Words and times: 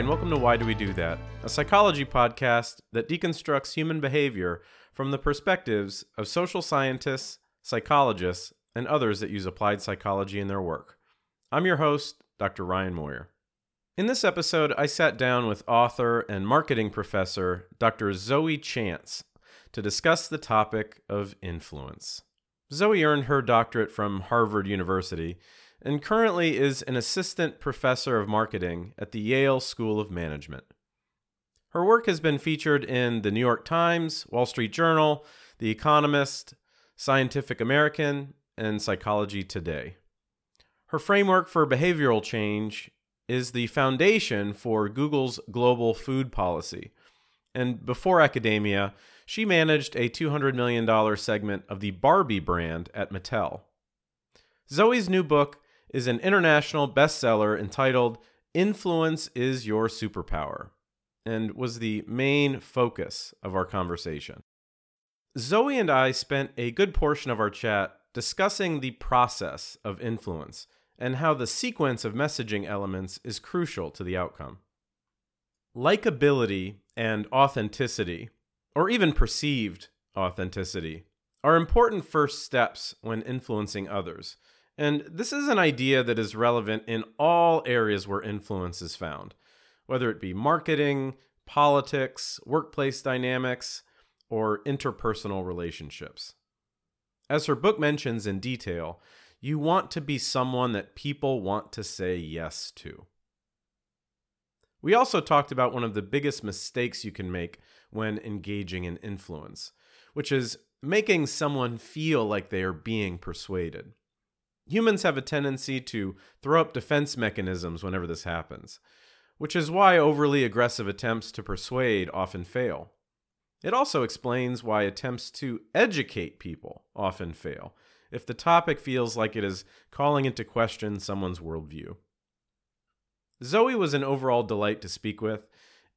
And 0.00 0.08
welcome 0.08 0.30
to 0.30 0.38
Why 0.38 0.56
Do 0.56 0.64
We 0.64 0.74
Do 0.74 0.94
That, 0.94 1.18
a 1.44 1.48
psychology 1.50 2.06
podcast 2.06 2.80
that 2.90 3.06
deconstructs 3.06 3.74
human 3.74 4.00
behavior 4.00 4.62
from 4.94 5.10
the 5.10 5.18
perspectives 5.18 6.06
of 6.16 6.26
social 6.26 6.62
scientists, 6.62 7.38
psychologists, 7.62 8.54
and 8.74 8.86
others 8.86 9.20
that 9.20 9.28
use 9.28 9.44
applied 9.44 9.82
psychology 9.82 10.40
in 10.40 10.48
their 10.48 10.62
work. 10.62 10.96
I'm 11.52 11.66
your 11.66 11.76
host, 11.76 12.22
Dr. 12.38 12.64
Ryan 12.64 12.94
Moyer. 12.94 13.28
In 13.98 14.06
this 14.06 14.24
episode, 14.24 14.72
I 14.78 14.86
sat 14.86 15.18
down 15.18 15.46
with 15.46 15.68
author 15.68 16.20
and 16.30 16.48
marketing 16.48 16.88
professor 16.88 17.68
Dr. 17.78 18.14
Zoe 18.14 18.56
Chance 18.56 19.22
to 19.72 19.82
discuss 19.82 20.28
the 20.28 20.38
topic 20.38 21.02
of 21.10 21.34
influence. 21.42 22.22
Zoe 22.72 23.04
earned 23.04 23.24
her 23.24 23.42
doctorate 23.42 23.92
from 23.92 24.20
Harvard 24.22 24.66
University 24.66 25.36
and 25.82 26.02
currently 26.02 26.58
is 26.58 26.82
an 26.82 26.96
assistant 26.96 27.60
professor 27.60 28.20
of 28.20 28.28
marketing 28.28 28.92
at 28.98 29.12
the 29.12 29.20
Yale 29.20 29.60
School 29.60 30.00
of 30.00 30.10
Management. 30.10 30.64
Her 31.70 31.84
work 31.84 32.06
has 32.06 32.20
been 32.20 32.38
featured 32.38 32.84
in 32.84 33.22
the 33.22 33.30
New 33.30 33.40
York 33.40 33.64
Times, 33.64 34.26
Wall 34.28 34.46
Street 34.46 34.72
Journal, 34.72 35.24
The 35.58 35.70
Economist, 35.70 36.54
Scientific 36.96 37.60
American, 37.60 38.34
and 38.58 38.82
Psychology 38.82 39.42
Today. 39.42 39.96
Her 40.86 40.98
framework 40.98 41.48
for 41.48 41.66
behavioral 41.66 42.22
change 42.22 42.90
is 43.28 43.52
the 43.52 43.68
foundation 43.68 44.52
for 44.52 44.88
Google's 44.88 45.38
global 45.52 45.94
food 45.94 46.32
policy. 46.32 46.90
And 47.54 47.86
before 47.86 48.20
academia, 48.20 48.92
she 49.24 49.44
managed 49.44 49.94
a 49.94 50.08
$200 50.08 50.54
million 50.54 51.16
segment 51.16 51.62
of 51.68 51.78
the 51.78 51.92
Barbie 51.92 52.40
brand 52.40 52.90
at 52.92 53.12
Mattel. 53.12 53.60
Zoe's 54.68 55.08
new 55.08 55.22
book 55.22 55.59
is 55.92 56.06
an 56.06 56.20
international 56.20 56.88
bestseller 56.88 57.58
entitled 57.58 58.18
Influence 58.54 59.28
is 59.34 59.66
Your 59.66 59.88
Superpower 59.88 60.70
and 61.24 61.52
was 61.52 61.78
the 61.78 62.04
main 62.06 62.60
focus 62.60 63.34
of 63.42 63.54
our 63.54 63.64
conversation. 63.64 64.42
Zoe 65.38 65.78
and 65.78 65.90
I 65.90 66.10
spent 66.10 66.50
a 66.56 66.72
good 66.72 66.94
portion 66.94 67.30
of 67.30 67.38
our 67.38 67.50
chat 67.50 67.96
discussing 68.12 68.80
the 68.80 68.92
process 68.92 69.76
of 69.84 70.00
influence 70.00 70.66
and 70.98 71.16
how 71.16 71.34
the 71.34 71.46
sequence 71.46 72.04
of 72.04 72.14
messaging 72.14 72.66
elements 72.66 73.20
is 73.22 73.38
crucial 73.38 73.90
to 73.92 74.02
the 74.02 74.16
outcome. 74.16 74.58
Likability 75.76 76.76
and 76.96 77.26
authenticity, 77.32 78.28
or 78.74 78.90
even 78.90 79.12
perceived 79.12 79.88
authenticity, 80.16 81.04
are 81.44 81.56
important 81.56 82.04
first 82.04 82.44
steps 82.44 82.94
when 83.00 83.22
influencing 83.22 83.88
others 83.88 84.36
and 84.80 85.04
this 85.06 85.30
is 85.30 85.46
an 85.46 85.58
idea 85.58 86.02
that 86.02 86.18
is 86.18 86.34
relevant 86.34 86.84
in 86.86 87.04
all 87.18 87.62
areas 87.66 88.08
where 88.08 88.22
influence 88.22 88.80
is 88.80 88.96
found, 88.96 89.34
whether 89.84 90.10
it 90.10 90.22
be 90.22 90.32
marketing, 90.32 91.16
politics, 91.44 92.40
workplace 92.46 93.02
dynamics, 93.02 93.82
or 94.30 94.62
interpersonal 94.64 95.44
relationships. 95.44 96.32
As 97.28 97.44
her 97.44 97.54
book 97.54 97.78
mentions 97.78 98.26
in 98.26 98.40
detail, 98.40 99.02
you 99.38 99.58
want 99.58 99.90
to 99.90 100.00
be 100.00 100.16
someone 100.16 100.72
that 100.72 100.96
people 100.96 101.42
want 101.42 101.72
to 101.72 101.84
say 101.84 102.16
yes 102.16 102.70
to. 102.76 103.04
We 104.80 104.94
also 104.94 105.20
talked 105.20 105.52
about 105.52 105.74
one 105.74 105.84
of 105.84 105.92
the 105.92 106.00
biggest 106.00 106.42
mistakes 106.42 107.04
you 107.04 107.12
can 107.12 107.30
make 107.30 107.58
when 107.90 108.16
engaging 108.20 108.84
in 108.84 108.96
influence, 108.98 109.72
which 110.14 110.32
is 110.32 110.56
making 110.82 111.26
someone 111.26 111.76
feel 111.76 112.24
like 112.24 112.48
they 112.48 112.62
are 112.62 112.72
being 112.72 113.18
persuaded. 113.18 113.92
Humans 114.70 115.02
have 115.02 115.16
a 115.16 115.22
tendency 115.22 115.80
to 115.80 116.14
throw 116.42 116.60
up 116.60 116.72
defense 116.72 117.16
mechanisms 117.16 117.82
whenever 117.82 118.06
this 118.06 118.22
happens, 118.22 118.78
which 119.36 119.56
is 119.56 119.70
why 119.70 119.98
overly 119.98 120.44
aggressive 120.44 120.86
attempts 120.86 121.32
to 121.32 121.42
persuade 121.42 122.08
often 122.14 122.44
fail. 122.44 122.92
It 123.64 123.74
also 123.74 124.04
explains 124.04 124.62
why 124.62 124.84
attempts 124.84 125.30
to 125.32 125.60
educate 125.74 126.38
people 126.38 126.84
often 126.94 127.32
fail 127.32 127.74
if 128.12 128.24
the 128.24 128.34
topic 128.34 128.78
feels 128.78 129.16
like 129.16 129.36
it 129.36 129.44
is 129.44 129.64
calling 129.90 130.24
into 130.24 130.44
question 130.44 131.00
someone's 131.00 131.40
worldview. 131.40 131.96
Zoe 133.42 133.74
was 133.74 133.94
an 133.94 134.04
overall 134.04 134.42
delight 134.42 134.80
to 134.82 134.88
speak 134.88 135.20
with, 135.20 135.46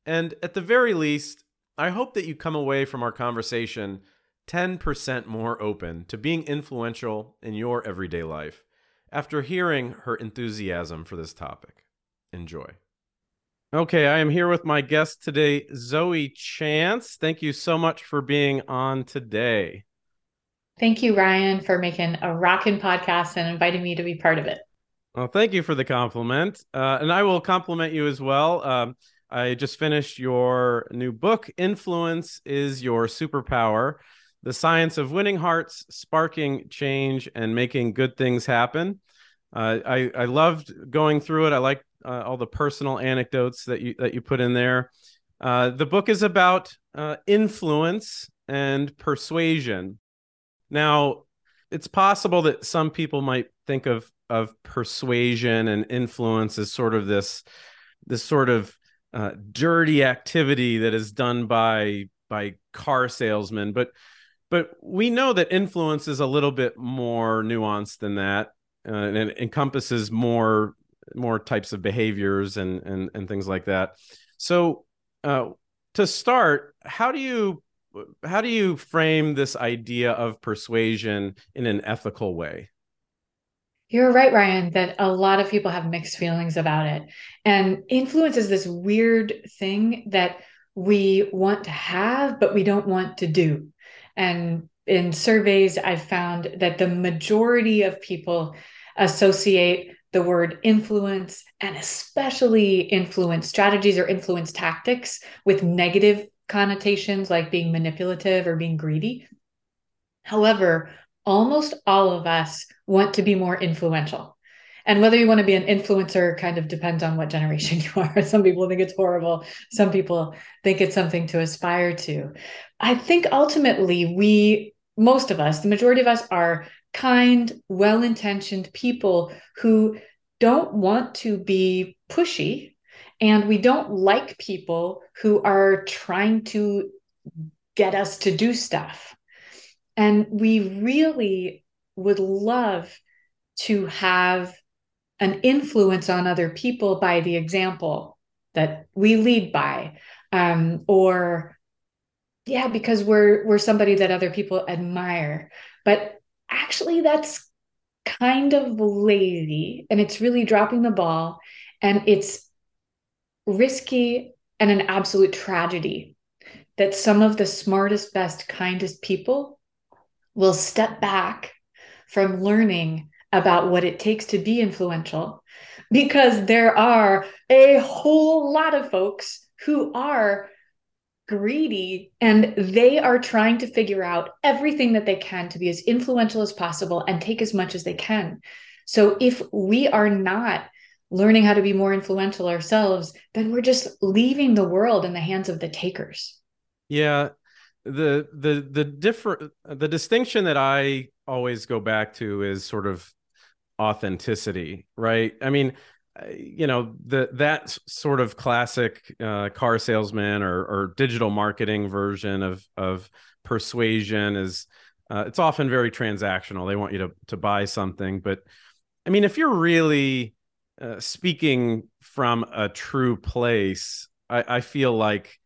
and 0.05 0.33
at 0.41 0.53
the 0.53 0.61
very 0.61 0.93
least, 0.93 1.43
I 1.77 1.89
hope 1.89 2.13
that 2.13 2.25
you 2.25 2.35
come 2.35 2.55
away 2.55 2.85
from 2.85 3.03
our 3.03 3.11
conversation 3.11 4.01
10% 4.47 5.25
more 5.25 5.61
open 5.61 6.05
to 6.05 6.17
being 6.17 6.43
influential 6.43 7.37
in 7.41 7.53
your 7.53 7.85
everyday 7.87 8.23
life 8.23 8.63
after 9.11 9.41
hearing 9.41 9.91
her 10.03 10.15
enthusiasm 10.15 11.05
for 11.05 11.15
this 11.15 11.33
topic. 11.33 11.85
Enjoy. 12.31 12.65
Okay, 13.73 14.07
I 14.07 14.19
am 14.19 14.29
here 14.29 14.47
with 14.47 14.65
my 14.65 14.81
guest 14.81 15.23
today, 15.23 15.65
Zoe 15.73 16.29
Chance. 16.29 17.15
Thank 17.15 17.41
you 17.41 17.53
so 17.53 17.77
much 17.77 18.03
for 18.03 18.21
being 18.21 18.61
on 18.67 19.03
today. 19.03 19.83
Thank 20.79 21.01
you, 21.01 21.15
Ryan, 21.15 21.59
for 21.59 21.79
making 21.79 22.17
a 22.21 22.35
rockin' 22.35 22.79
podcast 22.79 23.37
and 23.37 23.47
inviting 23.47 23.81
me 23.81 23.95
to 23.95 24.03
be 24.03 24.15
part 24.15 24.39
of 24.39 24.45
it. 24.45 24.59
Well, 25.15 25.27
thank 25.27 25.53
you 25.53 25.61
for 25.61 25.75
the 25.75 25.85
compliment. 25.85 26.63
Uh, 26.73 26.97
and 27.01 27.11
I 27.11 27.23
will 27.23 27.39
compliment 27.39 27.93
you 27.93 28.07
as 28.07 28.19
well. 28.19 28.63
Um, 28.63 28.95
I 29.29 29.53
just 29.53 29.79
finished 29.79 30.19
your 30.19 30.87
new 30.91 31.11
book, 31.11 31.49
Influence 31.57 32.41
is 32.45 32.83
Your 32.83 33.07
Superpower 33.07 33.95
the 34.43 34.53
science 34.53 34.97
of 34.97 35.11
winning 35.11 35.37
hearts, 35.37 35.85
sparking 35.89 36.67
change, 36.69 37.29
and 37.33 37.55
making 37.55 37.93
good 37.93 38.17
things 38.17 38.45
happen. 38.45 38.99
Uh, 39.53 39.79
I 39.85 40.11
I 40.15 40.25
loved 40.25 40.71
going 40.89 41.21
through 41.21 41.47
it. 41.47 41.53
I 41.53 41.59
like 41.59 41.83
uh, 42.05 42.23
all 42.25 42.37
the 42.37 42.47
personal 42.47 42.99
anecdotes 42.99 43.65
that 43.65 43.81
you 43.81 43.95
that 43.99 44.13
you 44.13 44.21
put 44.21 44.41
in 44.41 44.53
there. 44.53 44.91
Uh, 45.39 45.69
the 45.69 45.85
book 45.85 46.09
is 46.09 46.23
about 46.23 46.75
uh, 46.95 47.17
influence 47.25 48.29
and 48.47 48.95
persuasion. 48.97 49.99
Now, 50.69 51.23
it's 51.71 51.87
possible 51.87 52.43
that 52.43 52.65
some 52.65 52.91
people 52.91 53.21
might 53.21 53.47
think 53.67 53.85
of 53.85 54.09
of 54.29 54.51
persuasion 54.63 55.67
and 55.67 55.85
influence 55.89 56.57
as 56.57 56.71
sort 56.71 56.93
of 56.93 57.05
this 57.05 57.43
this 58.07 58.23
sort 58.23 58.49
of 58.49 58.75
uh, 59.13 59.31
dirty 59.51 60.03
activity 60.03 60.79
that 60.79 60.93
is 60.93 61.11
done 61.11 61.45
by 61.45 62.05
by 62.29 62.55
car 62.73 63.07
salesmen, 63.07 63.73
but 63.73 63.89
but 64.49 64.71
we 64.81 65.09
know 65.09 65.33
that 65.33 65.51
influence 65.51 66.07
is 66.07 66.19
a 66.19 66.25
little 66.25 66.51
bit 66.51 66.77
more 66.77 67.43
nuanced 67.43 67.99
than 67.99 68.15
that, 68.15 68.51
uh, 68.87 68.93
and 68.93 69.17
it 69.17 69.37
encompasses 69.37 70.11
more 70.11 70.75
more 71.15 71.37
types 71.37 71.73
of 71.73 71.81
behaviors 71.81 72.57
and 72.57 72.81
and 72.83 73.09
and 73.13 73.27
things 73.27 73.47
like 73.47 73.65
that. 73.65 73.93
So, 74.37 74.85
uh, 75.23 75.49
to 75.95 76.07
start, 76.07 76.75
how 76.83 77.11
do 77.11 77.19
you 77.19 77.63
how 78.25 78.41
do 78.41 78.47
you 78.47 78.77
frame 78.77 79.35
this 79.35 79.55
idea 79.55 80.11
of 80.11 80.41
persuasion 80.41 81.35
in 81.55 81.65
an 81.65 81.81
ethical 81.85 82.35
way? 82.35 82.69
You're 83.89 84.11
right, 84.11 84.33
Ryan, 84.33 84.71
that 84.71 84.95
a 84.97 85.11
lot 85.11 85.39
of 85.39 85.51
people 85.51 85.69
have 85.69 85.89
mixed 85.89 86.17
feelings 86.17 86.57
about 86.57 86.87
it. 86.87 87.03
And 87.45 87.83
influence 87.89 88.37
is 88.37 88.49
this 88.49 88.65
weird 88.65 89.33
thing 89.59 90.07
that 90.09 90.37
we 90.73 91.29
want 91.31 91.65
to 91.65 91.69
have, 91.69 92.39
but 92.39 92.55
we 92.55 92.63
don't 92.63 92.87
want 92.87 93.19
to 93.19 93.27
do. 93.27 93.69
And 94.15 94.69
in 94.85 95.13
surveys, 95.13 95.77
I've 95.77 96.03
found 96.03 96.55
that 96.59 96.77
the 96.77 96.87
majority 96.87 97.83
of 97.83 98.01
people 98.01 98.55
associate 98.97 99.91
the 100.11 100.21
word 100.21 100.59
influence 100.63 101.43
and 101.59 101.75
especially 101.75 102.81
influence 102.81 103.47
strategies 103.47 103.97
or 103.97 104.07
influence 104.07 104.51
tactics 104.51 105.19
with 105.43 105.63
negative 105.63 106.27
connotations 106.47 107.29
like 107.29 107.49
being 107.49 107.71
manipulative 107.71 108.45
or 108.45 108.55
being 108.55 108.77
greedy. 108.77 109.27
However, 110.23 110.91
almost 111.25 111.73
all 111.87 112.11
of 112.11 112.27
us 112.27 112.65
want 112.85 113.15
to 113.15 113.23
be 113.23 113.35
more 113.35 113.59
influential. 113.59 114.32
And 114.85 115.01
whether 115.01 115.15
you 115.15 115.27
want 115.27 115.39
to 115.39 115.45
be 115.45 115.55
an 115.55 115.63
influencer 115.63 116.37
kind 116.37 116.57
of 116.57 116.67
depends 116.67 117.03
on 117.03 117.15
what 117.15 117.29
generation 117.29 117.79
you 117.81 117.91
are. 117.95 118.21
Some 118.21 118.43
people 118.43 118.67
think 118.67 118.81
it's 118.81 118.95
horrible. 118.95 119.45
Some 119.71 119.91
people 119.91 120.35
think 120.63 120.81
it's 120.81 120.95
something 120.95 121.27
to 121.27 121.39
aspire 121.39 121.95
to. 121.95 122.33
I 122.79 122.95
think 122.95 123.27
ultimately, 123.31 124.13
we, 124.15 124.73
most 124.97 125.31
of 125.31 125.39
us, 125.39 125.61
the 125.61 125.69
majority 125.69 126.01
of 126.01 126.07
us 126.07 126.23
are 126.29 126.67
kind, 126.93 127.51
well 127.69 128.03
intentioned 128.03 128.71
people 128.73 129.33
who 129.57 129.97
don't 130.39 130.73
want 130.73 131.15
to 131.15 131.37
be 131.37 131.97
pushy. 132.09 132.75
And 133.21 133.47
we 133.47 133.57
don't 133.57 133.91
like 133.91 134.37
people 134.37 135.01
who 135.21 135.41
are 135.41 135.85
trying 135.85 136.43
to 136.45 136.89
get 137.75 137.95
us 137.95 138.17
to 138.19 138.35
do 138.35 138.53
stuff. 138.53 139.15
And 139.95 140.27
we 140.29 140.81
really 140.81 141.63
would 141.95 142.19
love 142.19 142.93
to 143.59 143.85
have 143.85 144.53
an 145.23 145.41
influence 145.41 146.09
on 146.09 146.27
other 146.27 146.49
people 146.49 146.99
by 146.99 147.21
the 147.21 147.35
example 147.35 148.17
that 148.53 148.87
we 148.93 149.15
lead 149.15 149.51
by. 149.51 149.97
Um, 150.31 150.83
or 150.87 151.57
yeah 152.45 152.67
because 152.67 153.03
we're 153.03 153.45
we're 153.45 153.57
somebody 153.57 153.95
that 153.95 154.11
other 154.11 154.29
people 154.29 154.65
admire. 154.67 155.51
But 155.85 156.15
actually 156.49 157.01
that's 157.01 157.49
kind 158.05 158.53
of 158.53 158.79
lazy 158.79 159.87
and 159.89 160.01
it's 160.01 160.21
really 160.21 160.43
dropping 160.43 160.81
the 160.81 160.91
ball 160.91 161.39
and 161.81 162.03
it's 162.05 162.49
risky 163.45 164.33
and 164.59 164.69
an 164.69 164.81
absolute 164.81 165.33
tragedy 165.33 166.15
that 166.77 166.95
some 166.95 167.21
of 167.21 167.37
the 167.37 167.45
smartest, 167.45 168.13
best, 168.13 168.47
kindest 168.47 169.01
people 169.01 169.59
will 170.35 170.53
step 170.53 170.99
back 170.99 171.53
from 172.07 172.41
learning 172.41 173.09
about 173.33 173.69
what 173.69 173.83
it 173.83 173.99
takes 173.99 174.25
to 174.27 174.37
be 174.37 174.61
influential 174.61 175.43
because 175.91 176.45
there 176.45 176.77
are 176.77 177.25
a 177.49 177.79
whole 177.79 178.53
lot 178.53 178.73
of 178.73 178.89
folks 178.89 179.45
who 179.65 179.91
are 179.93 180.49
greedy 181.27 182.11
and 182.21 182.53
they 182.57 182.99
are 182.99 183.19
trying 183.19 183.57
to 183.57 183.67
figure 183.67 184.03
out 184.03 184.31
everything 184.43 184.93
that 184.93 185.05
they 185.05 185.15
can 185.15 185.49
to 185.49 185.59
be 185.59 185.69
as 185.69 185.81
influential 185.81 186.41
as 186.41 186.53
possible 186.53 187.03
and 187.07 187.21
take 187.21 187.41
as 187.41 187.53
much 187.53 187.75
as 187.75 187.83
they 187.83 187.93
can. 187.93 188.41
So 188.85 189.17
if 189.19 189.41
we 189.51 189.87
are 189.87 190.09
not 190.09 190.65
learning 191.09 191.43
how 191.43 191.53
to 191.53 191.61
be 191.61 191.73
more 191.73 191.93
influential 191.93 192.49
ourselves, 192.49 193.13
then 193.33 193.51
we're 193.51 193.61
just 193.61 193.87
leaving 194.01 194.55
the 194.55 194.67
world 194.67 195.05
in 195.05 195.13
the 195.13 195.19
hands 195.19 195.47
of 195.47 195.59
the 195.59 195.69
takers. 195.69 196.39
Yeah. 196.89 197.29
The 197.85 198.27
the 198.33 198.65
the 198.69 198.83
different 198.85 199.51
the 199.65 199.89
distinction 199.89 200.45
that 200.45 200.55
I 200.55 201.09
always 201.27 201.65
go 201.65 201.79
back 201.81 202.13
to 202.15 202.43
is 202.43 202.63
sort 202.63 202.87
of 202.87 203.13
authenticity, 203.79 204.85
right? 204.95 205.33
I 205.41 205.49
mean, 205.49 205.73
uh, 206.19 206.27
you 206.29 206.67
know 206.67 206.95
the 207.05 207.29
that 207.33 207.75
sort 207.87 208.19
of 208.19 208.37
classic 208.37 209.15
uh, 209.19 209.49
car 209.49 209.79
salesman 209.79 210.43
or, 210.43 210.63
or 210.63 210.93
digital 210.95 211.31
marketing 211.31 211.87
version 211.89 212.43
of 212.43 212.67
of 212.77 213.09
persuasion 213.43 214.35
is 214.35 214.67
uh, 215.09 215.23
it's 215.27 215.39
often 215.39 215.69
very 215.69 215.89
transactional. 215.89 216.67
They 216.67 216.75
want 216.75 216.93
you 216.93 216.99
to 216.99 217.11
to 217.27 217.37
buy 217.37 217.65
something, 217.65 218.19
but 218.19 218.39
I 219.05 219.09
mean, 219.09 219.23
if 219.23 219.37
you're 219.37 219.53
really 219.53 220.35
uh, 220.79 220.99
speaking 220.99 221.89
from 222.01 222.45
a 222.53 222.69
true 222.69 223.17
place, 223.17 224.07
I, 224.29 224.57
I 224.57 224.61
feel 224.61 224.95
like 224.95 225.39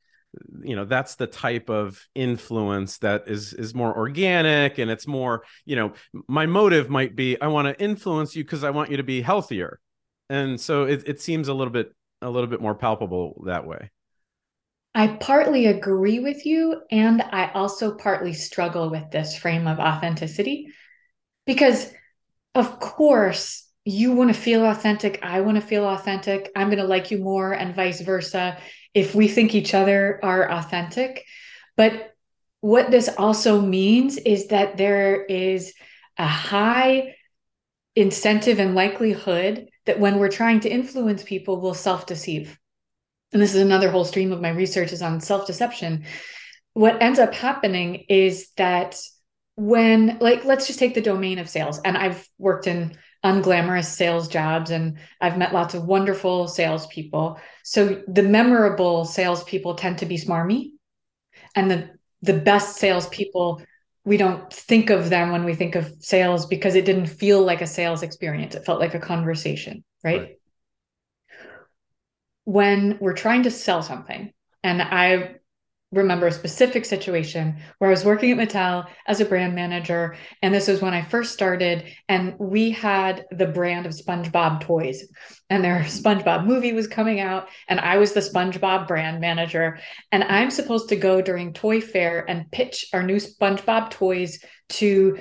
you 0.61 0.75
know 0.75 0.85
that's 0.85 1.15
the 1.15 1.27
type 1.27 1.69
of 1.69 2.07
influence 2.15 2.97
that 2.99 3.23
is 3.27 3.53
is 3.53 3.73
more 3.73 3.95
organic 3.95 4.77
and 4.77 4.91
it's 4.91 5.07
more 5.07 5.43
you 5.65 5.75
know 5.75 5.93
my 6.27 6.45
motive 6.45 6.89
might 6.89 7.15
be 7.15 7.39
i 7.41 7.47
want 7.47 7.67
to 7.67 7.83
influence 7.83 8.35
you 8.35 8.43
because 8.43 8.63
i 8.63 8.69
want 8.69 8.91
you 8.91 8.97
to 8.97 9.03
be 9.03 9.21
healthier. 9.21 9.79
And 10.29 10.59
so 10.59 10.83
it, 10.83 11.03
it 11.07 11.21
seems 11.21 11.47
a 11.47 11.53
little 11.53 11.71
bit 11.71 11.93
a 12.21 12.29
little 12.29 12.49
bit 12.49 12.59
more 12.59 12.75
palpable 12.75 13.43
that 13.45 13.65
way. 13.65 13.91
I 14.93 15.07
partly 15.07 15.67
agree 15.67 16.19
with 16.19 16.45
you 16.45 16.81
and 16.89 17.21
i 17.21 17.51
also 17.51 17.95
partly 17.95 18.33
struggle 18.33 18.89
with 18.89 19.11
this 19.11 19.37
frame 19.37 19.67
of 19.67 19.77
authenticity 19.79 20.69
because 21.45 21.91
of 22.55 22.79
course 22.79 23.66
you 23.87 24.11
want 24.11 24.33
to 24.33 24.39
feel 24.39 24.65
authentic 24.65 25.19
i 25.23 25.41
want 25.41 25.55
to 25.55 25.61
feel 25.65 25.85
authentic 25.85 26.51
i'm 26.55 26.67
going 26.67 26.77
to 26.77 26.83
like 26.83 27.11
you 27.11 27.17
more 27.19 27.53
and 27.53 27.75
vice 27.75 28.01
versa 28.01 28.57
if 28.93 29.15
we 29.15 29.27
think 29.27 29.55
each 29.55 29.73
other 29.73 30.19
are 30.23 30.51
authentic 30.51 31.25
but 31.75 32.11
what 32.61 32.91
this 32.91 33.09
also 33.17 33.61
means 33.61 34.17
is 34.17 34.47
that 34.47 34.77
there 34.77 35.23
is 35.23 35.73
a 36.17 36.27
high 36.27 37.15
incentive 37.95 38.59
and 38.59 38.75
likelihood 38.75 39.69
that 39.85 39.99
when 39.99 40.19
we're 40.19 40.29
trying 40.29 40.59
to 40.61 40.69
influence 40.69 41.23
people, 41.23 41.61
we'll 41.61 41.73
self 41.73 42.05
deceive. 42.05 42.57
And 43.33 43.41
this 43.41 43.55
is 43.55 43.61
another 43.61 43.89
whole 43.89 44.05
stream 44.05 44.31
of 44.31 44.41
my 44.41 44.49
research 44.49 44.91
is 44.91 45.01
on 45.01 45.19
self 45.19 45.47
deception. 45.47 46.05
What 46.73 47.01
ends 47.01 47.19
up 47.19 47.33
happening 47.33 48.05
is 48.09 48.49
that 48.57 48.99
when, 49.55 50.17
like, 50.19 50.45
let's 50.45 50.67
just 50.67 50.77
take 50.77 50.93
the 50.93 51.01
domain 51.01 51.39
of 51.39 51.49
sales. 51.49 51.79
And 51.83 51.97
I've 51.97 52.27
worked 52.37 52.67
in 52.67 52.95
unglamorous 53.27 53.85
sales 53.85 54.27
jobs 54.27 54.71
and 54.71 54.97
I've 55.19 55.37
met 55.37 55.53
lots 55.53 55.73
of 55.73 55.85
wonderful 55.85 56.47
salespeople. 56.47 57.39
So 57.63 58.01
the 58.07 58.23
memorable 58.23 59.05
salespeople 59.05 59.75
tend 59.75 59.97
to 59.99 60.05
be 60.05 60.17
smarmy. 60.17 60.71
And 61.55 61.69
the 61.69 61.89
the 62.21 62.33
best 62.33 62.77
salespeople 62.77 63.61
we 64.03 64.15
don't 64.15 64.51
think 64.53 64.89
of 64.89 65.09
them 65.09 65.31
when 65.31 65.43
we 65.43 65.53
think 65.53 65.75
of 65.75 65.93
sales 65.99 66.45
because 66.45 66.75
it 66.75 66.85
didn't 66.85 67.07
feel 67.07 67.43
like 67.43 67.61
a 67.61 67.67
sales 67.67 68.03
experience. 68.03 68.55
It 68.55 68.65
felt 68.65 68.79
like 68.79 68.95
a 68.95 68.99
conversation, 68.99 69.83
right? 70.01 70.21
right. 70.21 70.39
When 72.45 72.97
we're 73.01 73.21
trying 73.25 73.43
to 73.43 73.51
sell 73.51 73.83
something, 73.83 74.31
and 74.63 74.81
I 74.81 75.35
remember 75.91 76.27
a 76.27 76.31
specific 76.31 76.83
situation 76.83 77.57
where 77.77 77.89
I 77.89 77.91
was 77.91 78.03
working 78.03 78.31
at 78.31 78.37
Mattel 78.37 78.87
as 79.07 79.21
a 79.21 79.25
brand 79.25 79.55
manager. 79.55 80.17
And 80.41 80.53
this 80.53 80.67
was 80.67 80.81
when 80.81 80.93
I 80.93 81.01
first 81.01 81.33
started. 81.33 81.85
And 82.09 82.35
we 82.37 82.71
had 82.71 83.25
the 83.31 83.47
brand 83.47 83.85
of 83.85 83.93
SpongeBob 83.93 84.61
toys. 84.61 85.07
And 85.49 85.63
their 85.63 85.79
mm-hmm. 85.79 86.07
SpongeBob 86.07 86.45
movie 86.45 86.73
was 86.73 86.87
coming 86.87 87.21
out. 87.21 87.47
And 87.69 87.79
I 87.79 87.97
was 87.97 88.11
the 88.11 88.19
SpongeBob 88.19 88.87
brand 88.87 89.21
manager. 89.21 89.79
And 90.11 90.25
I'm 90.25 90.51
supposed 90.51 90.89
to 90.89 90.97
go 90.97 91.21
during 91.21 91.53
Toy 91.53 91.79
Fair 91.79 92.29
and 92.29 92.51
pitch 92.51 92.87
our 92.93 93.03
new 93.03 93.17
SpongeBob 93.17 93.89
toys 93.89 94.43
to 94.69 95.17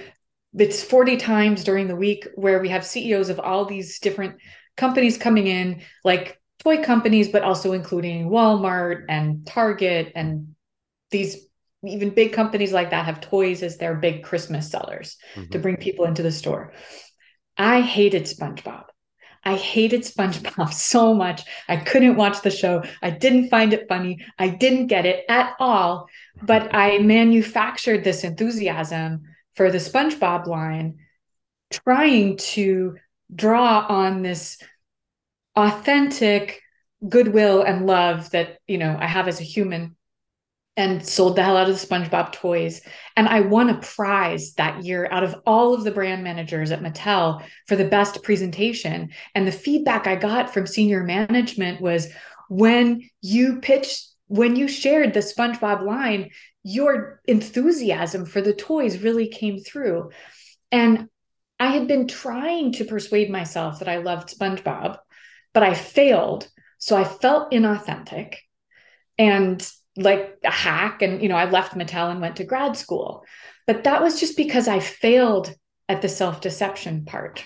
it's 0.58 0.82
40 0.82 1.18
times 1.18 1.64
during 1.64 1.86
the 1.86 1.96
week 1.96 2.26
where 2.34 2.60
we 2.60 2.70
have 2.70 2.84
CEOs 2.84 3.28
of 3.28 3.38
all 3.38 3.66
these 3.66 3.98
different 3.98 4.36
companies 4.76 5.18
coming 5.18 5.46
in, 5.46 5.82
like 6.02 6.40
toy 6.60 6.82
companies, 6.82 7.28
but 7.28 7.42
also 7.42 7.72
including 7.72 8.30
Walmart 8.30 9.04
and 9.08 9.46
Target 9.46 10.12
and 10.14 10.55
these 11.10 11.46
even 11.84 12.10
big 12.10 12.32
companies 12.32 12.72
like 12.72 12.90
that 12.90 13.06
have 13.06 13.20
toys 13.20 13.62
as 13.62 13.76
their 13.76 13.94
big 13.94 14.24
Christmas 14.24 14.70
sellers 14.70 15.16
mm-hmm. 15.34 15.50
to 15.50 15.58
bring 15.58 15.76
people 15.76 16.04
into 16.04 16.22
the 16.22 16.32
store. 16.32 16.72
I 17.56 17.80
hated 17.80 18.24
SpongeBob. 18.24 18.84
I 19.44 19.54
hated 19.54 20.02
SpongeBob 20.02 20.72
so 20.72 21.14
much. 21.14 21.42
I 21.68 21.76
couldn't 21.76 22.16
watch 22.16 22.42
the 22.42 22.50
show. 22.50 22.82
I 23.02 23.10
didn't 23.10 23.48
find 23.48 23.72
it 23.72 23.88
funny. 23.88 24.24
I 24.38 24.48
didn't 24.48 24.88
get 24.88 25.06
it 25.06 25.24
at 25.28 25.54
all. 25.58 26.08
But 26.42 26.74
I 26.74 26.98
manufactured 26.98 28.04
this 28.04 28.24
enthusiasm 28.24 29.22
for 29.54 29.70
the 29.70 29.78
SpongeBob 29.78 30.46
line, 30.46 30.98
trying 31.70 32.36
to 32.36 32.96
draw 33.34 33.86
on 33.88 34.22
this 34.22 34.58
authentic 35.54 36.60
goodwill 37.08 37.62
and 37.62 37.86
love 37.86 38.30
that, 38.30 38.58
you 38.66 38.78
know, 38.78 38.96
I 38.98 39.06
have 39.06 39.28
as 39.28 39.40
a 39.40 39.44
human 39.44 39.95
and 40.76 41.06
sold 41.06 41.36
the 41.36 41.42
hell 41.42 41.56
out 41.56 41.70
of 41.70 41.80
the 41.80 41.86
SpongeBob 41.86 42.32
toys. 42.32 42.82
And 43.16 43.26
I 43.28 43.40
won 43.40 43.70
a 43.70 43.78
prize 43.78 44.52
that 44.54 44.84
year 44.84 45.08
out 45.10 45.24
of 45.24 45.34
all 45.46 45.72
of 45.72 45.84
the 45.84 45.90
brand 45.90 46.22
managers 46.22 46.70
at 46.70 46.82
Mattel 46.82 47.42
for 47.66 47.76
the 47.76 47.88
best 47.88 48.22
presentation. 48.22 49.10
And 49.34 49.46
the 49.46 49.52
feedback 49.52 50.06
I 50.06 50.16
got 50.16 50.52
from 50.52 50.66
senior 50.66 51.02
management 51.02 51.80
was 51.80 52.08
when 52.48 53.08
you 53.22 53.60
pitched, 53.60 54.06
when 54.26 54.54
you 54.54 54.68
shared 54.68 55.14
the 55.14 55.20
SpongeBob 55.20 55.82
line, 55.82 56.30
your 56.62 57.22
enthusiasm 57.26 58.26
for 58.26 58.42
the 58.42 58.52
toys 58.52 58.98
really 58.98 59.28
came 59.28 59.60
through. 59.60 60.10
And 60.70 61.08
I 61.58 61.68
had 61.68 61.88
been 61.88 62.06
trying 62.06 62.72
to 62.72 62.84
persuade 62.84 63.30
myself 63.30 63.78
that 63.78 63.88
I 63.88 63.98
loved 63.98 64.36
SpongeBob, 64.36 64.98
but 65.54 65.62
I 65.62 65.72
failed. 65.72 66.48
So 66.78 66.96
I 66.96 67.04
felt 67.04 67.52
inauthentic. 67.52 68.34
And 69.16 69.66
like 69.96 70.38
a 70.44 70.50
hack 70.50 71.02
and 71.02 71.22
you 71.22 71.28
know 71.28 71.36
i 71.36 71.48
left 71.48 71.74
mattel 71.74 72.10
and 72.10 72.20
went 72.20 72.36
to 72.36 72.44
grad 72.44 72.76
school. 72.76 73.24
But 73.66 73.84
that 73.84 74.02
was 74.02 74.20
just 74.20 74.36
because 74.36 74.68
i 74.68 74.78
failed 74.80 75.54
at 75.88 76.02
the 76.02 76.08
self-deception 76.08 77.04
part. 77.04 77.44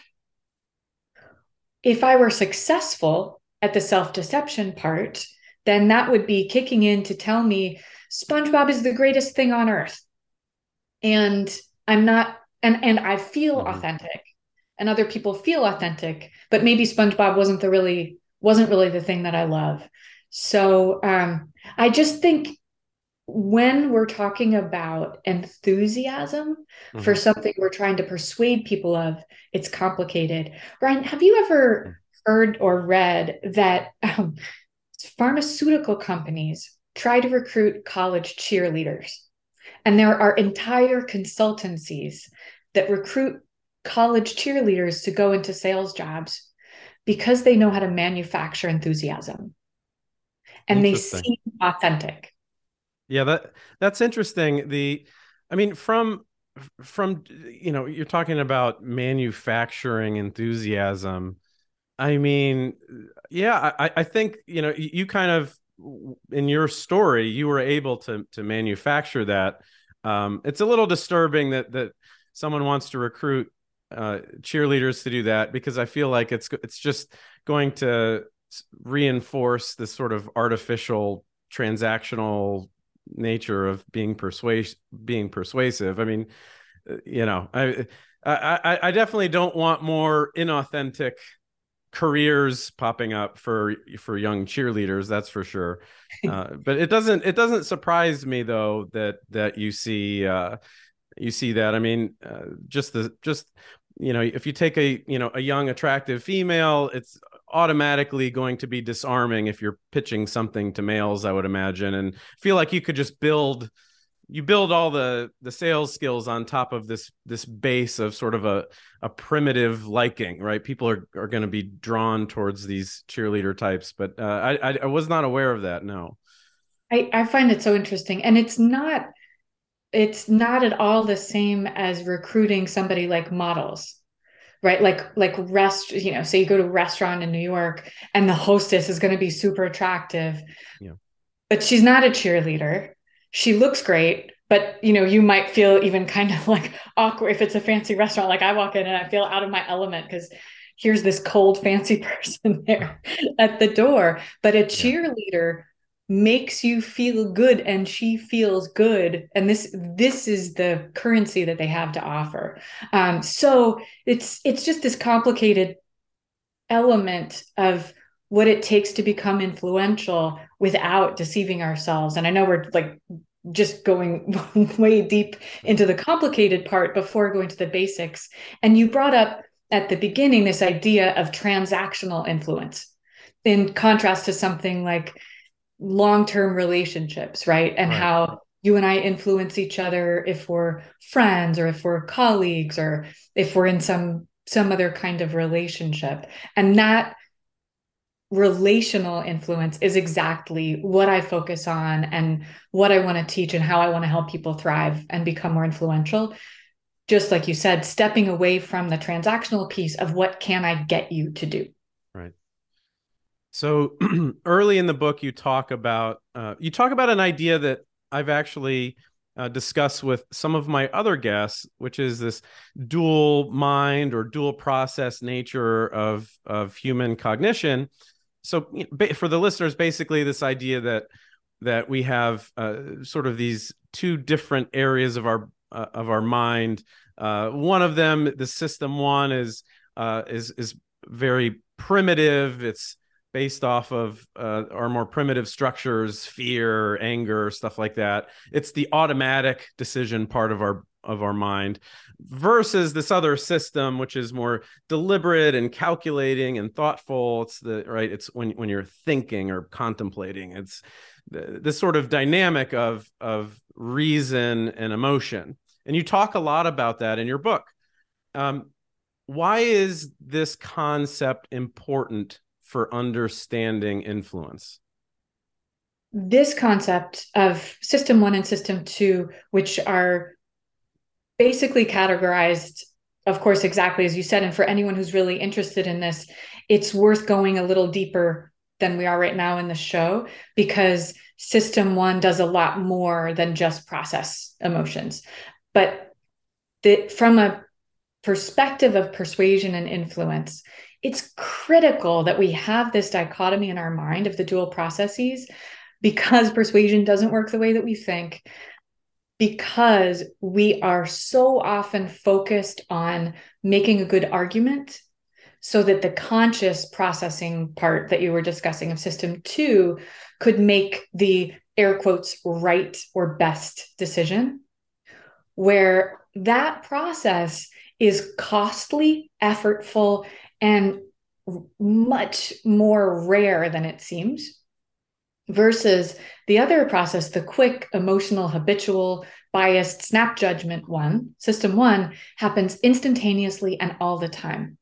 If 1.83 2.05
i 2.05 2.17
were 2.17 2.31
successful 2.31 3.41
at 3.63 3.75
the 3.75 3.81
self-deception 3.81 4.73
part 4.73 5.25
then 5.67 5.89
that 5.89 6.11
would 6.11 6.27
be 6.27 6.49
kicking 6.49 6.83
in 6.83 7.03
to 7.05 7.15
tell 7.15 7.43
me 7.43 7.81
spongebob 8.11 8.71
is 8.71 8.83
the 8.83 8.95
greatest 8.95 9.37
thing 9.37 9.53
on 9.53 9.69
earth. 9.69 10.01
And 11.03 11.55
i'm 11.87 12.05
not 12.05 12.37
and 12.63 12.85
and 12.85 12.99
i 13.01 13.17
feel 13.17 13.57
mm-hmm. 13.57 13.69
authentic 13.69 14.23
and 14.79 14.89
other 14.89 15.05
people 15.05 15.35
feel 15.35 15.65
authentic 15.65 16.31
but 16.51 16.65
maybe 16.65 16.85
spongebob 16.85 17.37
wasn't 17.37 17.61
the 17.61 17.71
really 17.71 18.19
wasn't 18.41 18.69
really 18.71 18.89
the 18.89 19.03
thing 19.03 19.23
that 19.23 19.35
i 19.35 19.45
love. 19.45 19.87
So 20.31 21.01
um, 21.03 21.50
I 21.77 21.91
just 21.91 22.21
think 22.21 22.49
when 23.27 23.91
we're 23.91 24.07
talking 24.07 24.55
about 24.55 25.19
enthusiasm 25.25 26.57
mm-hmm. 26.57 27.01
for 27.01 27.15
something 27.15 27.53
we're 27.57 27.71
trying 27.71 27.97
to 27.97 28.03
persuade 28.03 28.65
people 28.65 28.97
of, 28.97 29.23
it's 29.53 29.69
complicated. 29.69 30.53
Ryan, 30.81 31.05
have 31.05 31.23
you 31.23 31.45
ever 31.45 32.01
heard 32.27 32.59
or 32.61 32.85
read 32.85 33.41
that 33.55 33.89
um, 34.03 34.37
pharmaceutical 35.17 35.97
companies 35.97 36.77
try 36.95 37.21
to 37.21 37.29
recruit 37.29 37.85
college 37.85 38.37
cheerleaders? 38.37 39.13
And 39.85 39.99
there 39.99 40.19
are 40.19 40.35
entire 40.35 41.03
consultancies 41.03 42.29
that 42.75 42.91
recruit 42.91 43.41
college 43.85 44.37
cheerleaders 44.37 45.05
to 45.05 45.11
go 45.11 45.33
into 45.33 45.55
sales 45.55 45.93
jobs 45.93 46.49
because 47.07 47.43
they 47.43 47.57
know 47.57 47.71
how 47.71 47.79
to 47.79 47.91
manufacture 47.91 48.69
enthusiasm 48.69 49.55
and 50.69 50.85
they 50.85 50.95
seem 50.95 51.37
authentic. 51.61 52.35
Yeah, 53.09 53.25
that 53.25 53.53
that's 53.81 54.01
interesting. 54.01 54.69
The 54.69 55.07
I 55.51 55.57
mean 55.57 55.75
from 55.75 56.25
from 56.83 57.25
you 57.29 57.73
know, 57.73 57.87
you're 57.87 58.05
talking 58.05 58.39
about 58.39 58.83
manufacturing 58.83 60.17
enthusiasm. 60.17 61.37
I 61.99 62.17
mean, 62.17 62.75
yeah, 63.31 63.73
I, 63.79 63.91
I 63.99 64.03
think 64.05 64.39
you 64.47 64.63
know 64.63 64.73
you 64.77 65.07
kind 65.07 65.31
of 65.31 65.57
in 66.31 66.49
your 66.49 66.69
story 66.69 67.29
you 67.29 67.49
were 67.49 67.59
able 67.59 67.99
to 67.99 68.27
to 68.33 68.43
manufacture 68.43 69.25
that. 69.27 69.61
Um, 70.05 70.41
it's 70.45 70.61
a 70.61 70.67
little 70.67 70.87
disturbing 70.87 71.51
that 71.51 71.73
that 71.73 71.93
someone 72.33 72.65
wants 72.65 72.91
to 72.91 72.99
recruit 72.99 73.53
uh, 73.91 74.21
cheerleaders 74.41 75.03
to 75.03 75.11
do 75.11 75.25
that 75.25 75.53
because 75.53 75.79
I 75.79 75.85
feel 75.85 76.09
like 76.09 76.33
it's 76.33 76.49
it's 76.63 76.79
just 76.79 77.13
going 77.45 77.73
to 77.73 78.25
reinforce 78.83 79.75
this 79.75 79.93
sort 79.93 80.13
of 80.13 80.29
artificial 80.37 81.25
transactional 81.53 82.69
nature 83.13 83.67
of 83.67 83.85
being 83.91 84.15
persuasive 84.15 84.77
being 85.05 85.29
persuasive. 85.29 86.01
I 86.01 86.05
mean 86.05 86.27
uh, 86.89 86.97
you 87.05 87.27
know 87.27 87.49
I, 87.53 87.87
I 88.25 88.79
i 88.83 88.91
definitely 88.91 89.29
don't 89.29 89.57
want 89.57 89.83
more 89.83 90.31
inauthentic 90.37 91.13
careers 91.93 92.71
popping 92.71 93.13
up 93.13 93.37
for 93.39 93.75
for 93.99 94.17
young 94.17 94.47
cheerleaders 94.47 95.09
that's 95.09 95.29
for 95.29 95.45
sure. 95.45 95.81
Uh, 96.29 96.53
but 96.65 96.77
it 96.77 96.91
doesn't 96.91 97.25
it 97.25 97.35
doesn't 97.35 97.65
surprise 97.65 98.27
me 98.27 98.43
though 98.43 98.87
that 98.93 99.21
that 99.31 99.57
you 99.57 99.73
see 99.73 100.27
uh 100.27 100.57
you 101.17 101.31
see 101.31 101.53
that. 101.55 101.75
I 101.75 101.79
mean 101.79 102.15
uh, 102.25 102.43
just 102.69 102.93
the 102.93 103.17
just 103.23 103.51
you 103.99 104.13
know 104.13 104.21
if 104.21 104.47
you 104.47 104.53
take 104.53 104.77
a 104.77 105.03
you 105.07 105.19
know 105.19 105.31
a 105.35 105.41
young 105.41 105.69
attractive 105.71 106.23
female 106.23 106.91
it's 106.93 107.19
automatically 107.53 108.31
going 108.31 108.57
to 108.59 108.67
be 108.67 108.81
disarming 108.81 109.47
if 109.47 109.61
you're 109.61 109.79
pitching 109.93 110.27
something 110.27 110.73
to 110.73 110.83
males 110.83 111.25
i 111.25 111.33
would 111.33 111.45
imagine. 111.45 111.95
And 111.95 112.15
feel 112.39 112.57
like 112.57 112.73
you 112.73 112.81
could 112.81 112.97
just 112.97 113.21
build 113.21 113.71
you 114.33 114.43
build 114.43 114.71
all 114.71 114.91
the 114.91 115.31
the 115.43 115.51
sales 115.51 115.93
skills 115.93 116.29
on 116.29 116.45
top 116.45 116.73
of 116.73 116.87
this 116.87 117.11
this 117.27 117.45
base 117.45 117.99
of 117.99 118.15
sort 118.15 118.35
of 118.35 118.45
a 118.45 118.67
a 119.03 119.09
primitive 119.09 119.87
liking 119.87 120.41
right? 120.41 120.63
People 120.63 120.89
are 120.89 121.09
are 121.17 121.27
going 121.27 121.43
to 121.43 121.49
be 121.49 121.63
drawn 121.63 122.27
towards 122.27 122.67
these 122.67 123.05
cheerleader 123.09 123.57
types 123.57 123.93
but 123.93 124.19
uh, 124.19 124.57
I, 124.63 124.79
I 124.83 124.87
was 124.87 125.09
not 125.09 125.25
aware 125.25 125.53
of 125.53 125.63
that 125.63 125.85
no. 125.85 126.17
I, 126.93 127.09
I 127.13 127.25
find 127.25 127.53
it 127.53 127.63
so 127.63 127.75
interesting 127.75 128.25
and 128.25 128.37
it's 128.39 128.59
not 128.59 129.11
it's 129.93 130.29
not 130.29 130.63
at 130.63 130.79
all 130.79 131.03
the 131.05 131.17
same 131.17 131.67
as 131.67 132.05
recruiting 132.05 132.67
somebody 132.67 133.09
like 133.09 133.33
models 133.33 134.00
right? 134.63 134.83
Like 134.83 135.17
like 135.17 135.35
rest 135.39 135.93
you 135.93 136.13
know 136.13 136.23
say 136.23 136.41
you 136.41 136.47
go 136.47 136.57
to 136.57 136.65
a 136.65 136.71
restaurant 136.71 137.23
in 137.23 137.33
new 137.33 137.39
york 137.39 137.91
and 138.15 138.29
the 138.29 138.35
hostess 138.35 138.89
is 138.89 138.99
going 138.99 139.13
to 139.13 139.19
be 139.19 139.31
super 139.31 139.65
attractive 139.65 140.43
yeah. 140.81 140.93
but 141.49 141.63
she's 141.63 141.83
not 141.83 142.05
a 142.05 142.11
cheerleader. 142.11 142.91
She 143.33 143.55
looks 143.55 143.83
great 143.83 144.33
but 144.49 144.83
you 144.83 144.93
know 144.93 145.05
you 145.05 145.23
might 145.23 145.51
feel 145.51 145.83
even 145.83 146.07
kind 146.07 146.33
of 146.33 146.49
like 146.55 146.73
awkward 146.97 147.31
if 147.31 147.43
it's 147.43 147.55
a 147.55 147.61
fancy 147.61 147.95
restaurant. 147.95 148.29
Like 148.29 148.43
i 148.43 148.53
walk 148.53 148.77
in 148.77 148.87
and 148.87 148.97
i 148.97 149.09
feel 149.09 149.25
out 149.25 149.43
of 149.43 149.51
my 149.51 149.67
element 149.69 150.07
because 150.07 150.31
here's 150.77 151.03
this 151.03 151.21
cold 151.21 151.63
fancy 151.63 151.99
person 152.03 152.65
there 152.67 153.01
at 153.39 153.59
the 153.59 153.69
door 153.69 154.21
but 154.43 154.55
a 154.55 154.65
cheerleader 154.65 155.65
makes 156.11 156.65
you 156.65 156.83
feel 156.83 157.33
good 157.33 157.61
and 157.61 157.89
she 157.89 158.17
feels 158.17 158.67
good. 158.69 159.29
And 159.35 159.49
this 159.49 159.75
this 159.97 160.27
is 160.27 160.55
the 160.55 160.91
currency 160.95 161.45
that 161.45 161.57
they 161.57 161.69
have 161.69 161.93
to 161.93 162.03
offer. 162.03 162.61
Um, 162.93 163.23
so 163.23 163.81
it's 164.05 164.41
it's 164.45 164.65
just 164.65 164.83
this 164.83 164.97
complicated 164.97 165.77
element 166.69 167.45
of 167.57 167.95
what 168.29 168.49
it 168.49 168.63
takes 168.63 168.93
to 168.93 169.03
become 169.03 169.41
influential 169.41 170.39
without 170.59 171.17
deceiving 171.17 171.63
ourselves. 171.63 172.17
And 172.17 172.27
i 172.27 172.31
know 172.31 172.45
we're 172.45 172.67
like 172.75 173.01
just 173.53 173.85
going 173.85 174.37
way 174.79 175.03
deep 175.03 175.37
into 175.63 175.87
the 175.87 175.95
complicated 175.95 176.65
part 176.65 176.95
before 176.95 177.33
going 177.33 177.49
to 177.49 177.57
the 177.57 177.67
basics. 177.67 178.29
And 178.63 178.77
you 178.77 178.91
brought 178.91 179.15
up 179.15 179.43
at 179.71 179.89
the 179.89 179.97
beginning 179.97 180.43
this 180.43 180.63
idea 180.63 181.15
of 181.15 181.31
transactional 181.31 182.27
influence 182.27 182.89
in 183.45 183.73
contrast 183.73 184.25
to 184.27 184.33
something 184.33 184.85
like 184.85 185.17
long-term 185.81 186.55
relationships 186.55 187.47
right? 187.47 187.75
And 187.77 187.91
right. 187.91 187.99
how 187.99 188.41
you 188.63 188.77
and 188.77 188.85
I 188.85 188.99
influence 188.99 189.59
each 189.59 189.79
other 189.79 190.23
if 190.27 190.49
we're 190.49 190.83
friends 191.11 191.59
or 191.59 191.67
if 191.67 191.83
we're 191.83 192.03
colleagues 192.03 192.79
or 192.79 193.07
if 193.35 193.57
we're 193.57 193.67
in 193.67 193.81
some 193.81 194.29
some 194.47 194.73
other 194.73 194.91
kind 194.91 195.21
of 195.21 195.35
relationship. 195.35 196.27
And 196.57 196.77
that 196.77 197.15
relational 198.31 199.23
influence 199.23 199.79
is 199.81 199.97
exactly 199.97 200.81
what 200.83 201.09
I 201.09 201.21
focus 201.21 201.69
on 201.69 202.05
and 202.05 202.45
what 202.71 202.93
I 202.93 202.99
want 202.99 203.17
to 203.19 203.33
teach 203.33 203.55
and 203.55 203.63
how 203.63 203.81
I 203.81 203.91
want 203.91 204.03
to 204.05 204.09
help 204.09 204.29
people 204.29 204.55
thrive 204.55 205.05
and 205.09 205.25
become 205.25 205.53
more 205.53 205.65
influential. 205.65 206.35
Just 207.09 207.31
like 207.31 207.49
you 207.49 207.55
said 207.55 207.85
stepping 207.85 208.29
away 208.29 208.59
from 208.59 208.89
the 208.89 208.99
transactional 208.99 209.71
piece 209.71 209.97
of 209.97 210.15
what 210.15 210.41
can 210.41 210.65
I 210.65 210.83
get 210.83 211.13
you 211.13 211.33
to 211.33 211.47
do 211.47 211.69
so 213.51 213.97
early 214.45 214.79
in 214.79 214.87
the 214.87 214.95
book, 214.95 215.23
you 215.23 215.33
talk 215.33 215.71
about 215.71 216.23
uh, 216.35 216.55
you 216.59 216.71
talk 216.71 216.93
about 216.93 217.11
an 217.11 217.21
idea 217.21 217.59
that 217.59 217.81
I've 218.13 218.29
actually 218.29 218.97
uh, 219.37 219.49
discussed 219.49 220.03
with 220.03 220.25
some 220.33 220.55
of 220.55 220.69
my 220.69 220.89
other 220.89 221.17
guests, 221.17 221.67
which 221.79 221.99
is 221.99 222.19
this 222.19 222.43
dual 222.87 223.51
mind 223.51 224.15
or 224.15 224.25
dual 224.25 224.53
process 224.53 225.23
nature 225.23 225.87
of 225.89 226.31
of 226.47 226.77
human 226.77 227.17
cognition. 227.17 227.89
So 228.43 228.71
for 229.15 229.29
the 229.29 229.39
listeners, 229.39 229.75
basically 229.75 230.25
this 230.25 230.43
idea 230.43 230.81
that 230.83 231.05
that 231.63 231.89
we 231.89 232.03
have 232.03 232.51
uh, 232.57 233.03
sort 233.03 233.27
of 233.27 233.37
these 233.37 233.73
two 233.93 234.17
different 234.17 234.69
areas 234.73 235.17
of 235.17 235.27
our 235.27 235.49
uh, 235.73 235.87
of 235.95 236.09
our 236.09 236.23
mind. 236.23 236.83
Uh, 237.19 237.51
one 237.51 237.83
of 237.83 237.97
them, 237.97 238.33
the 238.37 238.47
system 238.47 238.99
one, 238.99 239.33
is 239.33 239.63
uh, 239.97 240.23
is 240.27 240.51
is 240.53 240.75
very 241.07 241.61
primitive. 241.77 242.65
It's 242.65 242.97
based 243.33 243.65
off 243.65 243.93
of 243.93 244.27
uh, 244.37 244.65
our 244.71 244.89
more 244.89 245.07
primitive 245.07 245.49
structures 245.49 246.27
fear 246.27 247.01
anger 247.01 247.51
stuff 247.51 247.79
like 247.79 247.95
that. 247.95 248.29
It's 248.53 248.73
the 248.73 248.89
automatic 248.93 249.69
decision 249.77 250.27
part 250.27 250.53
of 250.53 250.63
our 250.63 250.85
of 251.03 251.23
our 251.23 251.33
mind 251.33 251.79
versus 252.21 252.93
this 252.93 253.11
other 253.11 253.35
system 253.35 253.99
which 253.99 254.17
is 254.17 254.35
more 254.35 254.63
deliberate 254.87 255.55
and 255.55 255.73
calculating 255.73 256.59
and 256.59 256.75
thoughtful. 256.75 257.43
It's 257.43 257.61
the 257.61 257.85
right 257.87 258.11
it's 258.11 258.27
when 258.35 258.51
when 258.51 258.69
you're 258.69 258.85
thinking 259.07 259.51
or 259.51 259.63
contemplating. 259.63 260.53
It's 260.53 260.83
this 261.31 261.79
sort 261.79 261.97
of 261.97 262.09
dynamic 262.09 262.75
of 262.75 263.09
of 263.21 263.59
reason 263.77 264.69
and 264.71 264.93
emotion. 264.93 265.57
And 265.87 265.97
you 265.97 266.03
talk 266.03 266.35
a 266.35 266.41
lot 266.41 266.67
about 266.67 266.99
that 266.99 267.19
in 267.19 267.27
your 267.27 267.39
book. 267.39 267.65
Um, 268.35 268.71
why 269.27 269.61
is 269.61 270.11
this 270.21 270.57
concept 270.57 271.49
important 271.51 272.41
for 272.71 272.95
understanding 272.95 274.03
influence? 274.03 274.79
This 276.13 276.55
concept 276.55 277.27
of 277.35 277.77
system 277.83 278.21
one 278.21 278.37
and 278.37 278.47
system 278.47 278.85
two, 278.85 279.31
which 279.51 279.81
are 279.81 280.35
basically 281.37 281.85
categorized, 281.85 282.85
of 283.27 283.41
course, 283.41 283.65
exactly 283.65 284.05
as 284.05 284.17
you 284.17 284.23
said. 284.23 284.45
And 284.45 284.55
for 284.55 284.65
anyone 284.65 284.95
who's 284.95 285.15
really 285.15 285.41
interested 285.41 285.89
in 285.89 285.99
this, 285.99 286.31
it's 286.69 286.95
worth 286.95 287.27
going 287.27 287.59
a 287.59 287.65
little 287.65 287.89
deeper 287.89 288.53
than 288.79 288.99
we 288.99 289.07
are 289.07 289.19
right 289.19 289.37
now 289.37 289.59
in 289.59 289.67
the 289.67 289.75
show 289.75 290.29
because 290.55 291.15
system 291.37 291.97
one 291.97 292.21
does 292.21 292.39
a 292.39 292.47
lot 292.47 292.81
more 292.81 293.35
than 293.35 293.57
just 293.57 293.89
process 293.89 294.55
emotions. 294.61 295.23
But 295.75 296.15
the, 296.85 297.09
from 297.09 297.41
a 297.41 297.65
perspective 298.23 298.95
of 298.95 299.13
persuasion 299.13 299.75
and 299.75 299.89
influence, 299.89 300.63
it's 301.03 301.33
critical 301.37 302.25
that 302.25 302.39
we 302.39 302.53
have 302.53 302.93
this 302.93 303.11
dichotomy 303.11 303.71
in 303.71 303.79
our 303.79 303.91
mind 303.91 304.27
of 304.27 304.37
the 304.37 304.45
dual 304.45 304.67
processes 304.67 305.49
because 306.01 306.51
persuasion 306.51 307.05
doesn't 307.05 307.31
work 307.31 307.51
the 307.51 307.59
way 307.59 307.75
that 307.75 307.85
we 307.85 307.95
think 307.95 308.43
because 309.39 310.25
we 310.41 310.81
are 310.83 311.07
so 311.07 311.59
often 311.59 312.09
focused 312.09 312.83
on 312.91 313.35
making 313.63 314.01
a 314.01 314.07
good 314.07 314.27
argument 314.27 315.01
so 315.61 315.83
that 315.83 316.03
the 316.03 316.11
conscious 316.11 316.89
processing 316.89 317.73
part 317.75 318.11
that 318.11 318.23
you 318.23 318.33
were 318.33 318.43
discussing 318.43 318.93
of 318.93 318.99
system 318.99 319.41
2 319.43 319.99
could 320.39 320.59
make 320.59 321.07
the 321.15 321.53
air 321.77 321.99
quotes 321.99 322.37
right 322.45 322.99
or 323.15 323.35
best 323.37 323.95
decision 323.97 324.61
where 325.55 326.21
that 326.35 326.83
process 326.83 327.69
is 327.99 328.33
costly 328.39 329.31
effortful 329.43 330.27
and 330.61 331.01
much 331.79 332.53
more 332.65 333.27
rare 333.27 333.71
than 333.71 333.85
it 333.85 334.01
seems 334.01 334.61
versus 335.49 336.17
the 336.47 336.59
other 336.59 336.85
process 336.85 337.31
the 337.31 337.43
quick 337.43 337.89
emotional 337.93 338.49
habitual 338.49 339.27
biased 339.53 340.03
snap 340.03 340.37
judgment 340.37 340.89
one 340.89 341.31
system 341.39 341.77
one 341.77 342.13
happens 342.37 342.79
instantaneously 342.81 343.81
and 343.81 343.97
all 344.01 344.19
the 344.19 344.29
time. 344.29 344.79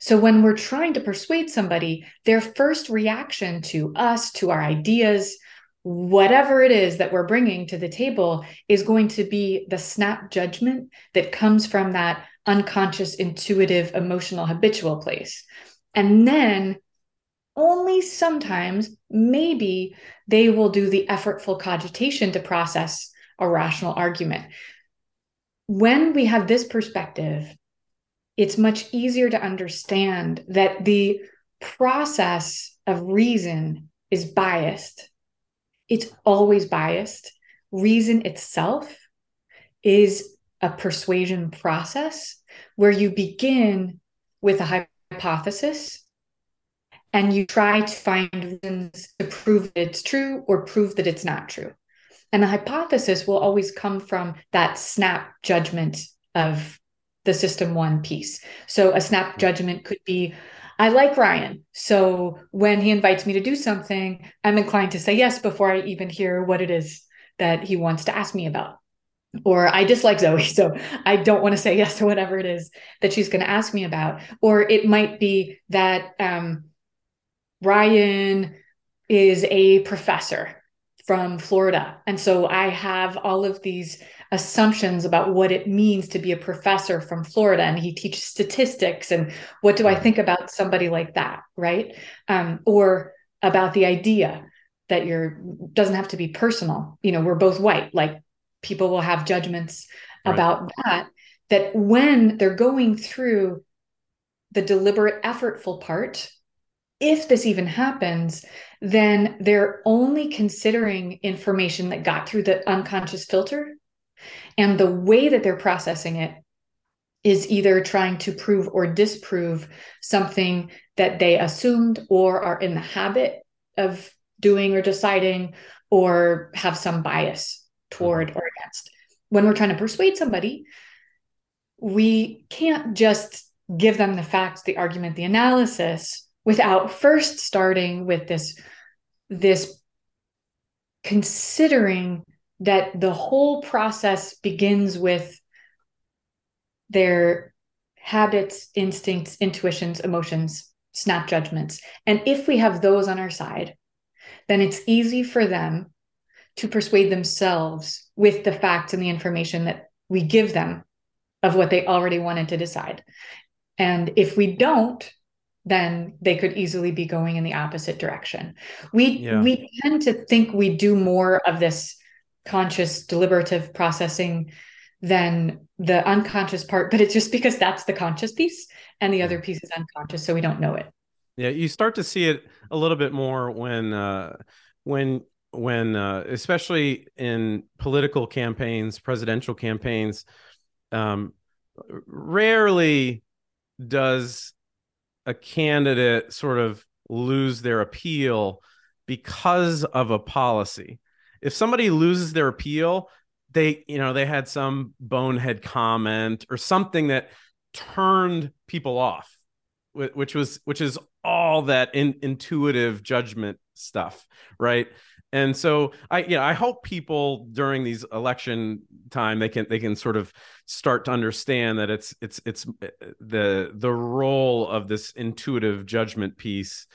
So 0.00 0.18
when 0.18 0.42
we're 0.42 0.56
trying 0.56 0.94
to 0.94 1.00
persuade 1.00 1.50
somebody 1.50 2.06
their 2.24 2.40
first 2.40 2.88
reaction 2.88 3.60
to 3.62 3.92
us 3.94 4.32
to 4.32 4.50
our 4.50 4.62
ideas 4.62 5.36
whatever 5.82 6.60
it 6.60 6.72
is 6.72 6.98
that 6.98 7.12
we're 7.12 7.26
bringing 7.26 7.66
to 7.66 7.78
the 7.78 7.88
table 7.88 8.44
is 8.68 8.82
going 8.82 9.08
to 9.08 9.24
be 9.24 9.66
the 9.70 9.78
snap 9.78 10.30
judgment 10.30 10.90
that 11.14 11.32
comes 11.32 11.66
from 11.66 11.92
that 11.92 12.26
unconscious, 12.48 13.14
intuitive, 13.14 13.94
emotional, 13.94 14.46
habitual 14.46 14.96
place. 14.96 15.44
And 15.94 16.26
then 16.26 16.78
only 17.54 18.00
sometimes, 18.00 18.96
maybe 19.10 19.94
they 20.26 20.48
will 20.48 20.70
do 20.70 20.88
the 20.88 21.06
effortful 21.10 21.60
cogitation 21.60 22.32
to 22.32 22.40
process 22.40 23.10
a 23.38 23.48
rational 23.48 23.92
argument. 23.94 24.46
When 25.66 26.14
we 26.14 26.24
have 26.24 26.46
this 26.46 26.66
perspective, 26.66 27.54
it's 28.36 28.56
much 28.56 28.86
easier 28.92 29.28
to 29.28 29.42
understand 29.42 30.44
that 30.48 30.84
the 30.84 31.20
process 31.60 32.74
of 32.86 33.02
reason 33.02 33.90
is 34.10 34.24
biased. 34.24 35.10
It's 35.88 36.06
always 36.24 36.64
biased. 36.66 37.30
Reason 37.72 38.24
itself 38.24 38.96
is 39.82 40.37
a 40.60 40.70
persuasion 40.70 41.50
process 41.50 42.36
where 42.76 42.90
you 42.90 43.10
begin 43.10 44.00
with 44.40 44.60
a 44.60 44.86
hypothesis 45.10 46.04
and 47.12 47.32
you 47.32 47.46
try 47.46 47.80
to 47.80 47.94
find 47.94 48.58
reasons 48.62 49.14
to 49.18 49.26
prove 49.26 49.72
that 49.74 49.80
it's 49.80 50.02
true 50.02 50.44
or 50.46 50.64
prove 50.64 50.96
that 50.96 51.06
it's 51.06 51.24
not 51.24 51.48
true. 51.48 51.72
And 52.32 52.42
the 52.42 52.46
hypothesis 52.46 53.26
will 53.26 53.38
always 53.38 53.72
come 53.72 54.00
from 54.00 54.34
that 54.52 54.78
snap 54.78 55.32
judgment 55.42 55.98
of 56.34 56.78
the 57.24 57.32
system 57.32 57.74
one 57.74 58.02
piece. 58.02 58.44
So 58.66 58.94
a 58.94 59.00
snap 59.00 59.38
judgment 59.38 59.84
could 59.84 59.98
be 60.04 60.34
I 60.80 60.90
like 60.90 61.16
Ryan. 61.16 61.64
So 61.72 62.38
when 62.52 62.80
he 62.80 62.92
invites 62.92 63.26
me 63.26 63.32
to 63.32 63.40
do 63.40 63.56
something, 63.56 64.30
I'm 64.44 64.58
inclined 64.58 64.92
to 64.92 65.00
say 65.00 65.14
yes 65.14 65.40
before 65.40 65.72
I 65.72 65.80
even 65.80 66.08
hear 66.08 66.44
what 66.44 66.62
it 66.62 66.70
is 66.70 67.02
that 67.38 67.64
he 67.64 67.76
wants 67.76 68.04
to 68.04 68.16
ask 68.16 68.32
me 68.32 68.46
about. 68.46 68.76
Or 69.44 69.68
I 69.68 69.84
dislike 69.84 70.20
Zoe, 70.20 70.42
so 70.44 70.76
I 71.04 71.16
don't 71.16 71.42
want 71.42 71.52
to 71.52 71.60
say 71.60 71.76
yes 71.76 71.98
to 71.98 72.06
whatever 72.06 72.38
it 72.38 72.46
is 72.46 72.70
that 73.02 73.12
she's 73.12 73.28
going 73.28 73.42
to 73.42 73.50
ask 73.50 73.74
me 73.74 73.84
about. 73.84 74.20
Or 74.40 74.62
it 74.62 74.86
might 74.86 75.20
be 75.20 75.58
that 75.70 76.14
um, 76.18 76.64
Ryan 77.62 78.56
is 79.08 79.44
a 79.50 79.80
professor 79.80 80.54
from 81.06 81.38
Florida. 81.38 81.96
And 82.06 82.20
so 82.20 82.46
I 82.46 82.68
have 82.68 83.16
all 83.16 83.46
of 83.46 83.62
these 83.62 84.02
assumptions 84.30 85.06
about 85.06 85.32
what 85.32 85.50
it 85.50 85.66
means 85.66 86.08
to 86.08 86.18
be 86.18 86.32
a 86.32 86.36
professor 86.36 87.00
from 87.00 87.24
Florida 87.24 87.62
and 87.62 87.78
he 87.78 87.94
teaches 87.94 88.24
statistics 88.24 89.10
and 89.10 89.32
what 89.62 89.76
do 89.76 89.88
I 89.88 89.94
think 89.94 90.18
about 90.18 90.50
somebody 90.50 90.90
like 90.90 91.14
that, 91.14 91.44
right? 91.56 91.96
Um, 92.28 92.60
or 92.66 93.14
about 93.42 93.72
the 93.72 93.86
idea 93.86 94.44
that 94.90 95.06
you're 95.06 95.40
doesn't 95.72 95.94
have 95.94 96.08
to 96.08 96.18
be 96.18 96.28
personal. 96.28 96.98
You 97.02 97.12
know, 97.12 97.22
we're 97.22 97.36
both 97.36 97.58
white. 97.58 97.94
Like 97.94 98.20
people 98.62 98.90
will 98.90 99.00
have 99.00 99.24
judgments 99.24 99.86
right. 100.24 100.32
about 100.32 100.70
that. 100.84 101.08
That 101.50 101.74
when 101.74 102.36
they're 102.36 102.54
going 102.54 102.96
through 102.96 103.64
the 104.52 104.62
deliberate, 104.62 105.22
effortful 105.22 105.80
part, 105.80 106.30
if 107.00 107.28
this 107.28 107.46
even 107.46 107.66
happens, 107.66 108.44
then 108.80 109.36
they're 109.40 109.82
only 109.84 110.28
considering 110.28 111.20
information 111.22 111.90
that 111.90 112.04
got 112.04 112.28
through 112.28 112.42
the 112.42 112.68
unconscious 112.68 113.24
filter 113.24 113.76
and 114.56 114.78
the 114.78 114.90
way 114.90 115.28
that 115.28 115.42
they're 115.42 115.56
processing 115.56 116.16
it 116.16 116.34
is 117.24 117.50
either 117.50 117.82
trying 117.82 118.18
to 118.18 118.32
prove 118.32 118.68
or 118.72 118.86
disprove 118.86 119.68
something 120.00 120.70
that 120.96 121.18
they 121.18 121.38
assumed 121.38 122.00
or 122.08 122.42
are 122.42 122.58
in 122.58 122.74
the 122.74 122.80
habit 122.80 123.40
of 123.76 124.10
doing 124.40 124.74
or 124.74 124.82
deciding 124.82 125.54
or 125.90 126.50
have 126.54 126.76
some 126.76 127.02
bias 127.02 127.57
toward 127.90 128.30
uh-huh. 128.30 128.40
or 128.40 128.50
against. 128.56 128.90
When 129.30 129.44
we're 129.44 129.54
trying 129.54 129.70
to 129.70 129.76
persuade 129.76 130.16
somebody, 130.16 130.64
we 131.80 132.46
can't 132.48 132.96
just 132.96 133.44
give 133.76 133.98
them 133.98 134.14
the 134.14 134.22
facts, 134.22 134.62
the 134.62 134.78
argument, 134.78 135.16
the 135.16 135.24
analysis 135.24 136.26
without 136.44 136.90
first 136.90 137.38
starting 137.38 138.06
with 138.06 138.26
this 138.26 138.58
this 139.28 139.80
considering 141.04 142.24
that 142.60 142.98
the 142.98 143.12
whole 143.12 143.62
process 143.62 144.34
begins 144.36 144.98
with 144.98 145.38
their 146.90 147.54
habits, 147.96 148.68
instincts, 148.74 149.36
intuitions, 149.40 150.00
emotions, 150.00 150.72
snap 150.92 151.28
judgments. 151.28 151.80
And 152.06 152.22
if 152.26 152.48
we 152.48 152.56
have 152.56 152.80
those 152.80 153.06
on 153.06 153.18
our 153.18 153.30
side, 153.30 153.74
then 154.48 154.60
it's 154.60 154.80
easy 154.86 155.22
for 155.22 155.46
them 155.46 155.92
to 156.58 156.68
persuade 156.68 157.10
themselves 157.10 158.08
with 158.16 158.44
the 158.44 158.52
facts 158.52 158.92
and 158.92 159.02
the 159.02 159.10
information 159.10 159.64
that 159.64 159.90
we 160.08 160.22
give 160.22 160.52
them 160.52 160.84
of 161.42 161.54
what 161.54 161.70
they 161.70 161.86
already 161.86 162.18
wanted 162.18 162.48
to 162.48 162.56
decide. 162.56 163.04
And 163.78 164.12
if 164.16 164.36
we 164.36 164.56
don't, 164.56 165.08
then 165.64 166.14
they 166.20 166.36
could 166.36 166.54
easily 166.54 166.90
be 166.90 167.06
going 167.06 167.36
in 167.36 167.44
the 167.44 167.54
opposite 167.54 167.98
direction. 167.98 168.54
We 168.92 169.06
yeah. 169.06 169.42
we 169.42 169.70
tend 169.82 170.02
to 170.02 170.24
think 170.26 170.52
we 170.52 170.76
do 170.76 170.96
more 170.96 171.40
of 171.46 171.60
this 171.60 171.96
conscious 172.44 173.06
deliberative 173.06 173.74
processing 173.74 174.52
than 175.00 175.68
the 175.78 176.04
unconscious 176.08 176.64
part 176.64 176.90
but 176.90 177.00
it's 177.00 177.12
just 177.12 177.30
because 177.30 177.56
that's 177.56 177.84
the 177.84 177.92
conscious 177.92 178.32
piece 178.32 178.66
and 179.00 179.14
the 179.14 179.22
other 179.22 179.40
piece 179.40 179.62
is 179.62 179.70
unconscious 179.76 180.24
so 180.24 180.34
we 180.34 180.40
don't 180.40 180.58
know 180.58 180.74
it 180.74 180.86
yeah 181.36 181.50
you 181.50 181.68
start 181.68 181.94
to 181.94 182.02
see 182.02 182.28
it 182.28 182.42
a 182.72 182.76
little 182.76 182.96
bit 182.96 183.12
more 183.12 183.50
when 183.50 183.92
uh 183.92 184.34
when 184.82 185.20
when 185.50 185.96
uh 185.96 186.24
especially 186.28 187.06
in 187.16 187.62
political 187.78 188.26
campaigns 188.26 188.98
presidential 188.98 189.54
campaigns 189.54 190.24
um 190.92 191.32
rarely 192.06 193.22
does 193.86 194.52
a 195.26 195.32
candidate 195.32 196.32
sort 196.32 196.58
of 196.58 196.84
lose 197.08 197.62
their 197.62 197.80
appeal 197.80 198.60
because 199.06 199.84
of 199.84 200.10
a 200.10 200.18
policy 200.18 200.98
if 201.40 201.52
somebody 201.52 201.90
loses 201.90 202.32
their 202.32 202.48
appeal, 202.48 203.08
they 203.52 203.84
you 203.88 203.98
know 203.98 204.12
they 204.12 204.26
had 204.26 204.48
some 204.48 204.94
bonehead 205.00 205.62
comment 205.62 206.44
or 206.50 206.56
something 206.56 207.08
that 207.08 207.30
turned 207.72 208.52
people 208.66 208.98
off, 208.98 209.38
which 209.92 210.34
was 210.34 210.60
which 210.64 210.80
is 210.80 210.98
all 211.24 211.62
that 211.62 211.94
in, 211.94 212.16
intuitive 212.22 213.02
judgment 213.02 213.58
stuff, 213.74 214.26
right? 214.58 214.88
And 215.32 215.56
so 215.56 215.92
I 216.10 216.20
you 216.20 216.36
know 216.36 216.42
I 216.42 216.54
hope 216.54 216.82
people 216.82 217.46
during 217.52 217.84
these 217.84 218.04
election 218.12 218.82
time 219.10 219.38
they 219.38 219.48
can 219.48 219.66
they 219.68 219.78
can 219.78 219.94
sort 219.94 220.16
of 220.16 220.32
start 220.66 221.04
to 221.04 221.10
understand 221.10 221.78
that 221.78 221.90
it's 221.90 222.14
it's 222.20 222.40
it's 222.46 222.66
uh, 222.66 222.86
the 223.20 223.72
the 223.74 223.92
role 223.92 224.66
of 224.68 224.88
this 224.88 225.12
intuitive 225.12 225.84
judgment 225.84 226.38
piece 226.38 226.86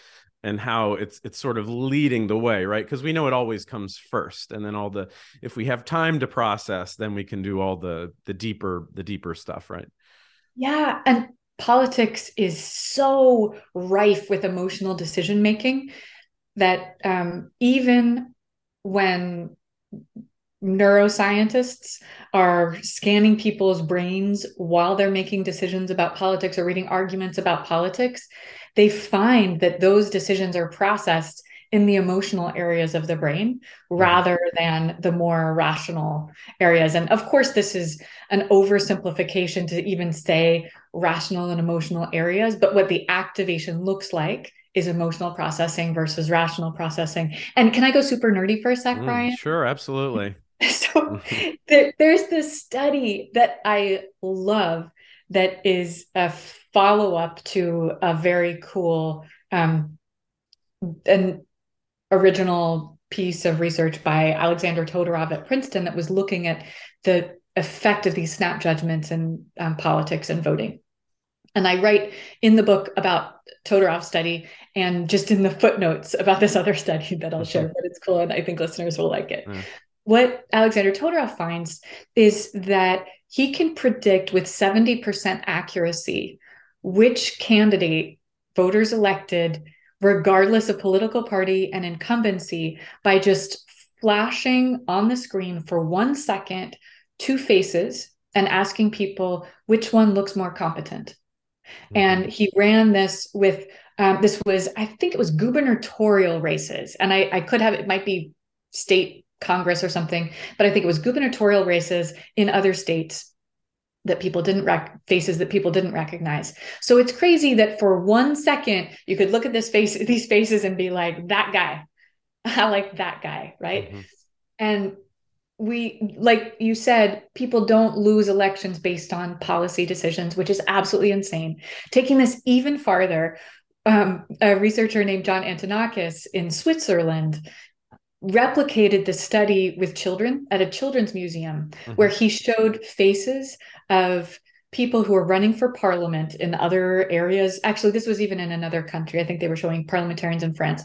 and 0.43 0.59
how 0.59 0.93
it's 0.93 1.21
it's 1.23 1.37
sort 1.37 1.57
of 1.59 1.69
leading 1.69 2.25
the 2.25 2.37
way 2.37 2.65
right? 2.65 2.83
Because 2.83 3.03
we 3.03 3.13
know 3.13 3.27
it 3.27 3.33
always 3.33 3.65
comes 3.65 3.97
first 3.97 4.51
and 4.51 4.65
then 4.65 4.73
all 4.73 4.89
the 4.89 5.09
if 5.43 5.55
we 5.55 5.65
have 5.65 5.85
time 5.85 6.19
to 6.19 6.27
process 6.27 6.95
then 6.95 7.13
we 7.13 7.23
can 7.23 7.43
do 7.43 7.61
all 7.61 7.77
the 7.77 8.13
the 8.25 8.33
deeper 8.33 8.87
the 8.93 9.03
deeper 9.03 9.35
stuff 9.35 9.69
right? 9.69 9.87
Yeah 10.55 11.01
and 11.05 11.27
politics 11.59 12.31
is 12.35 12.61
so 12.61 13.55
rife 13.75 14.29
with 14.29 14.43
emotional 14.43 14.95
decision 14.95 15.43
making 15.43 15.91
that 16.55 16.97
um, 17.03 17.51
even 17.59 18.33
when 18.83 19.55
neuroscientists 20.63 22.01
are 22.33 22.77
scanning 22.81 23.37
people's 23.37 23.81
brains 23.81 24.45
while 24.55 24.95
they're 24.95 25.11
making 25.11 25.43
decisions 25.43 25.91
about 25.91 26.15
politics 26.15 26.57
or 26.57 26.63
reading 26.63 26.87
arguments 26.87 27.37
about 27.37 27.65
politics 27.65 28.27
they 28.75 28.89
find 28.89 29.59
that 29.59 29.79
those 29.79 30.09
decisions 30.09 30.55
are 30.55 30.69
processed 30.69 31.43
in 31.73 31.87
the 31.87 31.95
emotional 31.95 32.51
areas 32.55 32.93
of 32.93 33.07
the 33.07 33.15
brain 33.15 33.55
mm-hmm. 33.55 33.95
rather 33.95 34.39
than 34.55 34.95
the 34.99 35.11
more 35.11 35.55
rational 35.55 36.29
areas. 36.59 36.93
And 36.93 37.09
of 37.09 37.25
course, 37.25 37.53
this 37.53 37.73
is 37.73 37.99
an 38.29 38.47
oversimplification 38.49 39.67
to 39.69 39.83
even 39.83 40.13
say 40.13 40.69
rational 40.93 41.49
and 41.49 41.59
emotional 41.59 42.07
areas, 42.13 42.55
but 42.55 42.75
what 42.75 42.89
the 42.89 43.09
activation 43.09 43.83
looks 43.83 44.13
like 44.13 44.53
is 44.73 44.87
emotional 44.87 45.31
processing 45.31 45.93
versus 45.93 46.29
rational 46.29 46.71
processing. 46.71 47.35
And 47.55 47.73
can 47.73 47.83
I 47.83 47.91
go 47.91 48.01
super 48.01 48.31
nerdy 48.31 48.61
for 48.61 48.71
a 48.71 48.75
sec, 48.75 48.97
mm, 48.97 49.05
Brian? 49.05 49.35
Sure, 49.35 49.65
absolutely. 49.65 50.35
so 50.69 51.21
there, 51.67 51.93
there's 51.99 52.27
this 52.27 52.61
study 52.61 53.31
that 53.33 53.59
I 53.65 54.05
love 54.21 54.89
that 55.29 55.65
is 55.65 56.05
a 56.15 56.31
follow 56.73 57.15
up 57.15 57.43
to 57.43 57.91
a 58.01 58.15
very 58.15 58.59
cool 58.63 59.25
um, 59.51 59.97
an 61.05 61.45
original 62.11 62.99
piece 63.09 63.45
of 63.45 63.59
research 63.59 64.03
by 64.03 64.33
Alexander 64.33 64.85
Todorov 64.85 65.31
at 65.31 65.47
Princeton 65.47 65.85
that 65.85 65.95
was 65.95 66.09
looking 66.09 66.47
at 66.47 66.65
the 67.03 67.37
effect 67.55 68.05
of 68.05 68.15
these 68.15 68.35
snap 68.35 68.59
judgments 68.59 69.11
in 69.11 69.45
um, 69.59 69.75
politics 69.75 70.29
and 70.29 70.43
voting. 70.43 70.79
And 71.55 71.67
I 71.67 71.79
write 71.81 72.13
in 72.41 72.55
the 72.55 72.63
book 72.63 72.89
about 72.97 73.35
Todorov's 73.65 74.07
study 74.07 74.47
and 74.75 75.09
just 75.09 75.31
in 75.31 75.43
the 75.43 75.51
footnotes 75.51 76.15
about 76.17 76.39
this 76.39 76.55
other 76.55 76.73
study 76.73 77.15
that 77.15 77.33
I'll 77.33 77.43
share, 77.43 77.67
but 77.67 77.85
it's 77.85 77.99
cool 77.99 78.19
and 78.19 78.33
I 78.33 78.41
think 78.41 78.59
listeners 78.59 78.97
will 78.97 79.09
like 79.09 79.31
it. 79.31 79.47
What 80.03 80.45
Alexander 80.51 80.91
Todorov 80.91 81.37
finds 81.37 81.81
is 82.15 82.51
that 82.53 83.05
he 83.27 83.53
can 83.53 83.75
predict 83.75 84.33
with 84.33 84.45
70% 84.45 85.43
accuracy 85.45 86.39
which 86.81 87.39
candidate 87.39 88.19
voters 88.55 88.93
elected 88.93 89.63
regardless 90.01 90.69
of 90.69 90.79
political 90.79 91.23
party 91.23 91.71
and 91.71 91.85
incumbency 91.85 92.79
by 93.03 93.19
just 93.19 93.63
flashing 94.01 94.83
on 94.87 95.07
the 95.07 95.15
screen 95.15 95.63
for 95.63 95.85
one 95.85 96.13
second 96.13 96.75
two 97.19 97.37
faces 97.37 98.09
and 98.35 98.49
asking 98.49 98.91
people 98.91 99.47
which 99.65 99.93
one 99.93 100.13
looks 100.13 100.35
more 100.35 100.51
competent. 100.51 101.15
Mm-hmm. 101.65 101.97
And 101.97 102.25
he 102.25 102.51
ran 102.55 102.91
this 102.91 103.29
with 103.33 103.65
um, 103.97 104.21
this 104.21 104.41
was 104.45 104.69
I 104.75 104.85
think 104.85 105.13
it 105.13 105.17
was 105.17 105.31
gubernatorial 105.31 106.41
races, 106.41 106.95
and 106.95 107.13
I, 107.13 107.29
I 107.31 107.41
could 107.41 107.61
have 107.61 107.73
it 107.73 107.87
might 107.87 108.05
be 108.05 108.31
state 108.71 109.25
congress 109.39 109.83
or 109.83 109.89
something, 109.89 110.31
but 110.57 110.65
I 110.65 110.71
think 110.71 110.83
it 110.83 110.87
was 110.87 110.99
gubernatorial 110.99 111.65
races 111.65 112.13
in 112.35 112.49
other 112.49 112.73
states 112.73 113.31
that 114.05 114.19
people 114.19 114.41
didn't 114.41 114.65
rec- 114.65 114.99
faces 115.07 115.37
that 115.37 115.49
people 115.49 115.71
didn't 115.71 115.93
recognize. 115.93 116.53
So 116.81 116.97
it's 116.97 117.11
crazy 117.11 117.53
that 117.55 117.79
for 117.79 118.01
one 118.01 118.35
second 118.35 118.89
you 119.05 119.15
could 119.15 119.31
look 119.31 119.45
at 119.45 119.53
this 119.53 119.69
face 119.69 119.93
these 120.05 120.25
faces 120.25 120.63
and 120.63 120.77
be 120.77 120.89
like 120.89 121.27
that 121.27 121.51
guy. 121.53 121.85
I 122.45 122.69
like 122.69 122.97
that 122.97 123.21
guy, 123.21 123.55
right? 123.59 123.89
Mm-hmm. 123.89 124.01
And 124.59 124.97
we 125.59 126.15
like 126.17 126.55
you 126.59 126.73
said 126.73 127.23
people 127.35 127.65
don't 127.65 127.97
lose 127.97 128.27
elections 128.27 128.79
based 128.79 129.13
on 129.13 129.37
policy 129.37 129.85
decisions 129.85 130.35
which 130.35 130.49
is 130.49 130.59
absolutely 130.67 131.11
insane 131.11 131.61
taking 131.91 132.17
this 132.17 132.41
even 132.45 132.77
farther 132.79 133.37
um, 133.85 134.25
a 134.41 134.55
researcher 134.55 135.03
named 135.03 135.25
john 135.25 135.43
antonakis 135.43 136.27
in 136.33 136.49
switzerland 136.49 137.49
replicated 138.23 139.05
the 139.05 139.13
study 139.13 139.75
with 139.77 139.95
children 139.95 140.47
at 140.49 140.61
a 140.61 140.69
children's 140.69 141.13
museum 141.13 141.69
mm-hmm. 141.71 141.93
where 141.93 142.07
he 142.07 142.29
showed 142.29 142.83
faces 142.83 143.57
of 143.89 144.39
people 144.71 145.03
who 145.03 145.13
were 145.13 145.25
running 145.25 145.53
for 145.53 145.73
parliament 145.73 146.35
in 146.35 146.55
other 146.55 147.09
areas 147.11 147.59
actually 147.63 147.91
this 147.91 148.07
was 148.07 148.21
even 148.21 148.39
in 148.39 148.51
another 148.51 148.81
country 148.81 149.19
i 149.19 149.25
think 149.25 149.39
they 149.39 149.49
were 149.49 149.55
showing 149.55 149.85
parliamentarians 149.85 150.43
in 150.43 150.53
france 150.53 150.83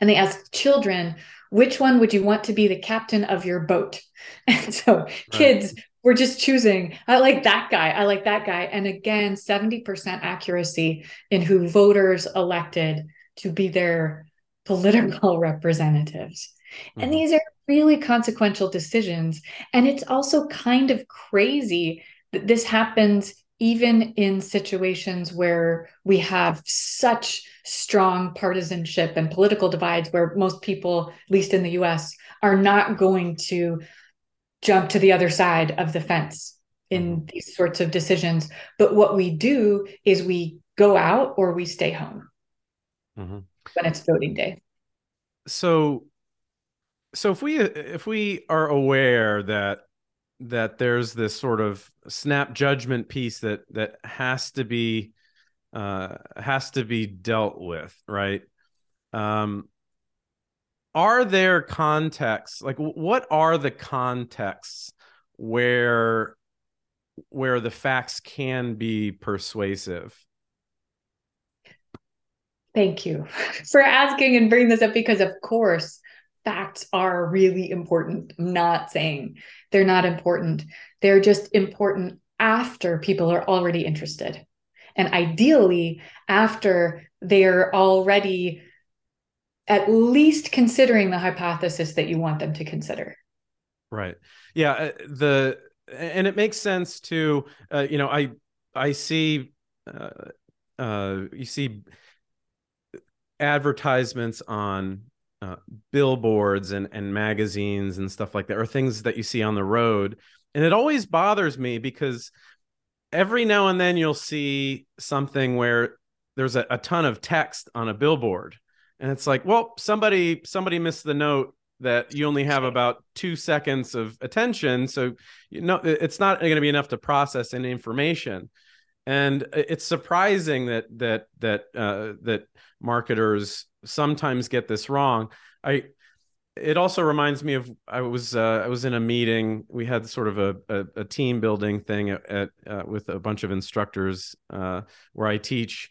and 0.00 0.08
they 0.08 0.16
asked 0.16 0.52
children 0.52 1.16
which 1.50 1.80
one 1.80 1.98
would 1.98 2.14
you 2.14 2.22
want 2.22 2.44
to 2.44 2.52
be 2.52 2.68
the 2.68 2.78
captain 2.78 3.24
of 3.24 3.44
your 3.44 3.60
boat? 3.60 4.00
And 4.46 4.72
so 4.72 4.98
right. 4.98 5.30
kids 5.30 5.74
were 6.02 6.14
just 6.14 6.40
choosing, 6.40 6.96
I 7.06 7.18
like 7.18 7.42
that 7.42 7.68
guy, 7.70 7.90
I 7.90 8.04
like 8.04 8.24
that 8.24 8.46
guy. 8.46 8.62
And 8.62 8.86
again, 8.86 9.34
70% 9.34 9.84
accuracy 10.22 11.04
in 11.30 11.42
who 11.42 11.68
voters 11.68 12.26
elected 12.34 13.06
to 13.36 13.52
be 13.52 13.68
their 13.68 14.26
political 14.64 15.38
representatives. 15.40 16.52
Mm-hmm. 16.72 17.00
And 17.00 17.12
these 17.12 17.32
are 17.32 17.42
really 17.68 17.98
consequential 17.98 18.70
decisions. 18.70 19.40
And 19.72 19.86
it's 19.86 20.04
also 20.04 20.46
kind 20.48 20.90
of 20.90 21.06
crazy 21.08 22.02
that 22.32 22.46
this 22.46 22.64
happens 22.64 23.34
even 23.60 24.14
in 24.14 24.40
situations 24.40 25.34
where 25.34 25.88
we 26.04 26.16
have 26.16 26.62
such 26.64 27.42
strong 27.64 28.32
partisanship 28.34 29.16
and 29.16 29.30
political 29.30 29.68
divides 29.68 30.08
where 30.10 30.34
most 30.34 30.62
people 30.62 31.10
at 31.10 31.30
least 31.30 31.52
in 31.52 31.62
the 31.62 31.72
US 31.72 32.16
are 32.42 32.56
not 32.56 32.96
going 32.96 33.36
to 33.36 33.80
jump 34.62 34.90
to 34.90 34.98
the 34.98 35.12
other 35.12 35.30
side 35.30 35.72
of 35.72 35.92
the 35.92 36.00
fence 36.00 36.58
in 36.90 37.16
mm-hmm. 37.16 37.26
these 37.32 37.56
sorts 37.56 37.80
of 37.80 37.90
decisions 37.90 38.48
but 38.78 38.94
what 38.94 39.16
we 39.16 39.30
do 39.30 39.86
is 40.04 40.22
we 40.22 40.58
go 40.76 40.96
out 40.96 41.34
or 41.36 41.52
we 41.52 41.64
stay 41.64 41.90
home 41.90 42.28
mm-hmm. 43.18 43.38
when 43.74 43.86
it's 43.86 44.04
voting 44.04 44.34
day 44.34 44.60
so 45.46 46.04
so 47.14 47.32
if 47.32 47.42
we 47.42 47.58
if 47.58 48.06
we 48.06 48.44
are 48.48 48.68
aware 48.68 49.42
that 49.42 49.80
that 50.40 50.78
there's 50.78 51.12
this 51.12 51.38
sort 51.38 51.60
of 51.60 51.90
snap 52.08 52.54
judgment 52.54 53.08
piece 53.08 53.40
that 53.40 53.60
that 53.70 53.96
has 54.04 54.52
to 54.52 54.64
be 54.64 55.12
uh, 55.72 56.16
has 56.36 56.70
to 56.72 56.84
be 56.84 57.06
dealt 57.06 57.60
with, 57.60 57.96
right? 58.08 58.42
Um, 59.12 59.68
are 60.94 61.24
there 61.24 61.62
contexts 61.62 62.62
like 62.62 62.76
what 62.76 63.26
are 63.30 63.58
the 63.58 63.70
contexts 63.70 64.92
where 65.36 66.36
where 67.28 67.60
the 67.60 67.70
facts 67.70 68.20
can 68.20 68.74
be 68.74 69.12
persuasive? 69.12 70.16
Thank 72.74 73.04
you 73.04 73.26
for 73.70 73.80
asking 73.80 74.36
and 74.36 74.48
bringing 74.48 74.68
this 74.68 74.82
up 74.82 74.94
because, 74.94 75.20
of 75.20 75.32
course, 75.42 76.00
facts 76.44 76.86
are 76.92 77.26
really 77.26 77.70
important. 77.70 78.32
I'm 78.38 78.52
not 78.52 78.90
saying 78.90 79.38
they're 79.70 79.84
not 79.84 80.04
important. 80.04 80.64
They're 81.02 81.20
just 81.20 81.54
important 81.54 82.20
after 82.38 82.98
people 82.98 83.30
are 83.30 83.46
already 83.46 83.84
interested. 83.84 84.46
And 84.96 85.12
ideally, 85.12 86.02
after 86.28 87.08
they're 87.20 87.74
already 87.74 88.62
at 89.70 89.88
least 89.88 90.50
considering 90.50 91.10
the 91.10 91.18
hypothesis 91.18 91.94
that 91.94 92.08
you 92.08 92.18
want 92.18 92.40
them 92.40 92.52
to 92.52 92.64
consider. 92.64 93.16
Right. 93.92 94.16
Yeah. 94.52 94.72
Uh, 94.72 94.92
the 95.08 95.58
and 95.96 96.26
it 96.26 96.36
makes 96.36 96.56
sense 96.56 97.00
to 97.00 97.46
uh, 97.72 97.86
you 97.88 97.96
know 97.96 98.08
I 98.08 98.30
I 98.74 98.92
see 98.92 99.52
uh, 99.86 100.10
uh, 100.78 101.20
you 101.32 101.44
see 101.44 101.82
advertisements 103.38 104.42
on 104.46 105.02
uh, 105.40 105.56
billboards 105.92 106.72
and, 106.72 106.88
and 106.92 107.14
magazines 107.14 107.98
and 107.98 108.10
stuff 108.10 108.34
like 108.34 108.48
that, 108.48 108.58
or 108.58 108.66
things 108.66 109.04
that 109.04 109.16
you 109.16 109.22
see 109.22 109.42
on 109.42 109.54
the 109.54 109.64
road. 109.64 110.18
And 110.54 110.64
it 110.64 110.72
always 110.72 111.06
bothers 111.06 111.56
me 111.56 111.78
because 111.78 112.32
every 113.12 113.44
now 113.44 113.68
and 113.68 113.80
then 113.80 113.96
you'll 113.96 114.14
see 114.14 114.86
something 114.98 115.56
where 115.56 115.96
there's 116.36 116.56
a, 116.56 116.66
a 116.70 116.78
ton 116.78 117.04
of 117.04 117.20
text 117.20 117.70
on 117.74 117.88
a 117.88 117.94
billboard. 117.94 118.56
And 119.00 119.10
it's 119.10 119.26
like, 119.26 119.44
well, 119.44 119.74
somebody 119.78 120.42
somebody 120.44 120.78
missed 120.78 121.04
the 121.04 121.14
note 121.14 121.54
that 121.80 122.14
you 122.14 122.26
only 122.26 122.44
have 122.44 122.62
about 122.62 123.02
two 123.14 123.34
seconds 123.34 123.94
of 123.94 124.16
attention. 124.20 124.86
So 124.86 125.14
you 125.48 125.62
know 125.62 125.76
it's 125.76 126.20
not 126.20 126.40
going 126.40 126.54
to 126.54 126.60
be 126.60 126.68
enough 126.68 126.88
to 126.88 126.98
process 126.98 127.54
any 127.54 127.70
information. 127.70 128.50
And 129.06 129.46
it's 129.52 129.84
surprising 129.84 130.66
that 130.66 130.84
that 130.98 131.26
that 131.38 131.64
uh, 131.74 132.12
that 132.22 132.44
marketers 132.80 133.66
sometimes 133.84 134.48
get 134.48 134.68
this 134.68 134.90
wrong. 134.90 135.30
I 135.64 135.84
it 136.56 136.76
also 136.76 137.02
reminds 137.02 137.42
me 137.42 137.54
of 137.54 137.70
I 137.88 138.02
was 138.02 138.36
uh, 138.36 138.62
I 138.64 138.68
was 138.68 138.84
in 138.84 138.92
a 138.92 139.00
meeting. 139.00 139.64
We 139.68 139.86
had 139.86 140.06
sort 140.06 140.28
of 140.28 140.38
a 140.38 140.56
a, 140.68 140.84
a 140.96 141.04
team 141.04 141.40
building 141.40 141.80
thing 141.80 142.10
at, 142.10 142.26
at 142.26 142.50
uh, 142.66 142.82
with 142.86 143.08
a 143.08 143.18
bunch 143.18 143.42
of 143.42 143.50
instructors 143.50 144.36
uh, 144.50 144.82
where 145.14 145.28
I 145.28 145.38
teach, 145.38 145.90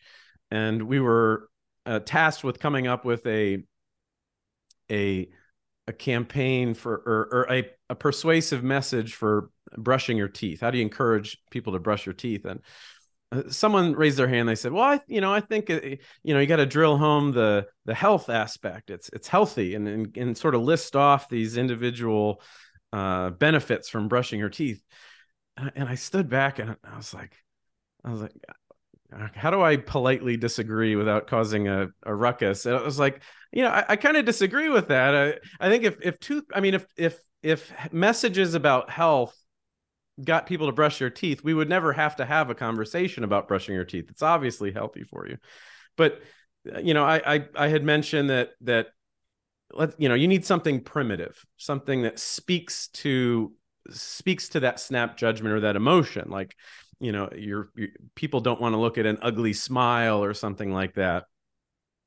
and 0.51 0.83
we 0.83 0.99
were 0.99 1.49
uh, 1.85 1.99
tasked 1.99 2.43
with 2.43 2.59
coming 2.59 2.87
up 2.87 3.05
with 3.05 3.25
a 3.25 3.63
a 4.91 5.29
a 5.87 5.93
campaign 5.93 6.73
for 6.73 6.93
or, 6.93 7.29
or 7.31 7.51
a, 7.51 7.69
a 7.89 7.95
persuasive 7.95 8.63
message 8.63 9.15
for 9.15 9.49
brushing 9.77 10.17
your 10.17 10.27
teeth. 10.27 10.61
How 10.61 10.71
do 10.71 10.77
you 10.77 10.83
encourage 10.83 11.37
people 11.51 11.73
to 11.73 11.79
brush 11.79 12.05
your 12.05 12.13
teeth? 12.13 12.45
And 12.45 12.61
uh, 13.31 13.43
someone 13.49 13.93
raised 13.93 14.17
their 14.17 14.27
hand 14.27 14.49
they 14.49 14.55
said 14.55 14.71
well 14.71 14.83
i 14.83 14.99
you 15.07 15.21
know 15.21 15.31
i 15.31 15.39
think 15.39 15.69
uh, 15.69 15.79
you 16.23 16.33
know 16.33 16.39
you 16.39 16.47
got 16.47 16.55
to 16.55 16.65
drill 16.65 16.97
home 16.97 17.31
the 17.31 17.63
the 17.85 17.93
health 17.93 18.27
aspect 18.27 18.89
it's 18.89 19.07
it's 19.13 19.27
healthy 19.27 19.75
and, 19.75 19.87
and 19.87 20.17
and 20.17 20.35
sort 20.35 20.55
of 20.55 20.63
list 20.63 20.95
off 20.95 21.29
these 21.29 21.55
individual 21.55 22.41
uh 22.91 23.29
benefits 23.29 23.87
from 23.87 24.07
brushing 24.07 24.39
your 24.39 24.49
teeth 24.49 24.81
and 25.75 25.87
i 25.87 25.93
stood 25.93 26.27
back 26.27 26.57
and 26.57 26.75
i 26.83 26.97
was 26.97 27.13
like 27.13 27.35
i 28.03 28.09
was 28.09 28.19
like 28.19 28.33
how 29.33 29.49
do 29.49 29.61
i 29.61 29.75
politely 29.75 30.37
disagree 30.37 30.95
without 30.95 31.27
causing 31.27 31.67
a, 31.67 31.87
a 32.03 32.13
ruckus 32.13 32.65
and 32.65 32.75
i 32.75 32.81
was 32.81 32.99
like 32.99 33.21
you 33.51 33.63
know 33.63 33.69
i, 33.69 33.85
I 33.89 33.95
kind 33.95 34.17
of 34.17 34.25
disagree 34.25 34.69
with 34.69 34.89
that 34.89 35.15
I, 35.15 35.65
I 35.65 35.69
think 35.69 35.83
if 35.83 35.97
if 36.01 36.19
tooth 36.19 36.45
i 36.53 36.59
mean 36.59 36.73
if 36.75 36.85
if 36.97 37.19
if 37.41 37.71
messages 37.91 38.53
about 38.53 38.89
health 38.89 39.35
got 40.23 40.45
people 40.45 40.67
to 40.67 40.73
brush 40.73 40.99
their 40.99 41.09
teeth, 41.09 41.43
we 41.43 41.53
would 41.53 41.69
never 41.69 41.93
have 41.93 42.15
to 42.17 42.25
have 42.25 42.49
a 42.49 42.55
conversation 42.55 43.23
about 43.23 43.47
brushing 43.47 43.75
your 43.75 43.85
teeth. 43.85 44.07
It's 44.09 44.21
obviously 44.21 44.71
healthy 44.71 45.03
for 45.03 45.27
you. 45.27 45.37
But 45.95 46.21
uh, 46.73 46.79
you 46.79 46.93
know, 46.93 47.05
I 47.05 47.35
I, 47.35 47.45
I 47.55 47.67
had 47.67 47.83
mentioned 47.83 48.29
that 48.29 48.51
that 48.61 48.87
let 49.71 49.99
you 49.99 50.09
know 50.09 50.15
you 50.15 50.27
need 50.27 50.45
something 50.45 50.81
primitive, 50.81 51.43
something 51.57 52.03
that 52.03 52.19
speaks 52.19 52.87
to 52.89 53.53
speaks 53.91 54.49
to 54.49 54.61
that 54.61 54.79
snap 54.79 55.17
judgment 55.17 55.55
or 55.55 55.61
that 55.61 55.75
emotion. 55.75 56.29
Like 56.29 56.55
you 56.99 57.11
know, 57.11 57.29
your 57.35 57.71
people 58.15 58.41
don't 58.41 58.61
want 58.61 58.73
to 58.73 58.79
look 58.79 58.97
at 58.97 59.05
an 59.05 59.19
ugly 59.21 59.53
smile 59.53 60.23
or 60.23 60.33
something 60.33 60.71
like 60.71 60.95
that. 60.95 61.25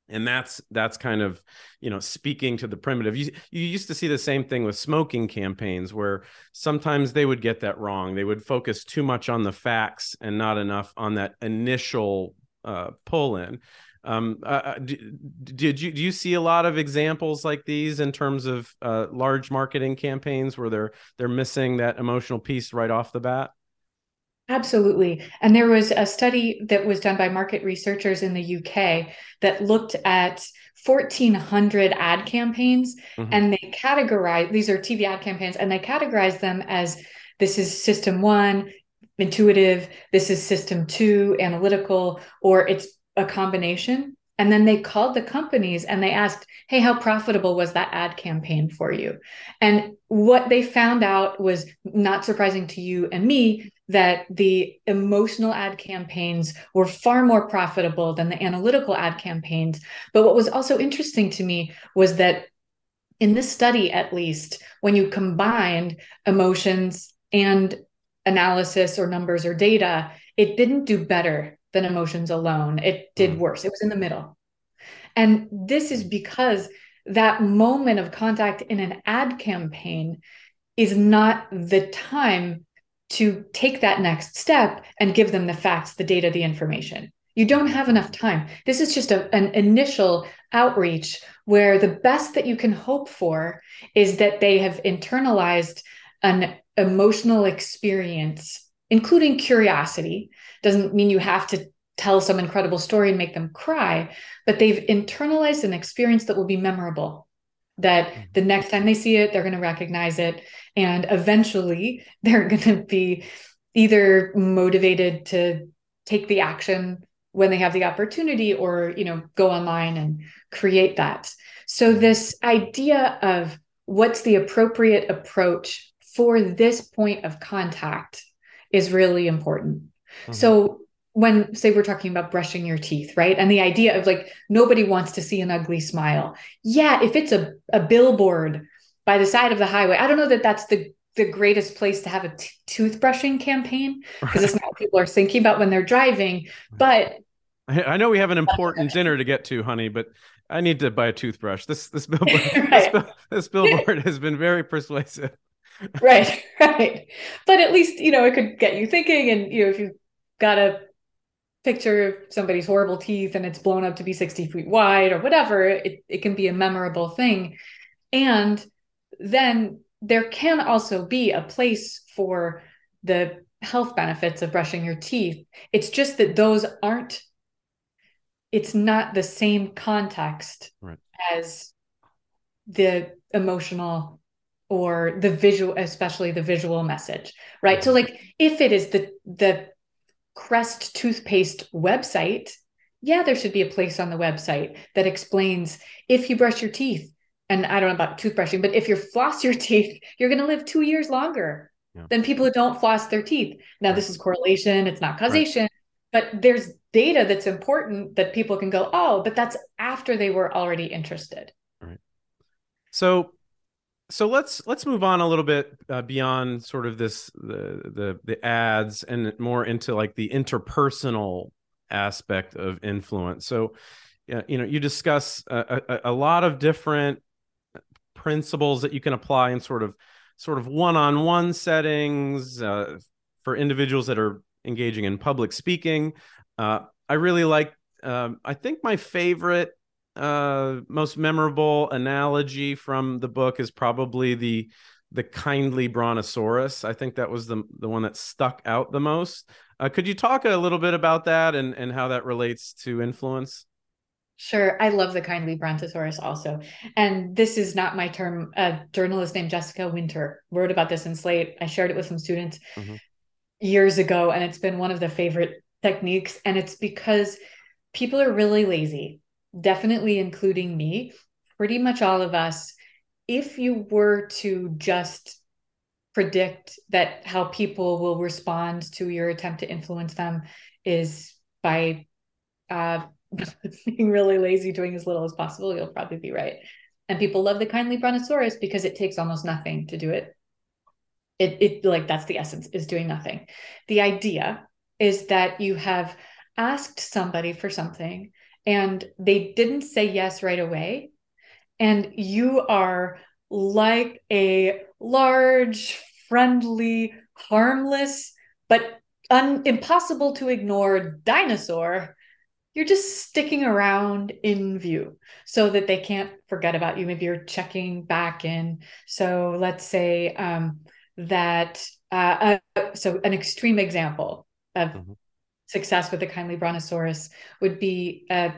And 0.09 0.27
that's 0.27 0.61
that's 0.69 0.97
kind 0.97 1.21
of 1.21 1.41
you 1.79 1.89
know 1.89 1.99
speaking 1.99 2.57
to 2.57 2.67
the 2.67 2.77
primitive. 2.77 3.15
You, 3.15 3.31
you 3.51 3.61
used 3.61 3.87
to 3.87 3.95
see 3.95 4.07
the 4.07 4.17
same 4.17 4.43
thing 4.43 4.65
with 4.65 4.77
smoking 4.77 5.27
campaigns 5.27 5.93
where 5.93 6.23
sometimes 6.51 7.13
they 7.13 7.25
would 7.25 7.41
get 7.41 7.61
that 7.61 7.79
wrong. 7.79 8.13
They 8.13 8.25
would 8.25 8.43
focus 8.45 8.83
too 8.83 9.01
much 9.01 9.29
on 9.29 9.43
the 9.43 9.53
facts 9.53 10.15
and 10.19 10.37
not 10.37 10.57
enough 10.57 10.93
on 10.97 11.15
that 11.15 11.35
initial 11.41 12.35
uh, 12.65 12.91
pull 13.05 13.37
in 13.37 13.59
um, 14.05 14.39
uh, 14.43 14.47
uh 14.47 14.79
did 14.79 15.79
you 15.79 15.91
do 15.91 16.01
you 16.01 16.11
see 16.11 16.33
a 16.33 16.41
lot 16.41 16.65
of 16.65 16.77
examples 16.77 17.45
like 17.45 17.63
these 17.65 17.99
in 17.99 18.11
terms 18.11 18.45
of 18.45 18.73
uh, 18.81 19.07
large 19.11 19.49
marketing 19.49 19.95
campaigns 19.95 20.57
where 20.57 20.69
they're 20.69 20.91
they're 21.17 21.27
missing 21.27 21.77
that 21.77 21.97
emotional 21.97 22.39
piece 22.39 22.73
right 22.73 22.91
off 22.91 23.13
the 23.13 23.19
bat 23.19 23.51
Absolutely. 24.49 25.23
And 25.41 25.55
there 25.55 25.67
was 25.67 25.91
a 25.91 26.05
study 26.05 26.61
that 26.67 26.85
was 26.85 26.99
done 26.99 27.17
by 27.17 27.29
market 27.29 27.63
researchers 27.63 28.23
in 28.23 28.33
the 28.33 28.57
UK 28.57 29.07
that 29.41 29.63
looked 29.63 29.95
at 30.03 30.45
1,400 30.85 31.93
ad 31.93 32.25
campaigns 32.25 32.95
mm-hmm. 33.17 33.31
and 33.31 33.53
they 33.53 33.71
categorized 33.73 34.51
these 34.51 34.69
are 34.69 34.77
TV 34.77 35.03
ad 35.03 35.21
campaigns 35.21 35.55
and 35.55 35.71
they 35.71 35.79
categorized 35.79 36.41
them 36.41 36.61
as 36.67 37.01
this 37.39 37.57
is 37.57 37.83
system 37.83 38.21
one, 38.21 38.71
intuitive, 39.17 39.89
this 40.11 40.29
is 40.29 40.43
system 40.43 40.85
two, 40.85 41.37
analytical, 41.39 42.19
or 42.41 42.67
it's 42.67 42.87
a 43.15 43.25
combination. 43.25 44.17
And 44.37 44.51
then 44.51 44.65
they 44.65 44.81
called 44.81 45.13
the 45.15 45.21
companies 45.21 45.85
and 45.85 46.01
they 46.01 46.11
asked, 46.11 46.45
Hey, 46.67 46.79
how 46.79 46.99
profitable 46.99 47.55
was 47.55 47.73
that 47.73 47.89
ad 47.91 48.17
campaign 48.17 48.69
for 48.69 48.91
you? 48.91 49.19
And 49.61 49.93
what 50.07 50.49
they 50.49 50.63
found 50.63 51.03
out 51.03 51.39
was 51.39 51.65
not 51.85 52.25
surprising 52.25 52.67
to 52.67 52.81
you 52.81 53.07
and 53.11 53.25
me 53.25 53.71
that 53.93 54.25
the 54.29 54.77
emotional 54.85 55.53
ad 55.53 55.77
campaigns 55.77 56.53
were 56.73 56.85
far 56.85 57.23
more 57.23 57.47
profitable 57.47 58.13
than 58.13 58.29
the 58.29 58.43
analytical 58.43 58.95
ad 58.95 59.17
campaigns. 59.17 59.79
But 60.13 60.23
what 60.23 60.35
was 60.35 60.49
also 60.49 60.77
interesting 60.77 61.29
to 61.31 61.43
me 61.43 61.71
was 61.95 62.17
that 62.17 62.45
in 63.19 63.33
this 63.33 63.51
study, 63.51 63.91
at 63.91 64.13
least, 64.13 64.61
when 64.81 64.95
you 64.95 65.07
combined 65.07 66.01
emotions 66.25 67.13
and 67.31 67.75
analysis 68.25 68.99
or 68.99 69.07
numbers 69.07 69.45
or 69.45 69.53
data, 69.53 70.11
it 70.35 70.57
didn't 70.57 70.85
do 70.85 71.05
better 71.05 71.57
than 71.71 71.85
emotions 71.85 72.29
alone. 72.29 72.79
It 72.79 73.09
did 73.15 73.31
mm. 73.31 73.37
worse. 73.37 73.65
It 73.65 73.71
was 73.71 73.81
in 73.81 73.89
the 73.89 73.95
middle. 73.95 74.37
And 75.15 75.47
this 75.51 75.91
is 75.91 76.03
because 76.03 76.67
that 77.05 77.41
moment 77.41 77.99
of 77.99 78.11
contact 78.11 78.61
in 78.61 78.79
an 78.79 79.01
ad 79.05 79.39
campaign 79.39 80.21
is 80.77 80.95
not 80.95 81.47
the 81.51 81.87
time 81.87 82.65
to 83.13 83.45
take 83.53 83.81
that 83.81 84.01
next 84.01 84.37
step 84.37 84.83
and 84.99 85.15
give 85.15 85.31
them 85.31 85.47
the 85.47 85.53
facts, 85.53 85.93
the 85.93 86.03
data, 86.03 86.29
the 86.29 86.43
information. 86.43 87.11
You 87.35 87.45
don't 87.45 87.67
have 87.67 87.89
enough 87.89 88.11
time. 88.11 88.47
This 88.65 88.79
is 88.79 88.93
just 88.93 89.11
a, 89.11 89.33
an 89.33 89.55
initial 89.55 90.27
outreach 90.51 91.21
where 91.45 91.79
the 91.79 91.99
best 92.03 92.35
that 92.35 92.45
you 92.45 92.55
can 92.55 92.71
hope 92.71 93.09
for 93.09 93.61
is 93.95 94.17
that 94.17 94.39
they 94.39 94.59
have 94.59 94.81
internalized 94.83 95.81
an 96.21 96.55
emotional 96.77 97.45
experience, 97.45 98.69
including 98.89 99.37
curiosity. 99.37 100.29
Doesn't 100.61 100.93
mean 100.93 101.09
you 101.09 101.19
have 101.19 101.47
to 101.47 101.67
tell 101.97 102.21
some 102.21 102.39
incredible 102.39 102.79
story 102.79 103.09
and 103.09 103.17
make 103.17 103.33
them 103.33 103.51
cry, 103.53 104.15
but 104.45 104.59
they've 104.59 104.85
internalized 104.87 105.63
an 105.63 105.73
experience 105.73 106.25
that 106.25 106.37
will 106.37 106.45
be 106.45 106.57
memorable. 106.57 107.27
That 107.79 108.07
mm-hmm. 108.07 108.21
the 108.33 108.41
next 108.41 108.69
time 108.69 108.85
they 108.85 108.93
see 108.93 109.17
it, 109.17 109.33
they're 109.33 109.43
going 109.43 109.55
to 109.55 109.59
recognize 109.59 110.19
it. 110.19 110.41
And 110.75 111.05
eventually 111.09 112.05
they're 112.23 112.47
going 112.47 112.61
to 112.61 112.83
be 112.83 113.25
either 113.73 114.31
motivated 114.35 115.27
to 115.27 115.67
take 116.05 116.27
the 116.27 116.41
action 116.41 117.03
when 117.31 117.49
they 117.49 117.57
have 117.57 117.73
the 117.73 117.85
opportunity 117.85 118.53
or 118.53 118.93
you 118.95 119.05
know 119.05 119.23
go 119.33 119.49
online 119.49 119.97
and 119.97 120.21
create 120.51 120.97
that 120.97 121.33
so 121.65 121.91
mm-hmm. 121.91 122.01
this 122.01 122.35
idea 122.43 123.17
of 123.21 123.57
what's 123.85 124.21
the 124.21 124.35
appropriate 124.35 125.09
approach 125.09 125.91
for 126.15 126.41
this 126.41 126.81
point 126.81 127.25
of 127.25 127.39
contact 127.39 128.23
is 128.71 128.91
really 128.91 129.27
important. 129.27 129.83
Mm-hmm. 130.23 130.33
So 130.33 130.81
when 131.13 131.55
say 131.55 131.71
we're 131.71 131.83
talking 131.83 132.11
about 132.11 132.31
brushing 132.31 132.65
your 132.65 132.77
teeth, 132.77 133.15
right? 133.15 133.37
And 133.37 133.49
the 133.49 133.61
idea 133.61 133.99
of 133.99 134.07
like 134.07 134.31
nobody 134.49 134.83
wants 134.83 135.13
to 135.13 135.21
see 135.21 135.41
an 135.41 135.51
ugly 135.51 135.79
smile. 135.79 136.35
Yeah, 136.63 137.03
if 137.03 137.15
it's 137.15 137.31
a, 137.31 137.53
a 137.71 137.79
billboard 137.79 138.67
by 139.05 139.17
the 139.17 139.25
side 139.25 139.51
of 139.51 139.57
the 139.57 139.65
highway, 139.65 139.97
I 139.97 140.07
don't 140.07 140.17
know 140.17 140.29
that 140.29 140.43
that's 140.43 140.65
the 140.67 140.93
the 141.15 141.29
greatest 141.29 141.75
place 141.75 142.01
to 142.01 142.09
have 142.09 142.23
a 142.23 142.35
t- 142.35 142.49
toothbrushing 142.67 143.39
campaign 143.39 144.03
because 144.19 144.35
right. 144.35 144.43
it's 144.45 144.53
not 144.53 144.63
what 144.63 144.77
people 144.77 144.99
are 144.99 145.05
thinking 145.05 145.41
about 145.41 145.59
when 145.59 145.69
they're 145.69 145.83
driving. 145.83 146.47
But 146.71 147.19
I, 147.67 147.83
I 147.83 147.97
know 147.97 148.09
we 148.09 148.17
have 148.17 148.31
an 148.31 148.37
important 148.37 148.91
dinner 148.91 149.15
to 149.15 149.23
get 149.23 149.45
to, 149.45 149.61
honey, 149.63 149.89
but 149.89 150.07
I 150.49 150.61
need 150.61 150.79
to 150.79 150.91
buy 150.91 151.07
a 151.07 151.13
toothbrush. 151.13 151.65
This 151.65 151.89
this 151.89 152.07
billboard, 152.07 152.41
right. 152.55 152.91
this, 152.91 153.03
this 153.29 153.47
billboard 153.49 153.99
has 153.99 154.19
been 154.19 154.37
very 154.37 154.63
persuasive. 154.63 155.31
right, 156.01 156.43
right. 156.59 157.07
But 157.45 157.59
at 157.59 157.71
least, 157.71 157.99
you 157.99 158.11
know, 158.11 158.25
it 158.25 158.33
could 158.33 158.59
get 158.59 158.75
you 158.75 158.87
thinking. 158.87 159.29
And, 159.29 159.51
you 159.51 159.65
know, 159.65 159.69
if 159.71 159.79
you've 159.79 159.97
got 160.39 160.57
a 160.57 160.81
picture 161.63 162.07
of 162.07 162.15
somebody's 162.29 162.67
horrible 162.67 162.97
teeth 162.97 163.35
and 163.35 163.45
it's 163.45 163.59
blown 163.59 163.85
up 163.85 163.95
to 163.97 164.03
be 164.03 164.13
60 164.13 164.47
feet 164.47 164.67
wide 164.67 165.11
or 165.11 165.19
whatever, 165.19 165.63
it, 165.67 166.03
it 166.09 166.17
can 166.21 166.35
be 166.35 166.47
a 166.47 166.53
memorable 166.53 167.09
thing. 167.09 167.57
And 168.11 168.63
then 169.23 169.79
there 170.01 170.29
can 170.29 170.59
also 170.59 171.05
be 171.05 171.31
a 171.31 171.41
place 171.41 172.03
for 172.13 172.61
the 173.03 173.43
health 173.61 173.95
benefits 173.95 174.41
of 174.41 174.51
brushing 174.51 174.83
your 174.83 174.95
teeth. 174.95 175.45
It's 175.71 175.89
just 175.89 176.17
that 176.17 176.35
those 176.35 176.65
aren't, 176.83 177.21
it's 178.51 178.75
not 178.75 179.13
the 179.13 179.23
same 179.23 179.69
context 179.69 180.71
right. 180.81 180.99
as 181.33 181.71
the 182.67 183.11
emotional 183.33 184.19
or 184.69 185.17
the 185.19 185.29
visual 185.29 185.73
especially 185.77 186.31
the 186.31 186.41
visual 186.41 186.81
message 186.81 187.33
right 187.61 187.83
so 187.83 187.93
mm-hmm. 187.93 188.05
like 188.05 188.21
if 188.39 188.61
it 188.61 188.71
is 188.71 188.87
the 188.89 189.09
the 189.25 189.67
crest 190.33 190.95
toothpaste 190.95 191.71
website 191.73 192.51
yeah 193.01 193.21
there 193.21 193.35
should 193.35 193.51
be 193.51 193.61
a 193.61 193.69
place 193.69 193.99
on 193.99 194.09
the 194.09 194.15
website 194.15 194.77
that 194.95 195.05
explains 195.05 195.79
if 196.07 196.29
you 196.29 196.37
brush 196.37 196.61
your 196.61 196.71
teeth 196.71 197.12
and 197.49 197.65
i 197.65 197.79
don't 197.79 197.89
know 197.89 197.95
about 197.95 198.17
toothbrushing 198.17 198.61
but 198.61 198.73
if 198.73 198.87
you 198.87 198.95
floss 198.95 199.43
your 199.43 199.53
teeth 199.67 200.01
you're 200.19 200.29
going 200.29 200.39
to 200.39 200.45
live 200.45 200.65
two 200.65 200.81
years 200.81 201.09
longer 201.09 201.71
yeah. 201.95 202.05
than 202.09 202.23
people 202.23 202.45
who 202.45 202.51
don't 202.51 202.79
floss 202.79 203.07
their 203.07 203.21
teeth 203.21 203.59
now 203.81 203.89
right. 203.89 203.95
this 203.95 204.09
is 204.09 204.17
correlation 204.17 204.87
it's 204.87 205.01
not 205.01 205.17
causation 205.17 205.63
right. 205.63 205.71
but 206.11 206.41
there's 206.41 206.71
data 206.91 207.25
that's 207.27 207.47
important 207.47 208.15
that 208.15 208.33
people 208.33 208.57
can 208.57 208.69
go 208.69 208.89
oh 208.93 209.21
but 209.23 209.35
that's 209.35 209.57
after 209.79 210.17
they 210.17 210.29
were 210.29 210.53
already 210.53 210.85
interested 210.85 211.51
right 211.81 211.99
so 212.91 213.31
so 214.09 214.27
let's 214.27 214.65
let's 214.67 214.85
move 214.85 215.03
on 215.03 215.21
a 215.21 215.27
little 215.27 215.45
bit 215.45 215.75
uh, 215.89 216.01
beyond 216.01 216.63
sort 216.63 216.85
of 216.85 216.97
this 216.97 217.31
the 217.33 217.81
the 217.85 218.19
the 218.23 218.45
ads 218.45 219.03
and 219.03 219.33
more 219.39 219.65
into 219.65 219.95
like 219.95 220.13
the 220.13 220.29
interpersonal 220.29 221.49
aspect 221.93 222.55
of 222.55 222.83
influence. 222.83 223.45
So, 223.45 223.73
you 224.27 224.57
know, 224.57 224.63
you 224.63 224.79
discuss 224.79 225.43
a, 225.47 225.81
a, 225.87 225.99
a, 226.05 226.11
lot 226.11 226.43
of 226.43 226.59
different 226.59 227.21
principles 228.23 228.81
that 228.83 228.93
you 228.93 229.01
can 229.01 229.13
apply 229.13 229.51
in 229.51 229.59
sort 229.59 229.83
of 229.83 229.93
sort 230.37 230.57
of 230.57 230.65
one-on-one 230.65 231.51
settings 231.53 232.61
uh, 232.61 232.97
for 233.43 233.55
individuals 233.55 234.07
that 234.07 234.17
are 234.17 234.41
engaging 234.65 235.03
in 235.03 235.17
public 235.17 235.51
speaking. 235.51 236.13
Uh, 236.57 236.79
I 237.09 237.15
really 237.15 237.43
like. 237.43 237.73
Um, 238.01 238.39
I 238.43 238.53
think 238.53 238.79
my 238.81 238.95
favorite 238.95 239.71
uh, 240.15 240.81
most 240.87 241.17
memorable 241.17 241.89
analogy 241.91 242.75
from 242.75 243.19
the 243.19 243.27
book 243.27 243.59
is 243.59 243.71
probably 243.71 244.35
the 244.35 244.69
the 245.11 245.23
kindly 245.23 245.87
brontosaurus. 245.87 246.83
I 246.83 246.93
think 246.93 247.15
that 247.15 247.29
was 247.29 247.45
the 247.45 247.63
the 247.79 247.89
one 247.89 248.03
that 248.03 248.15
stuck 248.15 248.61
out 248.65 248.91
the 248.91 248.99
most. 248.99 249.49
Uh, 249.79 249.89
could 249.89 250.07
you 250.07 250.15
talk 250.15 250.45
a 250.45 250.55
little 250.55 250.79
bit 250.79 250.93
about 250.93 251.25
that 251.25 251.55
and 251.55 251.73
and 251.75 251.91
how 251.91 252.07
that 252.07 252.25
relates 252.25 252.73
to 252.83 253.01
influence? 253.01 253.65
Sure. 254.37 254.81
I 254.81 254.89
love 254.89 255.13
the 255.13 255.21
kindly 255.21 255.55
brontosaurus 255.55 256.19
also. 256.19 256.59
And 256.97 257.35
this 257.35 257.57
is 257.57 257.75
not 257.75 257.95
my 257.95 258.07
term. 258.07 258.51
A 258.57 258.81
journalist 258.91 259.35
named 259.35 259.51
Jessica 259.51 259.87
Winter 259.87 260.43
wrote 260.51 260.71
about 260.71 260.89
this 260.89 261.05
in 261.05 261.15
Slate. 261.15 261.55
I 261.61 261.67
shared 261.67 261.91
it 261.91 261.95
with 261.95 262.07
some 262.07 262.19
students 262.19 262.59
mm-hmm. 262.75 262.95
years 263.61 263.97
ago, 263.99 264.31
and 264.31 264.43
it's 264.43 264.57
been 264.57 264.79
one 264.79 264.91
of 264.91 264.99
the 264.99 265.09
favorite 265.09 265.63
techniques. 265.81 266.39
And 266.45 266.57
it's 266.57 266.75
because 266.75 267.37
people 267.93 268.19
are 268.19 268.33
really 268.33 268.65
lazy 268.65 269.21
definitely 269.59 270.19
including 270.19 270.75
me, 270.75 271.13
pretty 271.57 271.77
much 271.77 272.01
all 272.01 272.21
of 272.21 272.33
us, 272.33 272.73
if 273.27 273.57
you 273.57 273.85
were 273.89 274.27
to 274.27 274.73
just 274.77 275.39
predict 276.13 276.79
that 276.89 277.25
how 277.25 277.45
people 277.45 277.99
will 277.99 278.17
respond 278.17 278.91
to 278.93 279.09
your 279.09 279.29
attempt 279.29 279.61
to 279.61 279.69
influence 279.69 280.13
them 280.13 280.43
is 280.85 281.33
by 281.61 282.05
uh, 282.69 282.99
being 283.85 284.09
really 284.09 284.37
lazy, 284.37 284.71
doing 284.71 284.95
as 284.95 285.07
little 285.07 285.23
as 285.23 285.33
possible, 285.33 285.75
you'll 285.75 285.87
probably 285.87 286.17
be 286.17 286.31
right. 286.31 286.57
And 287.09 287.19
people 287.19 287.43
love 287.43 287.59
the 287.59 287.65
kindly 287.65 287.97
brontosaurus 287.97 288.57
because 288.57 288.85
it 288.85 288.95
takes 288.95 289.17
almost 289.17 289.45
nothing 289.45 289.87
to 289.87 289.97
do 289.97 290.09
it. 290.11 290.35
It, 291.39 291.61
it 291.61 291.85
like 291.85 292.07
that's 292.07 292.25
the 292.25 292.37
essence 292.37 292.67
is 292.67 292.87
doing 292.87 293.07
nothing. 293.07 293.47
The 293.87 294.01
idea 294.01 294.67
is 294.99 295.27
that 295.27 295.59
you 295.59 295.75
have 295.75 296.15
asked 296.57 296.99
somebody 296.99 297.53
for 297.53 297.69
something 297.69 298.31
and 298.65 299.03
they 299.19 299.53
didn't 299.55 299.81
say 299.81 300.05
yes 300.05 300.43
right 300.43 300.59
away. 300.59 301.11
And 301.79 302.13
you 302.15 302.61
are 302.61 303.19
like 303.49 304.21
a 304.31 304.83
large, 304.99 305.99
friendly, 306.29 307.13
harmless, 307.33 308.33
but 308.69 308.99
un- 309.29 309.63
impossible 309.65 310.33
to 310.33 310.49
ignore 310.49 311.19
dinosaur. 311.23 312.15
You're 312.73 312.85
just 312.85 313.21
sticking 313.23 313.63
around 313.63 314.31
in 314.41 314.79
view 314.79 315.17
so 315.45 315.69
that 315.69 315.87
they 315.87 315.97
can't 315.97 316.31
forget 316.47 316.75
about 316.75 316.97
you. 316.97 317.05
Maybe 317.05 317.25
you're 317.25 317.43
checking 317.43 318.03
back 318.03 318.45
in. 318.45 318.79
So 319.05 319.55
let's 319.59 319.85
say 319.85 320.33
um, 320.33 320.79
that 321.17 321.85
uh, 322.11 322.57
uh, 322.75 322.81
so 322.93 323.19
an 323.23 323.33
extreme 323.33 323.79
example 323.79 324.45
of 324.75 324.89
mm-hmm. 324.89 325.13
success 325.67 326.11
with 326.11 326.19
the 326.19 326.27
kindly 326.27 326.55
brontosaurus 326.55 327.29
would 327.61 327.79
be 327.79 328.25
a 328.29 328.53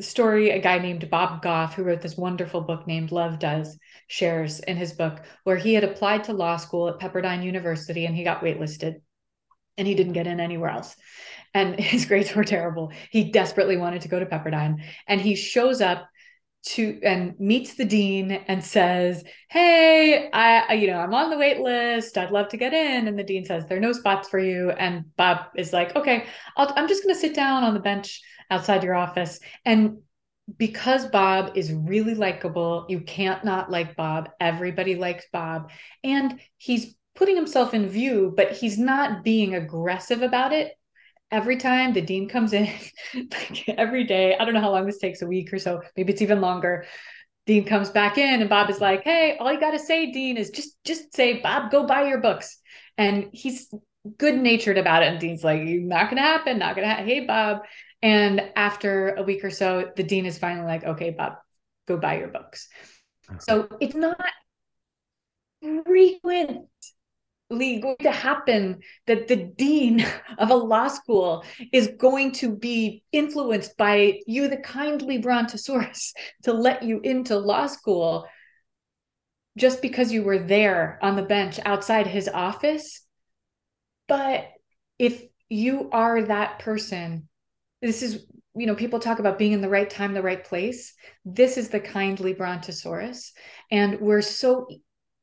story 0.00 0.50
a 0.50 0.60
guy 0.60 0.78
named 0.78 1.10
bob 1.10 1.42
goff 1.42 1.74
who 1.74 1.82
wrote 1.82 2.00
this 2.00 2.16
wonderful 2.16 2.62
book 2.62 2.86
named 2.86 3.12
love 3.12 3.38
does 3.38 3.78
shares 4.06 4.60
in 4.60 4.76
his 4.76 4.94
book 4.94 5.20
where 5.44 5.56
he 5.56 5.74
had 5.74 5.84
applied 5.84 6.24
to 6.24 6.32
law 6.32 6.56
school 6.56 6.88
at 6.88 6.98
pepperdine 6.98 7.44
university 7.44 8.06
and 8.06 8.16
he 8.16 8.24
got 8.24 8.40
waitlisted 8.40 8.94
and 9.76 9.86
he 9.86 9.94
didn't 9.94 10.14
get 10.14 10.26
in 10.26 10.40
anywhere 10.40 10.70
else 10.70 10.96
and 11.54 11.78
his 11.80 12.04
grades 12.04 12.34
were 12.34 12.44
terrible 12.44 12.92
he 13.10 13.30
desperately 13.30 13.76
wanted 13.76 14.02
to 14.02 14.08
go 14.08 14.18
to 14.18 14.26
pepperdine 14.26 14.76
and 15.06 15.20
he 15.20 15.34
shows 15.34 15.80
up 15.80 16.08
to 16.62 17.00
and 17.02 17.38
meets 17.40 17.74
the 17.74 17.84
dean 17.84 18.32
and 18.32 18.62
says, 18.62 19.24
"Hey, 19.48 20.30
I 20.32 20.74
you 20.74 20.88
know 20.88 20.98
I'm 20.98 21.14
on 21.14 21.30
the 21.30 21.38
wait 21.38 21.60
list. 21.60 22.18
I'd 22.18 22.30
love 22.30 22.48
to 22.48 22.56
get 22.56 22.74
in." 22.74 23.08
And 23.08 23.18
the 23.18 23.24
dean 23.24 23.44
says, 23.44 23.64
"There 23.66 23.78
are 23.78 23.80
no 23.80 23.92
spots 23.92 24.28
for 24.28 24.38
you." 24.38 24.70
And 24.70 25.04
Bob 25.16 25.46
is 25.56 25.72
like, 25.72 25.96
"Okay, 25.96 26.26
i 26.56 26.72
am 26.76 26.88
just 26.88 27.02
going 27.02 27.14
to 27.14 27.20
sit 27.20 27.34
down 27.34 27.64
on 27.64 27.74
the 27.74 27.80
bench 27.80 28.20
outside 28.50 28.84
your 28.84 28.94
office." 28.94 29.40
And 29.64 29.98
because 30.58 31.06
Bob 31.06 31.56
is 31.56 31.72
really 31.72 32.14
likable, 32.14 32.86
you 32.88 33.00
can't 33.02 33.44
not 33.44 33.70
like 33.70 33.96
Bob. 33.96 34.30
Everybody 34.40 34.96
likes 34.96 35.24
Bob, 35.32 35.70
and 36.04 36.40
he's 36.58 36.94
putting 37.14 37.36
himself 37.36 37.74
in 37.74 37.88
view, 37.88 38.32
but 38.36 38.52
he's 38.52 38.78
not 38.78 39.24
being 39.24 39.54
aggressive 39.54 40.22
about 40.22 40.52
it 40.52 40.74
every 41.30 41.56
time 41.56 41.92
the 41.92 42.00
dean 42.00 42.28
comes 42.28 42.52
in, 42.52 42.68
like 43.14 43.68
every 43.68 44.04
day, 44.04 44.36
I 44.38 44.44
don't 44.44 44.54
know 44.54 44.60
how 44.60 44.72
long 44.72 44.86
this 44.86 44.98
takes, 44.98 45.22
a 45.22 45.26
week 45.26 45.52
or 45.52 45.58
so, 45.58 45.82
maybe 45.96 46.12
it's 46.12 46.22
even 46.22 46.40
longer. 46.40 46.86
Dean 47.46 47.64
comes 47.64 47.90
back 47.90 48.18
in 48.18 48.40
and 48.40 48.50
Bob 48.50 48.70
is 48.70 48.80
like, 48.80 49.02
"Hey, 49.02 49.36
all 49.38 49.52
you 49.52 49.58
got 49.58 49.72
to 49.72 49.78
say, 49.78 50.12
Dean, 50.12 50.36
is 50.36 50.50
just 50.50 50.76
just 50.84 51.14
say, 51.14 51.40
Bob, 51.40 51.70
go 51.70 51.86
buy 51.86 52.06
your 52.06 52.20
books." 52.20 52.58
And 52.98 53.30
he's 53.32 53.72
good 54.18 54.36
natured 54.38 54.78
about 54.78 55.02
it. 55.02 55.08
And 55.08 55.18
Dean's 55.18 55.42
like, 55.42 55.62
"Not 55.62 56.10
gonna 56.10 56.20
happen. 56.20 56.58
Not 56.58 56.76
gonna. 56.76 56.94
Ha- 56.94 57.02
hey, 57.02 57.26
Bob." 57.26 57.62
And 58.02 58.52
after 58.56 59.14
a 59.14 59.22
week 59.22 59.44
or 59.44 59.50
so, 59.50 59.90
the 59.96 60.02
dean 60.02 60.26
is 60.26 60.38
finally 60.38 60.66
like, 60.66 60.84
"Okay, 60.84 61.10
Bob, 61.10 61.34
go 61.88 61.96
buy 61.96 62.18
your 62.18 62.28
books." 62.28 62.68
So 63.38 63.68
it's 63.80 63.94
not 63.94 64.20
frequent 65.84 66.66
going 67.50 67.96
to 68.00 68.10
happen 68.10 68.80
that 69.06 69.28
the 69.28 69.36
dean 69.36 70.06
of 70.38 70.50
a 70.50 70.54
law 70.54 70.88
school 70.88 71.44
is 71.72 71.90
going 71.98 72.32
to 72.32 72.54
be 72.54 73.02
influenced 73.12 73.76
by 73.76 74.20
you, 74.26 74.48
the 74.48 74.56
kindly 74.56 75.18
brontosaurus, 75.18 76.14
to 76.44 76.52
let 76.52 76.82
you 76.82 77.00
into 77.00 77.36
law 77.36 77.66
school 77.66 78.26
just 79.58 79.82
because 79.82 80.12
you 80.12 80.22
were 80.22 80.38
there 80.38 80.98
on 81.02 81.16
the 81.16 81.22
bench 81.22 81.58
outside 81.64 82.06
his 82.06 82.28
office. 82.28 83.04
But 84.06 84.48
if 84.98 85.22
you 85.48 85.90
are 85.90 86.22
that 86.22 86.60
person, 86.60 87.28
this 87.82 88.02
is, 88.02 88.24
you 88.54 88.66
know, 88.66 88.74
people 88.74 89.00
talk 89.00 89.18
about 89.18 89.38
being 89.38 89.52
in 89.52 89.60
the 89.60 89.68
right 89.68 89.90
time, 89.90 90.14
the 90.14 90.22
right 90.22 90.44
place. 90.44 90.94
This 91.24 91.56
is 91.56 91.68
the 91.68 91.80
kindly 91.80 92.32
brontosaurus. 92.32 93.32
And 93.70 94.00
we're 94.00 94.22
so 94.22 94.68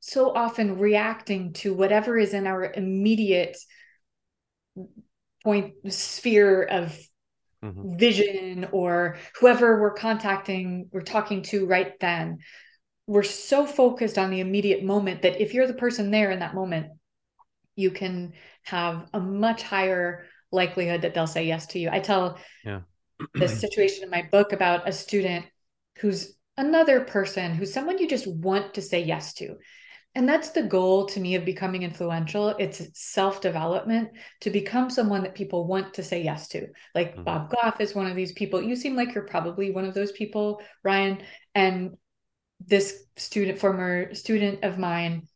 so 0.08 0.34
often 0.34 0.80
reacting 0.80 1.52
to 1.52 1.74
whatever 1.74 2.18
is 2.18 2.34
in 2.34 2.48
our 2.48 2.72
immediate 2.74 3.58
point 5.44 5.74
sphere 5.90 6.64
of 6.64 6.98
mm-hmm. 7.64 7.98
vision 7.98 8.70
or 8.72 9.18
whoever 9.40 9.82
we're 9.82 9.94
contacting 9.94 10.88
we're 10.94 11.02
talking 11.02 11.42
to 11.42 11.66
right 11.66 12.00
then 12.00 12.38
we're 13.06 13.24
so 13.24 13.66
focused 13.66 14.18
on 14.18 14.30
the 14.30 14.40
immediate 14.40 14.84
moment 14.84 15.24
that 15.24 15.42
if 15.42 15.54
you're 15.54 15.68
the 15.68 15.74
person 15.74 16.10
there 16.10 16.32
in 16.32 16.40
that 16.40 16.56
moment 16.56 16.88
you 17.76 17.92
can 17.92 18.32
have 18.64 19.08
a 19.14 19.20
much 19.20 19.62
higher 19.62 20.26
likelihood 20.54 21.02
that 21.02 21.14
they'll 21.14 21.28
say 21.28 21.46
yes 21.46 21.68
to 21.68 21.80
you 21.80 21.90
i 21.92 22.00
tell 22.00 22.38
yeah. 22.64 22.80
the 23.34 23.48
situation 23.64 24.04
in 24.04 24.10
my 24.10 24.26
book 24.32 24.54
about 24.54 24.88
a 24.88 24.94
student 24.94 25.46
who's 25.98 26.34
another 26.56 27.02
person 27.02 27.54
who's 27.54 27.74
someone 27.74 27.98
you 27.98 28.08
just 28.08 28.26
want 28.26 28.76
to 28.76 28.82
say 28.82 29.04
yes 29.04 29.34
to 29.34 29.58
and 30.18 30.28
that's 30.28 30.50
the 30.50 30.64
goal 30.64 31.06
to 31.06 31.20
me 31.20 31.36
of 31.36 31.46
becoming 31.46 31.84
influential. 31.84 32.50
It's 32.58 32.82
self-development 32.96 34.10
to 34.42 34.50
become 34.50 34.90
someone 34.90 35.22
that 35.22 35.36
people 35.36 35.68
want 35.68 35.94
to 35.94 36.04
say 36.04 36.24
yes 36.24 36.48
to. 36.50 36.70
Like 36.96 37.14
mm-hmm. 37.14 37.24
bob 37.24 37.52
goff 37.52 37.80
is 37.80 37.94
one 37.94 38.08
of 38.08 38.16
these 38.16 38.32
people. 38.32 38.60
You 38.60 38.76
seem 38.76 38.96
like 38.96 39.14
you're 39.14 39.28
probably 39.28 39.70
one 39.70 39.86
of 39.86 39.94
those 39.94 40.12
people 40.12 40.60
ryan. 40.84 41.22
And 41.54 41.98
this 42.66 43.04
student 43.16 43.60
former 43.60 44.16
student 44.16 44.64
of 44.64 44.80
mine 44.80 45.28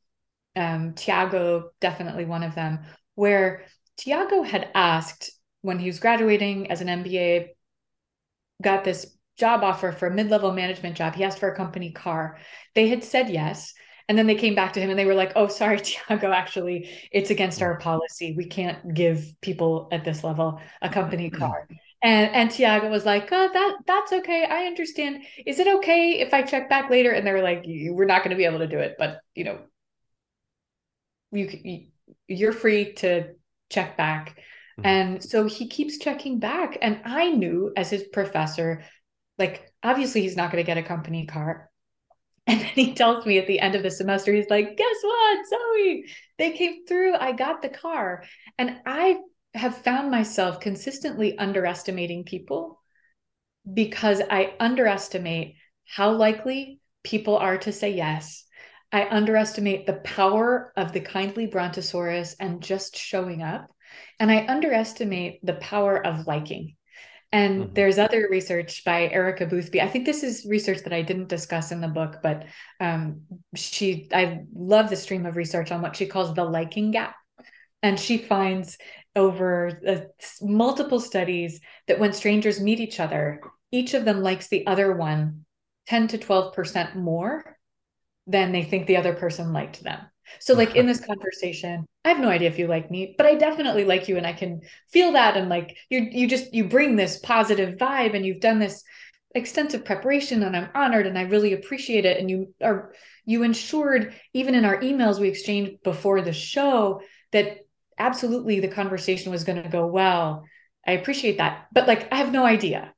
um, 0.56 0.96
tiago 0.96 1.70
definitely 1.80 2.26
one 2.26 2.41
of 2.41 2.56
them 2.56 2.80
where 3.13 3.65
tiago 3.98 4.41
had 4.41 4.67
asked 4.74 5.30
when 5.62 5.78
he 5.78 5.86
was 5.86 6.00
graduating 6.00 6.72
as 6.72 6.82
an 6.82 6.88
mba 6.88 7.50
got 8.63 8.84
this 8.84 9.15
job 9.38 9.63
offer 9.63 9.91
for 9.91 10.08
a 10.08 10.13
mid-level 10.13 10.52
management 10.52 10.96
job. 10.96 11.13
He 11.13 11.24
asked 11.24 11.39
for 11.39 11.52
a 11.52 11.56
company 11.56 11.91
car. 11.91 12.39
They 12.74 12.88
had 12.88 13.04
said 13.04 13.30
yes 13.30 13.74
and 14.12 14.17
then 14.17 14.28
they 14.28 14.36
came 14.36 14.56
back 14.56 14.74
to 14.74 14.82
him 14.82 14.89
and 14.89 15.00
they 15.00 15.06
were 15.06 15.15
like, 15.15 15.32
oh, 15.38 15.47
sorry, 15.47 15.80
Tiago, 15.84 16.34
actually, 16.34 16.89
it's 17.13 17.30
against 17.30 17.62
our 17.62 17.78
policy. 17.80 18.34
We 18.36 18.43
can't 18.43 18.93
give 18.93 19.34
people 19.39 19.88
at 19.89 20.04
this 20.04 20.21
level 20.21 20.60
a 20.82 20.89
company 20.89 21.30
car. 21.30 21.65
And 22.04 22.36
and 22.36 22.52
Tiago 22.52 22.89
was 22.89 23.06
like, 23.06 23.30
oh, 23.32 23.50
that 23.54 23.78
that's 23.88 24.12
okay. 24.12 24.43
I 24.43 24.65
understand. 24.65 25.24
Is 25.45 25.60
it 25.60 25.67
okay 25.78 26.19
if 26.19 26.34
I 26.34 26.41
check 26.41 26.67
back 26.67 26.89
later? 26.89 27.12
And 27.12 27.26
they 27.26 27.32
were 27.32 27.41
like, 27.41 27.63
we're 27.65 28.04
not 28.04 28.21
going 28.21 28.32
to 28.32 28.36
be 28.36 28.43
able 28.43 28.60
to 28.60 28.67
do 28.67 28.80
it, 28.80 28.95
but 29.00 29.21
you 29.34 29.45
know, 29.45 29.60
you 31.32 31.86
you're 32.28 32.52
free 32.52 32.91
to 32.95 33.30
check 33.69 33.95
back. 33.95 34.32
Mm-hmm. 34.78 34.88
And 34.88 35.24
so 35.24 35.45
he 35.45 35.69
keeps 35.69 36.00
checking 36.00 36.39
back. 36.39 36.78
And 36.82 37.00
I 37.06 37.30
knew 37.30 37.71
as 37.78 37.89
his 37.89 38.04
professor, 38.04 38.84
like 39.38 39.71
obviously 39.82 40.24
he's 40.24 40.36
not 40.36 40.52
going 40.52 40.62
to 40.62 40.67
get 40.67 40.78
a 40.78 40.84
company 40.84 41.28
car 41.28 41.70
and 42.47 42.60
then 42.60 42.69
he 42.73 42.93
tells 42.93 43.25
me 43.25 43.38
at 43.38 43.47
the 43.47 43.60
end 43.60 43.75
of 43.75 43.84
the 43.84 43.91
semester, 43.91 44.34
he's 44.34 44.49
like, 44.49 44.77
Guess 44.77 44.95
what, 45.04 45.47
Zoe? 45.47 46.06
They 46.38 46.51
came 46.51 46.86
through. 46.86 47.15
I 47.15 47.34
got 47.34 47.62
the 47.62 47.69
car. 47.69 48.23
And 48.58 48.77
I 48.86 49.19
have 49.54 49.77
found 49.77 50.10
myself 50.10 50.60
consistently 50.60 51.38
underestimating 51.38 52.23
people 52.23 52.82
because 53.71 54.21
I 54.30 54.54
underestimate 54.60 55.56
how 55.86 56.12
likely 56.12 56.80
people 57.04 57.38
are 57.38 57.58
to 57.60 57.71
say 57.71 57.91
yes. 57.91 58.45
I 58.91 59.08
underestimate 59.10 59.86
the 59.86 60.01
power 60.04 60.73
of 60.75 60.91
the 60.91 60.99
kindly 60.99 61.45
brontosaurus 61.45 62.36
and 62.39 62.62
just 62.62 62.97
showing 62.97 63.41
up. 63.41 63.71
And 64.19 64.32
I 64.32 64.45
underestimate 64.47 65.45
the 65.45 65.54
power 65.56 66.06
of 66.06 66.27
liking. 66.27 66.75
And 67.32 67.63
mm-hmm. 67.63 67.74
there's 67.74 67.98
other 67.98 68.28
research 68.30 68.84
by 68.84 69.08
Erica 69.08 69.46
Boothby. 69.46 69.82
I 69.82 69.88
think 69.88 70.06
this 70.06 70.24
is 70.24 70.46
research 70.46 70.84
that 70.84 70.94
I 70.94 71.02
didn't 71.02 71.30
discuss 71.30 71.72
in 71.72 71.82
the 71.82 71.88
book, 71.88 72.17
but 72.22 72.46
um, 72.80 73.22
she, 73.56 74.10
I 74.13 74.41
love 74.54 74.89
the 74.89 74.96
stream 74.96 75.26
of 75.26 75.38
research 75.38 75.72
on 75.72 75.82
what 75.82 75.96
she 75.96 76.08
calls 76.08 76.34
the 76.34 76.44
liking 76.44 76.91
gap. 76.91 77.15
And 77.84 78.00
she 78.00 78.17
finds 78.17 78.78
over 79.15 79.82
uh, 79.88 80.26
multiple 80.41 81.00
studies 81.00 81.60
that 81.88 82.00
when 82.00 82.13
strangers 82.13 82.60
meet 82.60 82.80
each 82.80 83.00
other, 83.00 83.41
each 83.72 83.94
of 83.94 84.06
them 84.06 84.22
likes 84.22 84.48
the 84.48 84.67
other 84.67 84.94
one 84.94 85.46
10 85.88 86.10
to 86.10 86.17
12% 86.17 86.96
more 86.96 87.58
than 88.28 88.52
they 88.52 88.63
think 88.63 88.88
the 88.88 88.98
other 88.98 89.13
person 89.13 89.52
liked 89.52 89.84
them. 89.84 90.00
So, 90.39 90.54
like 90.54 90.76
in 90.76 90.86
this 90.88 91.04
conversation, 91.04 91.86
I 92.06 92.10
have 92.10 92.20
no 92.20 92.30
idea 92.30 92.50
if 92.50 92.60
you 92.60 92.67
like 92.67 92.89
me, 92.89 93.15
but 93.17 93.26
I 93.26 93.36
definitely 93.36 93.86
like 93.86 94.08
you, 94.08 94.17
and 94.17 94.26
I 94.26 94.34
can 94.34 94.62
feel 94.89 95.13
that. 95.13 95.38
And 95.38 95.50
like 95.50 95.78
you, 95.89 96.08
you 96.12 96.28
just 96.28 96.53
you 96.53 96.68
bring 96.68 96.95
this 96.95 97.20
positive 97.20 97.78
vibe, 97.78 98.16
and 98.16 98.26
you've 98.26 98.41
done 98.41 98.60
this 98.60 98.84
extensive 99.34 99.86
preparation, 99.86 100.43
and 100.43 100.55
I'm 100.55 100.70
honored, 100.76 101.08
and 101.08 101.18
I 101.18 101.24
really 101.24 101.53
appreciate 101.53 102.05
it. 102.05 102.20
And 102.20 102.30
you 102.30 102.53
are 102.62 102.93
you 103.26 103.43
ensured 103.43 104.14
even 104.34 104.55
in 104.55 104.66
our 104.66 104.80
emails 104.82 105.20
we 105.20 105.30
exchanged 105.30 105.84
before 105.84 106.22
the 106.22 106.34
show 106.34 107.01
that 107.32 107.60
absolutely 107.97 108.60
the 108.60 108.68
conversation 108.68 109.32
was 109.32 109.43
going 109.43 109.62
to 109.62 109.70
go 109.70 109.86
well. 109.86 110.45
I 110.86 110.93
appreciate 110.93 111.38
that, 111.38 111.68
but 111.72 111.88
like 111.88 112.12
I 112.12 112.18
have 112.18 112.32
no 112.32 112.45
idea, 112.45 112.93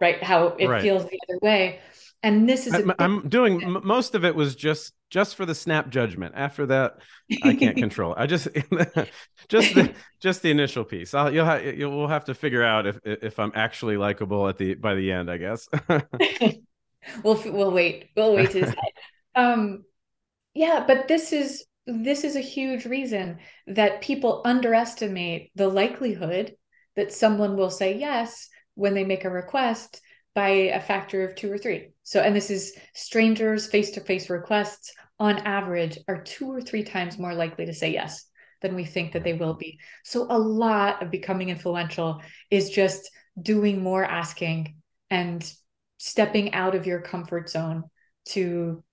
right? 0.00 0.22
How 0.22 0.48
it 0.58 0.68
right. 0.68 0.82
feels 0.82 1.04
the 1.04 1.18
other 1.28 1.38
way. 1.42 1.80
And 2.22 2.48
this 2.48 2.66
is 2.66 2.74
I'm, 2.74 2.92
I'm 2.98 3.28
doing 3.28 3.80
most 3.84 4.14
of 4.14 4.24
it 4.24 4.34
was 4.34 4.54
just 4.54 4.92
just 5.10 5.36
for 5.36 5.46
the 5.46 5.54
snap 5.54 5.90
judgment. 5.90 6.34
After 6.36 6.66
that, 6.66 6.98
I 7.42 7.54
can't 7.54 7.76
control. 7.86 8.14
I 8.16 8.26
just 8.26 8.48
just 9.48 9.74
the 9.74 9.94
just 10.20 10.42
the 10.42 10.50
initial 10.50 10.84
piece. 10.84 11.14
I'll, 11.14 11.32
you'll 11.32 11.44
have 11.44 11.64
you'll 11.64 12.08
have 12.08 12.24
to 12.26 12.34
figure 12.34 12.64
out 12.64 12.86
if 12.86 12.98
if 13.04 13.38
I'm 13.38 13.52
actually 13.54 13.96
likable 13.96 14.48
at 14.48 14.58
the 14.58 14.74
by 14.74 14.94
the 14.94 15.12
end. 15.12 15.30
I 15.30 15.36
guess. 15.36 15.68
we'll 17.22 17.40
we'll 17.44 17.72
wait. 17.72 18.10
We'll 18.16 18.34
wait 18.34 18.50
to 18.50 18.60
decide. 18.60 18.76
um, 19.34 19.84
yeah, 20.54 20.84
but 20.86 21.08
this 21.08 21.32
is 21.32 21.64
this 21.86 22.24
is 22.24 22.34
a 22.34 22.40
huge 22.40 22.84
reason 22.84 23.38
that 23.68 24.00
people 24.00 24.42
underestimate 24.44 25.52
the 25.54 25.68
likelihood 25.68 26.56
that 26.96 27.12
someone 27.12 27.56
will 27.56 27.70
say 27.70 27.96
yes 27.96 28.48
when 28.74 28.94
they 28.94 29.04
make 29.04 29.24
a 29.24 29.30
request 29.30 30.00
by 30.36 30.48
a 30.48 30.80
factor 30.80 31.26
of 31.26 31.34
two 31.34 31.50
or 31.50 31.56
three. 31.56 31.88
So, 32.02 32.20
and 32.20 32.36
this 32.36 32.50
is 32.50 32.76
strangers 32.94 33.66
face 33.66 33.92
to 33.92 34.00
face 34.00 34.28
requests 34.28 34.92
on 35.18 35.38
average 35.38 35.98
are 36.08 36.22
two 36.22 36.52
or 36.52 36.60
three 36.60 36.84
times 36.84 37.18
more 37.18 37.34
likely 37.34 37.64
to 37.64 37.72
say 37.72 37.90
yes 37.90 38.26
than 38.60 38.74
we 38.74 38.84
think 38.84 39.12
that 39.12 39.24
they 39.24 39.32
will 39.32 39.54
be. 39.54 39.78
So 40.04 40.26
a 40.28 40.38
lot 40.38 41.02
of 41.02 41.10
becoming 41.10 41.48
influential 41.48 42.20
is 42.50 42.68
just 42.68 43.10
doing 43.40 43.82
more 43.82 44.04
asking 44.04 44.76
and 45.08 45.50
stepping 45.96 46.52
out 46.52 46.74
of 46.74 46.86
your 46.86 47.00
comfort 47.00 47.48
zone 47.48 47.84
to 48.26 48.84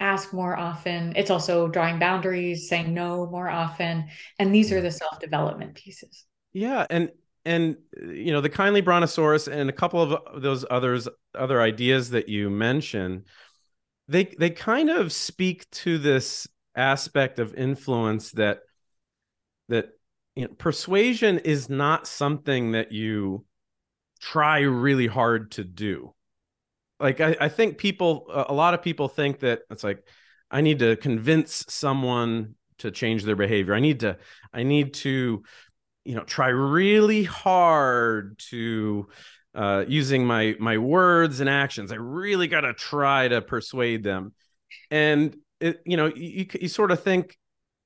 ask 0.00 0.32
more 0.32 0.56
often. 0.56 1.12
It's 1.14 1.30
also 1.30 1.68
drawing 1.68 2.00
boundaries, 2.00 2.68
saying 2.68 2.92
no 2.92 3.30
more 3.30 3.48
often. 3.48 4.08
And 4.40 4.52
these 4.52 4.72
are 4.72 4.80
mm. 4.80 4.82
the 4.82 4.90
self-development 4.90 5.76
pieces. 5.76 6.24
Yeah. 6.52 6.84
And 6.90 7.10
and 7.44 7.76
you 8.00 8.32
know, 8.32 8.40
the 8.40 8.48
kindly 8.48 8.80
brontosaurus 8.80 9.48
and 9.48 9.68
a 9.68 9.72
couple 9.72 10.00
of 10.00 10.42
those 10.42 10.64
others 10.70 11.08
other 11.34 11.60
ideas 11.60 12.10
that 12.10 12.28
you 12.28 12.50
mentioned, 12.50 13.24
they 14.08 14.24
they 14.38 14.50
kind 14.50 14.90
of 14.90 15.12
speak 15.12 15.68
to 15.70 15.98
this 15.98 16.46
aspect 16.76 17.38
of 17.38 17.54
influence 17.54 18.32
that 18.32 18.60
that 19.68 19.90
you 20.36 20.44
know, 20.44 20.54
persuasion 20.56 21.38
is 21.40 21.68
not 21.68 22.06
something 22.06 22.72
that 22.72 22.92
you 22.92 23.44
try 24.20 24.60
really 24.60 25.06
hard 25.06 25.50
to 25.52 25.64
do. 25.64 26.14
Like 27.00 27.20
I, 27.20 27.36
I 27.40 27.48
think 27.48 27.78
people 27.78 28.26
a 28.30 28.54
lot 28.54 28.74
of 28.74 28.82
people 28.82 29.08
think 29.08 29.40
that 29.40 29.62
it's 29.70 29.82
like 29.82 30.06
i 30.50 30.60
need 30.60 30.78
to 30.78 30.96
convince 30.96 31.64
someone 31.68 32.54
to 32.78 32.90
change 32.90 33.24
their 33.24 33.36
behavior. 33.36 33.74
I 33.74 33.80
need 33.80 34.00
to 34.00 34.16
i 34.52 34.62
need 34.62 34.94
to 34.94 35.42
you 36.04 36.14
know 36.14 36.24
try 36.24 36.48
really 36.48 37.24
hard 37.24 38.38
to 38.50 39.08
uh, 39.54 39.84
using 39.86 40.26
my 40.26 40.56
my 40.58 40.78
words 40.78 41.40
and 41.40 41.48
actions. 41.48 41.92
I 41.92 41.96
really 41.96 42.48
got 42.48 42.62
to 42.62 42.74
try 42.74 43.28
to 43.28 43.42
persuade 43.42 44.02
them. 44.02 44.34
And 44.90 45.36
it, 45.60 45.80
you 45.84 45.96
know 45.96 46.06
you, 46.14 46.46
you 46.60 46.68
sort 46.68 46.90
of 46.90 47.02
think 47.02 47.38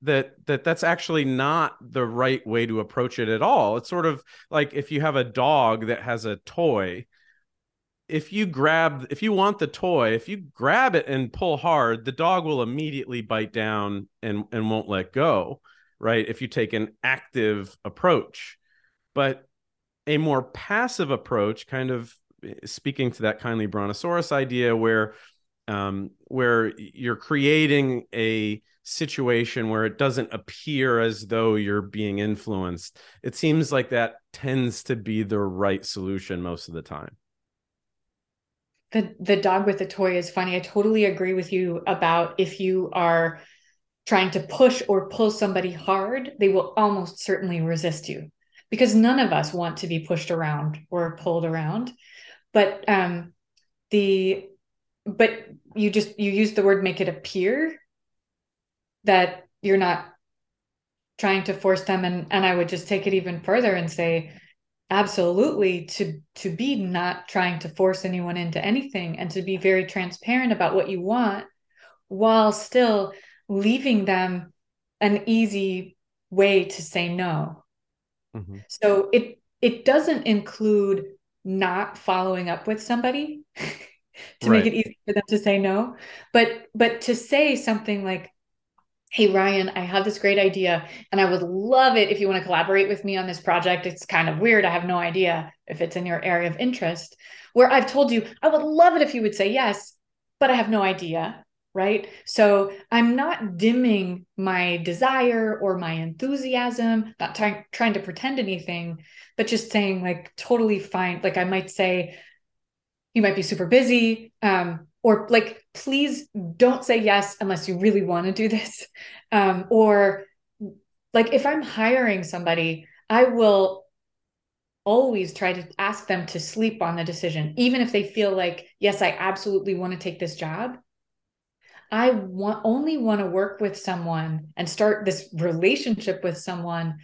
that 0.03 0.33
that 0.45 0.63
that's 0.63 0.83
actually 0.83 1.25
not 1.25 1.75
the 1.81 2.05
right 2.05 2.45
way 2.45 2.65
to 2.65 2.79
approach 2.79 3.19
it 3.19 3.29
at 3.29 3.41
all. 3.41 3.77
It's 3.77 3.89
sort 3.89 4.05
of 4.05 4.23
like 4.49 4.73
if 4.73 4.91
you 4.91 5.01
have 5.01 5.15
a 5.15 5.23
dog 5.23 5.87
that 5.87 6.01
has 6.01 6.25
a 6.25 6.37
toy 6.37 7.05
if 8.07 8.31
you 8.31 8.45
grab 8.45 9.07
if 9.09 9.21
you 9.21 9.33
want 9.33 9.59
the 9.59 9.67
toy 9.67 10.13
if 10.13 10.29
you 10.29 10.37
grab 10.53 10.95
it 10.95 11.07
and 11.07 11.33
pull 11.33 11.57
hard 11.57 12.05
the 12.05 12.11
dog 12.11 12.45
will 12.45 12.61
immediately 12.61 13.21
bite 13.21 13.51
down 13.51 14.07
and 14.21 14.45
and 14.51 14.69
won't 14.69 14.87
let 14.87 15.11
go 15.11 15.59
right 15.99 16.27
if 16.27 16.41
you 16.41 16.47
take 16.47 16.73
an 16.73 16.89
active 17.03 17.75
approach 17.83 18.57
but 19.15 19.47
a 20.05 20.17
more 20.17 20.43
passive 20.43 21.11
approach 21.11 21.67
kind 21.67 21.91
of 21.91 22.13
eh, 22.43 22.53
speaking 22.65 23.11
to 23.11 23.23
that 23.23 23.39
kindly 23.39 23.65
brontosaurus 23.65 24.31
idea 24.31 24.75
where 24.75 25.13
um, 25.69 26.11
where 26.25 26.71
you're 26.77 27.17
creating 27.17 28.05
a 28.15 28.61
situation 28.83 29.69
where 29.69 29.83
it 29.83 29.97
doesn't 29.97 30.33
appear 30.33 31.01
as 31.01 31.27
though 31.27 31.55
you're 31.55 31.81
being 31.81 32.19
influenced 32.19 32.97
it 33.21 33.35
seems 33.35 33.71
like 33.71 33.89
that 33.89 34.15
tends 34.31 34.83
to 34.83 34.95
be 34.95 35.23
the 35.23 35.39
right 35.39 35.85
solution 35.85 36.41
most 36.41 36.69
of 36.69 36.73
the 36.73 36.81
time 36.81 37.17
the 38.91 39.13
the 39.19 39.35
dog 39.35 39.65
with 39.65 39.79
the 39.79 39.85
toy 39.85 40.17
is 40.17 40.29
funny. 40.29 40.55
I 40.55 40.59
totally 40.59 41.05
agree 41.05 41.33
with 41.33 41.51
you 41.51 41.81
about 41.87 42.35
if 42.37 42.59
you 42.59 42.89
are 42.93 43.41
trying 44.07 44.31
to 44.31 44.39
push 44.39 44.81
or 44.87 45.09
pull 45.09 45.29
somebody 45.29 45.71
hard, 45.71 46.31
they 46.39 46.47
will 46.47 46.73
almost 46.77 47.19
certainly 47.19 47.61
resist 47.61 48.07
you 48.07 48.31
because 48.69 48.95
none 48.95 49.19
of 49.19 49.33
us 49.33 49.53
want 49.53 49.77
to 49.77 49.87
be 49.87 49.99
pushed 49.99 50.31
around 50.31 50.79
or 50.89 51.17
pulled 51.17 51.45
around. 51.45 51.91
But 52.53 52.85
um 52.87 53.33
the 53.91 54.47
but 55.05 55.31
you 55.75 55.89
just 55.89 56.19
you 56.19 56.31
use 56.31 56.53
the 56.53 56.63
word 56.63 56.83
make 56.83 57.01
it 57.01 57.09
appear 57.09 57.77
that 59.03 59.43
you're 59.61 59.77
not 59.77 60.05
trying 61.17 61.43
to 61.45 61.53
force 61.53 61.83
them 61.83 62.05
and 62.05 62.27
and 62.31 62.45
I 62.45 62.55
would 62.55 62.69
just 62.69 62.87
take 62.87 63.07
it 63.07 63.13
even 63.13 63.41
further 63.41 63.73
and 63.73 63.91
say 63.91 64.31
absolutely 64.89 65.85
to 65.85 66.21
to 66.35 66.55
be 66.55 66.75
not 66.75 67.27
trying 67.27 67.59
to 67.59 67.69
force 67.69 68.05
anyone 68.05 68.37
into 68.37 68.63
anything 68.63 69.19
and 69.19 69.29
to 69.31 69.41
be 69.41 69.57
very 69.57 69.85
transparent 69.85 70.51
about 70.53 70.75
what 70.75 70.89
you 70.89 71.01
want 71.01 71.45
while 72.07 72.53
still 72.53 73.13
leaving 73.47 74.05
them 74.05 74.53
an 74.99 75.23
easy 75.25 75.97
way 76.29 76.65
to 76.65 76.81
say 76.81 77.09
no. 77.09 77.63
Mm-hmm. 78.35 78.57
so 78.67 79.09
it 79.13 79.39
it 79.61 79.83
doesn't 79.83 80.27
include 80.27 81.05
not 81.43 81.97
following 81.97 82.49
up 82.49 82.67
with 82.67 82.83
somebody 82.83 83.41
to 83.55 84.49
right. 84.49 84.63
make 84.63 84.65
it 84.65 84.73
easy 84.75 84.99
for 85.07 85.13
them 85.13 85.23
to 85.29 85.39
say 85.39 85.57
no. 85.57 85.95
But 86.33 86.67
but 86.75 87.01
to 87.01 87.15
say 87.15 87.55
something 87.55 88.03
like 88.03 88.29
hey 89.09 89.31
ryan 89.31 89.69
i 89.69 89.79
have 89.79 90.03
this 90.03 90.19
great 90.19 90.37
idea 90.37 90.85
and 91.13 91.21
i 91.21 91.31
would 91.31 91.41
love 91.41 91.95
it 91.95 92.09
if 92.09 92.19
you 92.19 92.27
want 92.27 92.37
to 92.37 92.43
collaborate 92.43 92.89
with 92.89 93.05
me 93.05 93.17
on 93.17 93.25
this 93.25 93.39
project. 93.39 93.85
It's 93.85 94.05
kind 94.05 94.29
of 94.29 94.39
weird. 94.39 94.65
I 94.65 94.69
have 94.69 94.85
no 94.85 94.97
idea 94.97 95.53
if 95.65 95.79
it's 95.81 95.95
in 95.95 96.05
your 96.05 96.23
area 96.23 96.49
of 96.49 96.57
interest. 96.57 97.15
Where 97.53 97.71
i've 97.71 97.87
told 97.87 98.11
you 98.11 98.27
i 98.43 98.49
would 98.49 98.61
love 98.61 98.95
it 98.95 99.01
if 99.01 99.15
you 99.15 99.21
would 99.23 99.33
say 99.33 99.51
yes 99.51 99.93
but 100.39 100.51
i 100.51 100.53
have 100.53 100.69
no 100.69 100.83
idea 100.83 101.43
right? 101.77 102.09
So 102.25 102.71
i'm 102.91 103.15
not 103.15 103.57
dimming 103.57 104.25
my 104.35 104.77
desire 104.77 105.57
or 105.61 105.77
my 105.77 105.93
enthusiasm 105.93 107.15
not 107.19 107.35
trying 107.35 107.63
trying 107.71 107.93
to 107.93 108.01
pretend 108.01 108.39
anything 108.39 109.03
but 109.37 109.47
just 109.47 109.71
saying 109.71 110.01
like 110.01 110.35
totally 110.35 110.79
fine. 110.79 111.21
Like 111.23 111.37
i 111.37 111.45
might 111.45 111.69
say 111.69 112.17
you 113.13 113.21
might 113.21 113.35
be 113.35 113.41
super 113.41 113.67
busy 113.67 114.33
um, 114.41 114.87
or 115.03 115.27
like 115.29 115.63
please 115.73 116.27
don't 116.57 116.83
say 116.83 116.97
yes 116.97 117.37
unless 117.39 117.67
you 117.67 117.79
really 117.79 118.03
want 118.03 118.25
to 118.25 118.33
do 118.33 118.49
this. 118.49 118.85
Um, 119.29 119.65
or 119.69 120.23
like 121.13 121.33
if 121.33 121.45
i'm 121.45 121.61
hiring 121.61 122.23
somebody 122.23 122.87
i 123.09 123.23
will 123.25 123.85
always 124.85 125.33
try 125.33 125.51
to 125.51 125.67
ask 125.77 126.07
them 126.07 126.25
to 126.27 126.39
sleep 126.39 126.81
on 126.81 126.95
the 126.95 127.03
decision 127.03 127.53
even 127.57 127.81
if 127.81 127.91
they 127.91 128.03
feel 128.03 128.31
like 128.35 128.67
yes 128.79 129.01
i 129.01 129.09
absolutely 129.19 129.75
want 129.75 129.91
to 129.91 129.99
take 129.99 130.19
this 130.19 130.35
job 130.35 130.77
i 131.91 132.09
want 132.09 132.61
only 132.63 132.97
want 132.97 133.19
to 133.21 133.27
work 133.27 133.61
with 133.61 133.77
someone 133.77 134.47
and 134.55 134.69
start 134.69 135.05
this 135.05 135.29
relationship 135.33 136.23
with 136.23 136.37
someone 136.37 136.97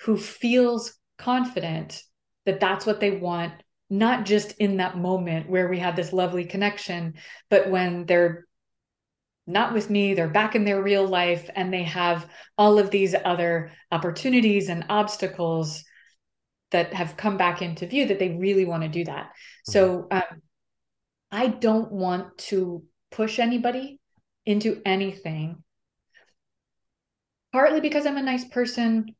who 0.00 0.16
feels 0.16 0.94
confident 1.18 2.02
that 2.46 2.60
that's 2.60 2.86
what 2.86 3.00
they 3.00 3.10
want 3.12 3.52
not 3.90 4.24
just 4.24 4.52
in 4.52 4.76
that 4.76 4.96
moment 4.96 5.50
where 5.50 5.68
we 5.68 5.78
had 5.78 5.96
this 5.96 6.12
lovely 6.12 6.44
connection, 6.44 7.14
but 7.50 7.68
when 7.68 8.06
they're 8.06 8.46
not 9.48 9.74
with 9.74 9.90
me, 9.90 10.14
they're 10.14 10.28
back 10.28 10.54
in 10.54 10.64
their 10.64 10.80
real 10.80 11.06
life 11.06 11.50
and 11.56 11.72
they 11.72 11.82
have 11.82 12.28
all 12.56 12.78
of 12.78 12.90
these 12.90 13.16
other 13.24 13.72
opportunities 13.90 14.68
and 14.68 14.84
obstacles 14.88 15.82
that 16.70 16.94
have 16.94 17.16
come 17.16 17.36
back 17.36 17.62
into 17.62 17.84
view 17.84 18.06
that 18.06 18.20
they 18.20 18.36
really 18.36 18.64
want 18.64 18.84
to 18.84 18.88
do 18.88 19.04
that. 19.04 19.24
Mm-hmm. 19.24 19.72
So 19.72 20.06
um, 20.12 20.22
I 21.32 21.48
don't 21.48 21.90
want 21.90 22.38
to 22.38 22.84
push 23.10 23.40
anybody 23.40 23.99
into 24.46 24.80
anything, 24.84 25.62
partly 27.52 27.80
because 27.80 28.06
I'm 28.06 28.16
a 28.16 28.22
nice 28.22 28.44
person, 28.44 29.14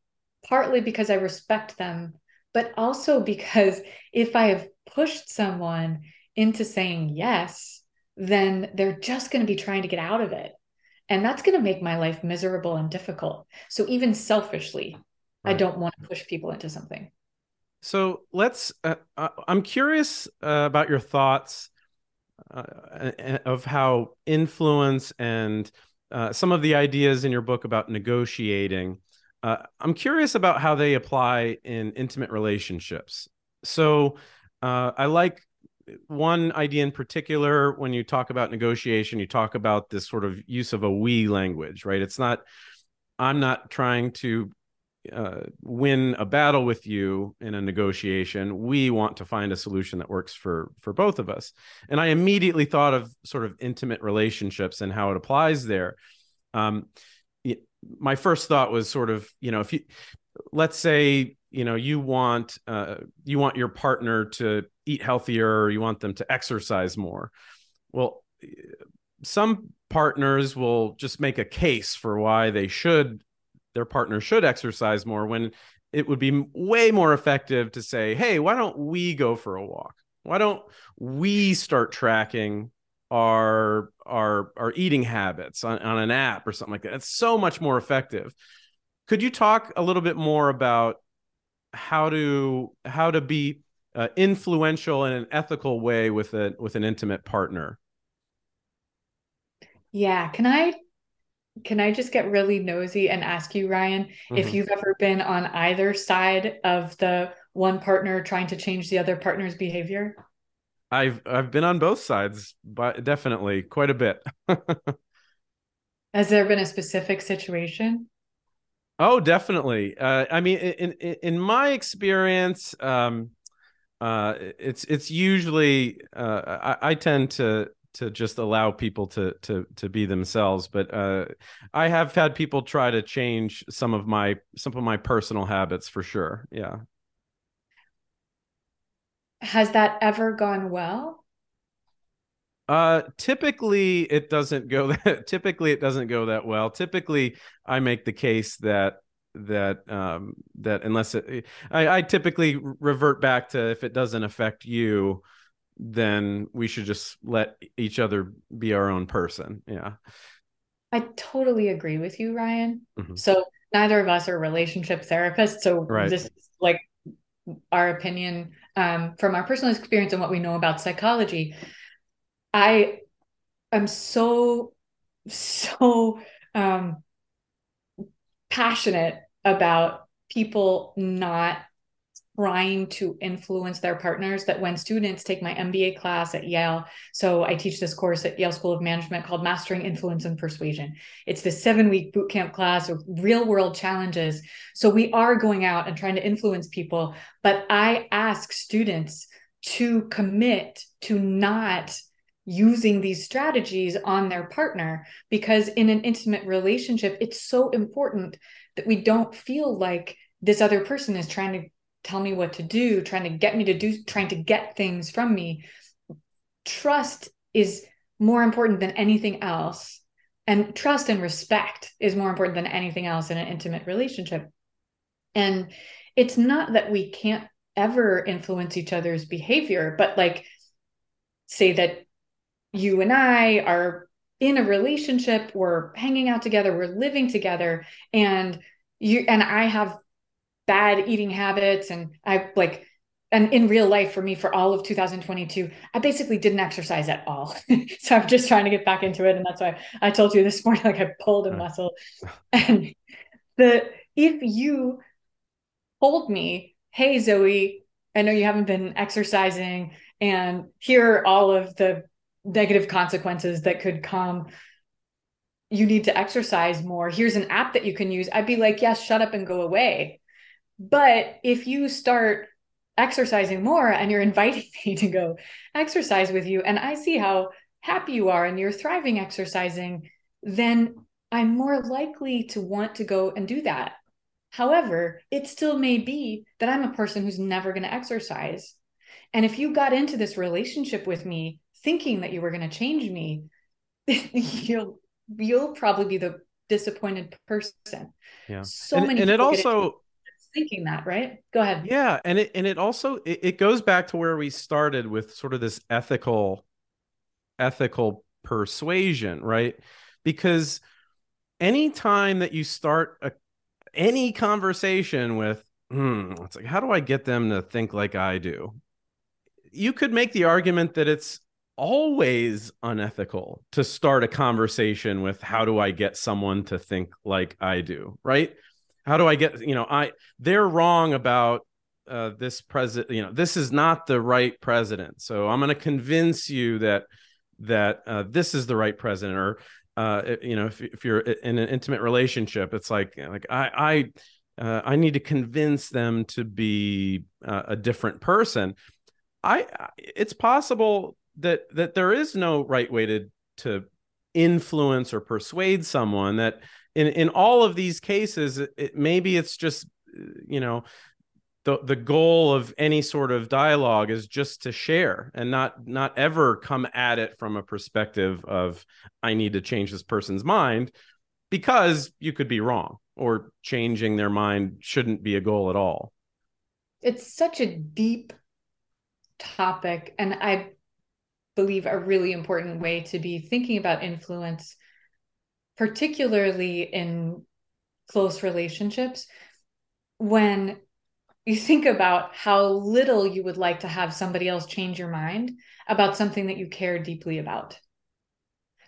partly 0.48 0.80
because 0.80 1.10
I 1.10 1.14
respect 1.14 1.78
them, 1.78 2.14
but 2.52 2.72
also 2.76 3.20
because 3.20 3.80
if 4.12 4.34
I 4.34 4.46
have 4.48 4.68
pushed 4.86 5.32
someone 5.32 6.00
into 6.36 6.64
saying 6.64 7.16
yes, 7.16 7.82
then 8.16 8.70
they're 8.74 8.98
just 8.98 9.30
going 9.30 9.40
to 9.40 9.50
be 9.50 9.56
trying 9.56 9.82
to 9.82 9.88
get 9.88 9.98
out 9.98 10.20
of 10.20 10.32
it. 10.32 10.52
And 11.08 11.24
that's 11.24 11.42
going 11.42 11.56
to 11.56 11.62
make 11.62 11.82
my 11.82 11.96
life 11.96 12.22
miserable 12.22 12.76
and 12.76 12.88
difficult. 12.88 13.46
So, 13.68 13.84
even 13.88 14.14
selfishly, 14.14 14.96
right. 15.44 15.54
I 15.54 15.56
don't 15.56 15.78
want 15.78 15.94
to 16.00 16.08
push 16.08 16.26
people 16.26 16.52
into 16.52 16.68
something. 16.68 17.10
So, 17.82 18.22
let's, 18.32 18.72
uh, 18.84 18.96
uh 19.16 19.30
I'm 19.48 19.62
curious 19.62 20.28
uh, 20.42 20.64
about 20.66 20.88
your 20.88 21.00
thoughts 21.00 21.69
uh, 22.52 23.38
of 23.44 23.64
how 23.64 24.10
influence 24.26 25.12
and 25.18 25.70
uh, 26.10 26.32
some 26.32 26.52
of 26.52 26.62
the 26.62 26.74
ideas 26.74 27.24
in 27.24 27.30
your 27.30 27.42
book 27.42 27.64
about 27.64 27.88
negotiating 27.88 28.98
uh, 29.42 29.56
I'm 29.80 29.94
curious 29.94 30.34
about 30.34 30.60
how 30.60 30.74
they 30.74 30.94
apply 30.94 31.58
in 31.64 31.92
intimate 31.92 32.30
relationships. 32.30 33.28
So 33.64 34.16
uh, 34.62 34.92
I 34.96 35.06
like 35.06 35.40
one 36.06 36.52
idea 36.52 36.84
in 36.84 36.92
particular 36.92 37.72
when 37.72 37.92
you 37.92 38.04
talk 38.04 38.30
about 38.30 38.50
negotiation, 38.50 39.18
you 39.18 39.26
talk 39.26 39.54
about 39.54 39.88
this 39.88 40.06
sort 40.06 40.24
of 40.24 40.38
use 40.46 40.72
of 40.72 40.82
a 40.82 40.90
we 40.90 41.26
language, 41.26 41.84
right? 41.84 42.02
It's 42.02 42.18
not, 42.18 42.40
I'm 43.18 43.40
not 43.40 43.70
trying 43.70 44.12
to 44.12 44.50
uh, 45.12 45.40
win 45.62 46.14
a 46.18 46.26
battle 46.26 46.64
with 46.64 46.86
you 46.86 47.34
in 47.40 47.54
a 47.54 47.60
negotiation. 47.60 48.58
We 48.58 48.90
want 48.90 49.16
to 49.18 49.24
find 49.24 49.52
a 49.52 49.56
solution 49.56 50.00
that 50.00 50.10
works 50.10 50.34
for 50.34 50.72
for 50.80 50.92
both 50.92 51.18
of 51.18 51.30
us. 51.30 51.52
And 51.88 52.00
I 52.00 52.06
immediately 52.06 52.66
thought 52.66 52.94
of 52.94 53.14
sort 53.24 53.44
of 53.44 53.56
intimate 53.60 54.02
relationships 54.02 54.80
and 54.80 54.92
how 54.92 55.10
it 55.10 55.16
applies 55.16 55.64
there. 55.66 55.96
Um, 56.52 56.86
my 57.98 58.16
first 58.16 58.48
thought 58.48 58.72
was 58.72 58.88
sort 58.88 59.10
of 59.10 59.28
you 59.40 59.50
know 59.50 59.60
if 59.60 59.72
you 59.72 59.80
let's 60.52 60.78
say 60.78 61.36
you 61.50 61.64
know 61.64 61.74
you 61.74 61.98
want 62.00 62.58
uh, 62.66 62.96
you 63.24 63.38
want 63.38 63.56
your 63.56 63.68
partner 63.68 64.26
to 64.26 64.64
eat 64.86 65.02
healthier 65.02 65.62
or 65.62 65.70
you 65.70 65.80
want 65.80 66.00
them 66.00 66.14
to 66.14 66.30
exercise 66.30 66.96
more 66.96 67.30
well 67.92 68.22
some 69.22 69.68
partners 69.88 70.56
will 70.56 70.94
just 70.94 71.20
make 71.20 71.38
a 71.38 71.44
case 71.44 71.94
for 71.94 72.18
why 72.18 72.50
they 72.50 72.68
should 72.68 73.22
their 73.74 73.84
partner 73.84 74.20
should 74.20 74.44
exercise 74.44 75.06
more 75.06 75.26
when 75.26 75.52
it 75.92 76.08
would 76.08 76.18
be 76.18 76.44
way 76.54 76.90
more 76.90 77.12
effective 77.12 77.72
to 77.72 77.82
say, 77.82 78.14
hey, 78.14 78.38
why 78.38 78.54
don't 78.54 78.78
we 78.78 79.14
go 79.14 79.36
for 79.36 79.56
a 79.56 79.66
walk? 79.66 79.94
Why 80.22 80.38
don't 80.38 80.62
we 80.98 81.54
start 81.54 81.92
tracking 81.92 82.70
our 83.10 83.90
our 84.06 84.52
our 84.56 84.72
eating 84.76 85.02
habits 85.02 85.64
on, 85.64 85.78
on 85.80 85.98
an 85.98 86.10
app 86.10 86.46
or 86.46 86.52
something 86.52 86.72
like 86.72 86.82
that? 86.82 86.94
It's 86.94 87.08
so 87.08 87.38
much 87.38 87.60
more 87.60 87.76
effective. 87.76 88.34
Could 89.08 89.22
you 89.22 89.30
talk 89.30 89.72
a 89.76 89.82
little 89.82 90.02
bit 90.02 90.16
more 90.16 90.48
about 90.48 90.96
how 91.72 92.10
to 92.10 92.72
how 92.84 93.10
to 93.10 93.20
be 93.20 93.60
uh, 93.94 94.08
influential 94.16 95.04
in 95.04 95.12
an 95.12 95.26
ethical 95.32 95.80
way 95.80 96.10
with 96.10 96.34
a 96.34 96.54
with 96.58 96.76
an 96.76 96.84
intimate 96.84 97.24
partner? 97.24 97.78
Yeah, 99.92 100.28
can 100.28 100.46
I 100.46 100.74
can 101.64 101.80
I 101.80 101.92
just 101.92 102.12
get 102.12 102.30
really 102.30 102.58
nosy 102.58 103.10
and 103.10 103.22
ask 103.22 103.54
you, 103.54 103.68
Ryan, 103.68 104.04
mm-hmm. 104.04 104.36
if 104.36 104.52
you've 104.52 104.68
ever 104.68 104.96
been 104.98 105.20
on 105.20 105.46
either 105.46 105.94
side 105.94 106.58
of 106.64 106.96
the 106.98 107.32
one 107.52 107.80
partner 107.80 108.22
trying 108.22 108.46
to 108.48 108.56
change 108.56 108.90
the 108.90 108.98
other 108.98 109.16
partner's 109.16 109.54
behavior? 109.54 110.16
I've 110.90 111.20
I've 111.24 111.50
been 111.50 111.64
on 111.64 111.78
both 111.78 112.00
sides, 112.00 112.54
but 112.64 113.04
definitely 113.04 113.62
quite 113.62 113.90
a 113.90 113.94
bit. 113.94 114.22
Has 116.14 116.28
there 116.28 116.44
been 116.44 116.58
a 116.58 116.66
specific 116.66 117.20
situation? 117.20 118.08
Oh, 118.98 119.20
definitely. 119.20 119.96
Uh, 119.96 120.26
I 120.30 120.40
mean, 120.40 120.58
in, 120.58 120.92
in 120.92 121.16
in 121.22 121.38
my 121.38 121.70
experience, 121.70 122.74
um, 122.80 123.30
uh, 124.00 124.34
it's 124.58 124.84
it's 124.84 125.10
usually 125.10 126.00
uh, 126.14 126.76
I, 126.82 126.90
I 126.90 126.94
tend 126.94 127.30
to 127.32 127.68
to 127.94 128.10
just 128.10 128.38
allow 128.38 128.70
people 128.70 129.06
to 129.06 129.34
to 129.42 129.66
to 129.76 129.88
be 129.88 130.06
themselves 130.06 130.68
but 130.68 130.92
uh, 130.94 131.24
i 131.74 131.88
have 131.88 132.14
had 132.14 132.34
people 132.34 132.62
try 132.62 132.90
to 132.90 133.02
change 133.02 133.64
some 133.68 133.94
of 133.94 134.06
my 134.06 134.36
some 134.56 134.76
of 134.76 134.82
my 134.82 134.96
personal 134.96 135.44
habits 135.44 135.88
for 135.88 136.02
sure 136.02 136.46
yeah. 136.50 136.76
Has 139.42 139.70
that 139.72 139.98
ever 140.02 140.32
gone 140.32 140.70
well? 140.70 141.24
Uh 142.68 143.02
typically 143.16 144.02
it 144.02 144.30
doesn't 144.30 144.68
go 144.68 144.92
that 145.04 145.26
typically 145.26 145.72
it 145.72 145.80
doesn't 145.80 146.08
go 146.08 146.26
that 146.26 146.46
well. 146.46 146.70
Typically 146.70 147.36
i 147.66 147.80
make 147.80 148.04
the 148.04 148.12
case 148.12 148.56
that 148.58 148.96
that 149.34 149.90
um 149.90 150.34
that 150.60 150.82
unless 150.84 151.14
it 151.14 151.46
i 151.70 151.98
i 151.98 152.02
typically 152.02 152.56
revert 152.56 153.20
back 153.20 153.50
to 153.50 153.70
if 153.70 153.84
it 153.84 153.92
doesn't 153.92 154.24
affect 154.24 154.64
you 154.64 155.22
then 155.82 156.46
we 156.52 156.68
should 156.68 156.84
just 156.84 157.16
let 157.24 157.56
each 157.76 157.98
other 157.98 158.32
be 158.56 158.74
our 158.74 158.90
own 158.90 159.06
person. 159.06 159.62
Yeah. 159.66 159.92
I 160.92 161.00
totally 161.16 161.68
agree 161.68 161.96
with 161.96 162.20
you, 162.20 162.34
Ryan. 162.34 162.86
Mm-hmm. 162.98 163.16
So 163.16 163.44
neither 163.72 163.98
of 163.98 164.08
us 164.08 164.28
are 164.28 164.38
relationship 164.38 165.02
therapists. 165.02 165.60
So 165.60 165.80
right. 165.80 166.10
this 166.10 166.26
is 166.26 166.48
like 166.60 166.80
our 167.72 167.88
opinion 167.88 168.50
um, 168.76 169.14
from 169.18 169.34
our 169.34 169.44
personal 169.44 169.74
experience 169.74 170.12
and 170.12 170.20
what 170.20 170.30
we 170.30 170.38
know 170.38 170.54
about 170.54 170.80
psychology. 170.80 171.54
I 172.52 172.98
am 173.72 173.86
so, 173.86 174.74
so 175.28 176.20
um, 176.54 177.02
passionate 178.50 179.18
about 179.44 180.08
people 180.28 180.92
not 180.96 181.58
trying 182.40 182.86
to 182.86 183.18
influence 183.20 183.80
their 183.80 183.96
partners 183.96 184.46
that 184.46 184.58
when 184.58 184.74
students 184.74 185.22
take 185.22 185.42
my 185.42 185.52
MBA 185.52 185.98
class 185.98 186.34
at 186.34 186.48
Yale, 186.48 186.86
so 187.12 187.44
I 187.44 187.54
teach 187.54 187.78
this 187.78 187.92
course 187.92 188.24
at 188.24 188.38
Yale 188.38 188.50
School 188.50 188.72
of 188.72 188.80
Management 188.80 189.26
called 189.26 189.44
Mastering 189.44 189.82
Influence 189.82 190.24
and 190.24 190.38
Persuasion. 190.38 190.94
It's 191.26 191.42
the 191.42 191.50
seven 191.50 191.90
week 191.90 192.14
boot 192.14 192.30
camp 192.30 192.54
class 192.54 192.88
of 192.88 193.04
real 193.06 193.44
world 193.44 193.74
challenges. 193.74 194.40
So 194.74 194.88
we 194.88 195.12
are 195.12 195.34
going 195.34 195.66
out 195.66 195.86
and 195.86 195.98
trying 195.98 196.14
to 196.14 196.26
influence 196.26 196.68
people, 196.68 197.14
but 197.42 197.66
I 197.68 198.08
ask 198.10 198.54
students 198.54 199.26
to 199.62 200.02
commit 200.04 200.82
to 201.02 201.18
not 201.18 201.94
using 202.46 203.02
these 203.02 203.26
strategies 203.26 203.98
on 204.02 204.30
their 204.30 204.44
partner 204.44 205.06
because 205.28 205.68
in 205.68 205.90
an 205.90 206.04
intimate 206.04 206.46
relationship, 206.46 207.18
it's 207.20 207.42
so 207.42 207.68
important 207.68 208.38
that 208.76 208.86
we 208.86 208.96
don't 208.96 209.34
feel 209.34 209.76
like 209.76 210.16
this 210.40 210.62
other 210.62 210.80
person 210.86 211.16
is 211.16 211.28
trying 211.28 211.52
to 211.52 211.68
tell 212.02 212.20
me 212.20 212.32
what 212.32 212.54
to 212.54 212.62
do, 212.62 213.02
trying 213.02 213.24
to 213.24 213.30
get 213.30 213.56
me 213.56 213.64
to 213.64 213.78
do, 213.78 214.02
trying 214.04 214.28
to 214.28 214.36
get 214.36 214.76
things 214.76 215.10
from 215.10 215.34
me. 215.34 215.64
Trust 216.64 217.28
is 217.54 217.84
more 218.18 218.42
important 218.42 218.80
than 218.80 218.92
anything 218.92 219.42
else. 219.42 220.00
And 220.46 220.74
trust 220.74 221.08
and 221.08 221.22
respect 221.22 221.92
is 222.00 222.16
more 222.16 222.30
important 222.30 222.56
than 222.56 222.66
anything 222.66 223.06
else 223.06 223.30
in 223.30 223.38
an 223.38 223.48
intimate 223.48 223.86
relationship. 223.86 224.50
And 225.34 225.72
it's 226.16 226.36
not 226.36 226.72
that 226.72 226.90
we 226.90 227.10
can't 227.10 227.46
ever 227.76 228.24
influence 228.24 228.76
each 228.76 228.92
other's 228.92 229.24
behavior, 229.24 229.94
but 229.96 230.18
like, 230.18 230.44
say 231.46 231.72
that 231.74 232.04
you 232.72 233.00
and 233.00 233.12
I 233.12 233.58
are 233.58 234.08
in 234.40 234.56
a 234.56 234.64
relationship, 234.64 235.52
we're 235.54 235.94
hanging 235.94 236.28
out 236.28 236.42
together, 236.42 236.76
we're 236.76 236.86
living 236.86 237.28
together, 237.28 237.84
and 238.12 238.58
you 238.98 239.24
and 239.28 239.42
I 239.42 239.64
have 239.64 239.96
bad 240.70 241.08
eating 241.08 241.30
habits. 241.30 241.90
And 241.90 242.10
I 242.24 242.50
like 242.54 242.86
and 243.32 243.52
in 243.52 243.66
real 243.66 243.88
life 243.88 244.12
for 244.12 244.22
me 244.22 244.34
for 244.36 244.52
all 244.52 244.74
of 244.74 244.82
2022 244.82 245.70
i 245.94 246.00
basically 246.00 246.36
didn't 246.36 246.60
exercise 246.60 247.08
at 247.08 247.24
all. 247.26 247.56
So 248.00 248.16
i'm 248.16 248.28
just 248.28 248.46
trying 248.48 248.64
to 248.64 248.70
get 248.70 248.84
back 248.84 249.02
into 249.02 249.28
it. 249.28 249.36
And 249.36 249.44
that's 249.44 249.60
why 249.60 249.78
i 250.00 250.10
told 250.10 250.34
you 250.34 250.44
this 250.44 250.64
morning 250.64 250.84
like 250.84 251.00
i 251.00 251.10
pulled 251.24 251.48
a 251.48 251.56
muscle. 251.56 251.92
And 252.52 252.94
the 253.56 253.90
if 254.14 254.42
you 254.42 255.00
told 256.00 256.30
me 256.30 256.76
hey 256.90 257.18
zoe 257.18 257.84
i 258.14 258.22
know 258.22 258.32
you 258.32 258.44
haven't 258.44 258.66
been 258.66 258.96
exercising 258.96 259.92
and 260.20 260.66
here 260.78 261.14
are 261.14 261.26
all 261.26 261.50
of 261.50 261.74
the 261.76 262.04
negative 262.44 262.88
consequences 262.88 263.62
that 263.62 263.80
could 263.80 264.02
come. 264.02 264.46
You 265.70 265.86
need 265.86 266.04
to 266.04 266.16
exercise 266.16 266.82
more. 266.82 267.08
Here's 267.08 267.36
an 267.36 267.50
app 267.50 267.74
that 267.74 267.84
you 267.84 267.94
can 267.94 268.10
use. 268.10 268.28
I'd 268.32 268.46
be 268.46 268.56
like 268.56 268.82
yes 268.82 269.02
shut 269.02 269.22
up 269.22 269.34
and 269.34 269.46
go 269.46 269.62
away 269.62 270.19
but 270.80 271.36
if 271.44 271.66
you 271.66 271.90
start 271.90 272.48
exercising 272.96 273.62
more 273.62 273.88
and 273.88 274.10
you're 274.10 274.22
inviting 274.22 274.64
me 274.86 274.96
to 274.96 275.08
go 275.08 275.36
exercise 275.74 276.32
with 276.32 276.46
you, 276.46 276.62
and 276.62 276.78
I 276.78 276.94
see 276.94 277.18
how 277.18 277.50
happy 277.82 278.12
you 278.12 278.30
are 278.30 278.46
and 278.46 278.58
you're 278.58 278.72
thriving 278.72 279.20
exercising, 279.20 280.10
then 280.42 280.94
I'm 281.30 281.56
more 281.56 281.82
likely 281.82 282.44
to 282.50 282.60
want 282.62 282.96
to 282.96 283.04
go 283.04 283.30
and 283.30 283.46
do 283.46 283.62
that. 283.62 283.92
However, 284.50 285.20
it 285.30 285.46
still 285.46 285.78
may 285.78 285.98
be 285.98 286.44
that 286.58 286.68
I'm 286.68 286.82
a 286.82 286.94
person 286.94 287.24
who's 287.24 287.38
never 287.38 287.72
going 287.72 287.84
to 287.84 287.92
exercise. 287.92 288.74
And 289.32 289.44
if 289.44 289.58
you 289.58 289.72
got 289.72 289.92
into 289.92 290.16
this 290.16 290.36
relationship 290.36 291.06
with 291.06 291.24
me 291.24 291.60
thinking 291.84 292.22
that 292.22 292.32
you 292.32 292.40
were 292.40 292.50
going 292.50 292.68
to 292.68 292.76
change 292.76 293.08
me, 293.08 293.44
you'll 294.06 294.98
you'll 295.36 295.72
probably 295.72 296.06
be 296.06 296.18
the 296.18 296.38
disappointed 296.68 297.36
person. 297.46 298.12
Yeah. 298.48 298.62
So 298.62 298.96
and, 298.96 299.06
many 299.06 299.20
and 299.20 299.30
it 299.30 299.40
also 299.40 300.00
thinking 300.52 300.84
that, 300.84 301.06
right? 301.06 301.38
Go 301.52 301.60
ahead. 301.60 301.86
Yeah, 301.86 302.20
and 302.24 302.38
it 302.38 302.50
and 302.54 302.66
it 302.66 302.78
also 302.78 303.16
it, 303.24 303.40
it 303.42 303.58
goes 303.58 303.82
back 303.82 304.08
to 304.08 304.16
where 304.16 304.36
we 304.36 304.50
started 304.50 305.06
with 305.06 305.34
sort 305.34 305.54
of 305.54 305.60
this 305.60 305.80
ethical 305.90 306.64
ethical 307.58 308.24
persuasion, 308.42 309.42
right? 309.42 309.76
Because 310.24 310.80
anytime 311.60 312.40
that 312.40 312.52
you 312.52 312.64
start 312.64 313.18
a 313.22 313.32
any 313.92 314.32
conversation 314.32 315.36
with 315.36 315.64
hmm, 315.90 316.34
it's 316.42 316.56
like 316.56 316.64
how 316.64 316.80
do 316.80 316.90
I 316.90 317.00
get 317.00 317.24
them 317.24 317.50
to 317.50 317.62
think 317.62 317.92
like 317.92 318.14
I 318.14 318.38
do? 318.38 318.74
You 319.72 319.92
could 319.92 320.12
make 320.12 320.32
the 320.32 320.44
argument 320.44 320.94
that 320.94 321.08
it's 321.08 321.40
always 321.76 322.72
unethical 322.82 323.62
to 323.72 323.82
start 323.82 324.22
a 324.22 324.28
conversation 324.28 325.22
with 325.22 325.40
how 325.40 325.64
do 325.64 325.78
I 325.78 325.92
get 325.92 326.16
someone 326.16 326.64
to 326.64 326.78
think 326.78 327.14
like 327.24 327.56
I 327.60 327.80
do, 327.80 328.18
right? 328.22 328.54
How 329.04 329.16
do 329.16 329.26
i 329.26 329.34
get 329.34 329.60
you 329.66 329.74
know 329.74 329.86
i 329.88 330.12
they're 330.38 330.66
wrong 330.68 331.14
about 331.14 331.66
uh, 332.08 332.30
this 332.38 332.60
president 332.60 333.10
you 333.10 333.22
know 333.22 333.32
this 333.32 333.56
is 333.56 333.70
not 333.70 334.06
the 334.06 334.20
right 334.20 334.60
president. 334.60 335.22
So 335.22 335.48
i'm 335.48 335.60
going 335.60 335.68
to 335.68 335.74
convince 335.74 336.50
you 336.50 336.78
that 336.80 337.04
that 337.60 338.02
uh, 338.06 338.24
this 338.28 338.54
is 338.54 338.66
the 338.66 338.76
right 338.76 338.96
president 338.96 339.38
or 339.38 339.58
uh, 339.96 340.36
you 340.42 340.56
know 340.56 340.66
if, 340.66 340.80
if 340.80 341.04
you're 341.04 341.20
in 341.20 341.58
an 341.58 341.68
intimate 341.68 342.00
relationship 342.00 342.72
it's 342.74 342.90
like 342.90 343.14
like 343.16 343.46
i 343.50 343.70
i 344.58 344.64
uh, 344.64 344.82
i 344.84 344.96
need 344.96 345.14
to 345.14 345.20
convince 345.20 345.88
them 345.88 346.24
to 346.24 346.44
be 346.44 347.24
uh, 347.44 347.62
a 347.68 347.76
different 347.76 348.20
person. 348.20 348.74
I 349.42 349.66
it's 349.96 350.32
possible 350.32 351.16
that 351.38 351.62
that 351.74 351.94
there 351.94 352.12
is 352.12 352.34
no 352.34 352.64
right 352.64 352.90
way 352.90 353.06
to 353.06 353.30
to 353.58 353.84
influence 354.34 355.12
or 355.12 355.20
persuade 355.20 355.84
someone 355.84 356.36
that 356.36 356.60
in 356.94 357.06
in 357.08 357.28
all 357.28 357.62
of 357.62 357.74
these 357.74 358.00
cases 358.00 358.58
it, 358.58 358.96
maybe 358.96 359.36
it's 359.36 359.56
just 359.56 359.86
you 360.46 360.60
know 360.60 360.84
the 361.64 361.78
the 361.84 361.96
goal 361.96 362.54
of 362.54 362.74
any 362.78 363.02
sort 363.02 363.30
of 363.30 363.48
dialogue 363.48 364.10
is 364.10 364.26
just 364.26 364.62
to 364.62 364.72
share 364.72 365.30
and 365.34 365.50
not 365.50 365.86
not 365.86 366.18
ever 366.18 366.56
come 366.56 366.86
at 366.94 367.18
it 367.18 367.38
from 367.38 367.56
a 367.56 367.62
perspective 367.62 368.44
of 368.44 368.84
i 369.22 369.34
need 369.34 369.52
to 369.52 369.60
change 369.60 369.90
this 369.90 370.02
person's 370.02 370.44
mind 370.44 370.90
because 371.50 372.12
you 372.20 372.32
could 372.32 372.48
be 372.48 372.60
wrong 372.60 372.96
or 373.20 373.52
changing 373.62 374.16
their 374.16 374.30
mind 374.30 374.78
shouldn't 374.80 375.22
be 375.22 375.36
a 375.36 375.40
goal 375.40 375.68
at 375.68 375.76
all. 375.76 376.12
It's 377.02 377.34
such 377.34 377.60
a 377.60 377.76
deep 377.76 378.32
topic, 379.38 380.14
and 380.18 380.34
I 380.34 380.70
believe 381.56 381.86
a 381.86 381.98
really 381.98 382.32
important 382.32 382.80
way 382.80 383.00
to 383.02 383.18
be 383.18 383.38
thinking 383.38 383.78
about 383.78 384.02
influence, 384.02 384.76
particularly 385.80 386.82
in 386.82 387.42
close 388.06 388.42
relationships, 388.42 389.26
when 390.18 390.76
you 391.46 391.56
think 391.56 391.86
about 391.86 392.34
how 392.34 392.66
little 392.66 393.26
you 393.26 393.42
would 393.42 393.56
like 393.56 393.80
to 393.80 393.88
have 393.88 394.12
somebody 394.12 394.46
else 394.46 394.66
change 394.66 394.98
your 394.98 395.08
mind 395.08 395.52
about 395.88 396.18
something 396.18 396.48
that 396.48 396.58
you 396.58 396.68
care 396.68 396.98
deeply 397.02 397.38
about. 397.38 397.80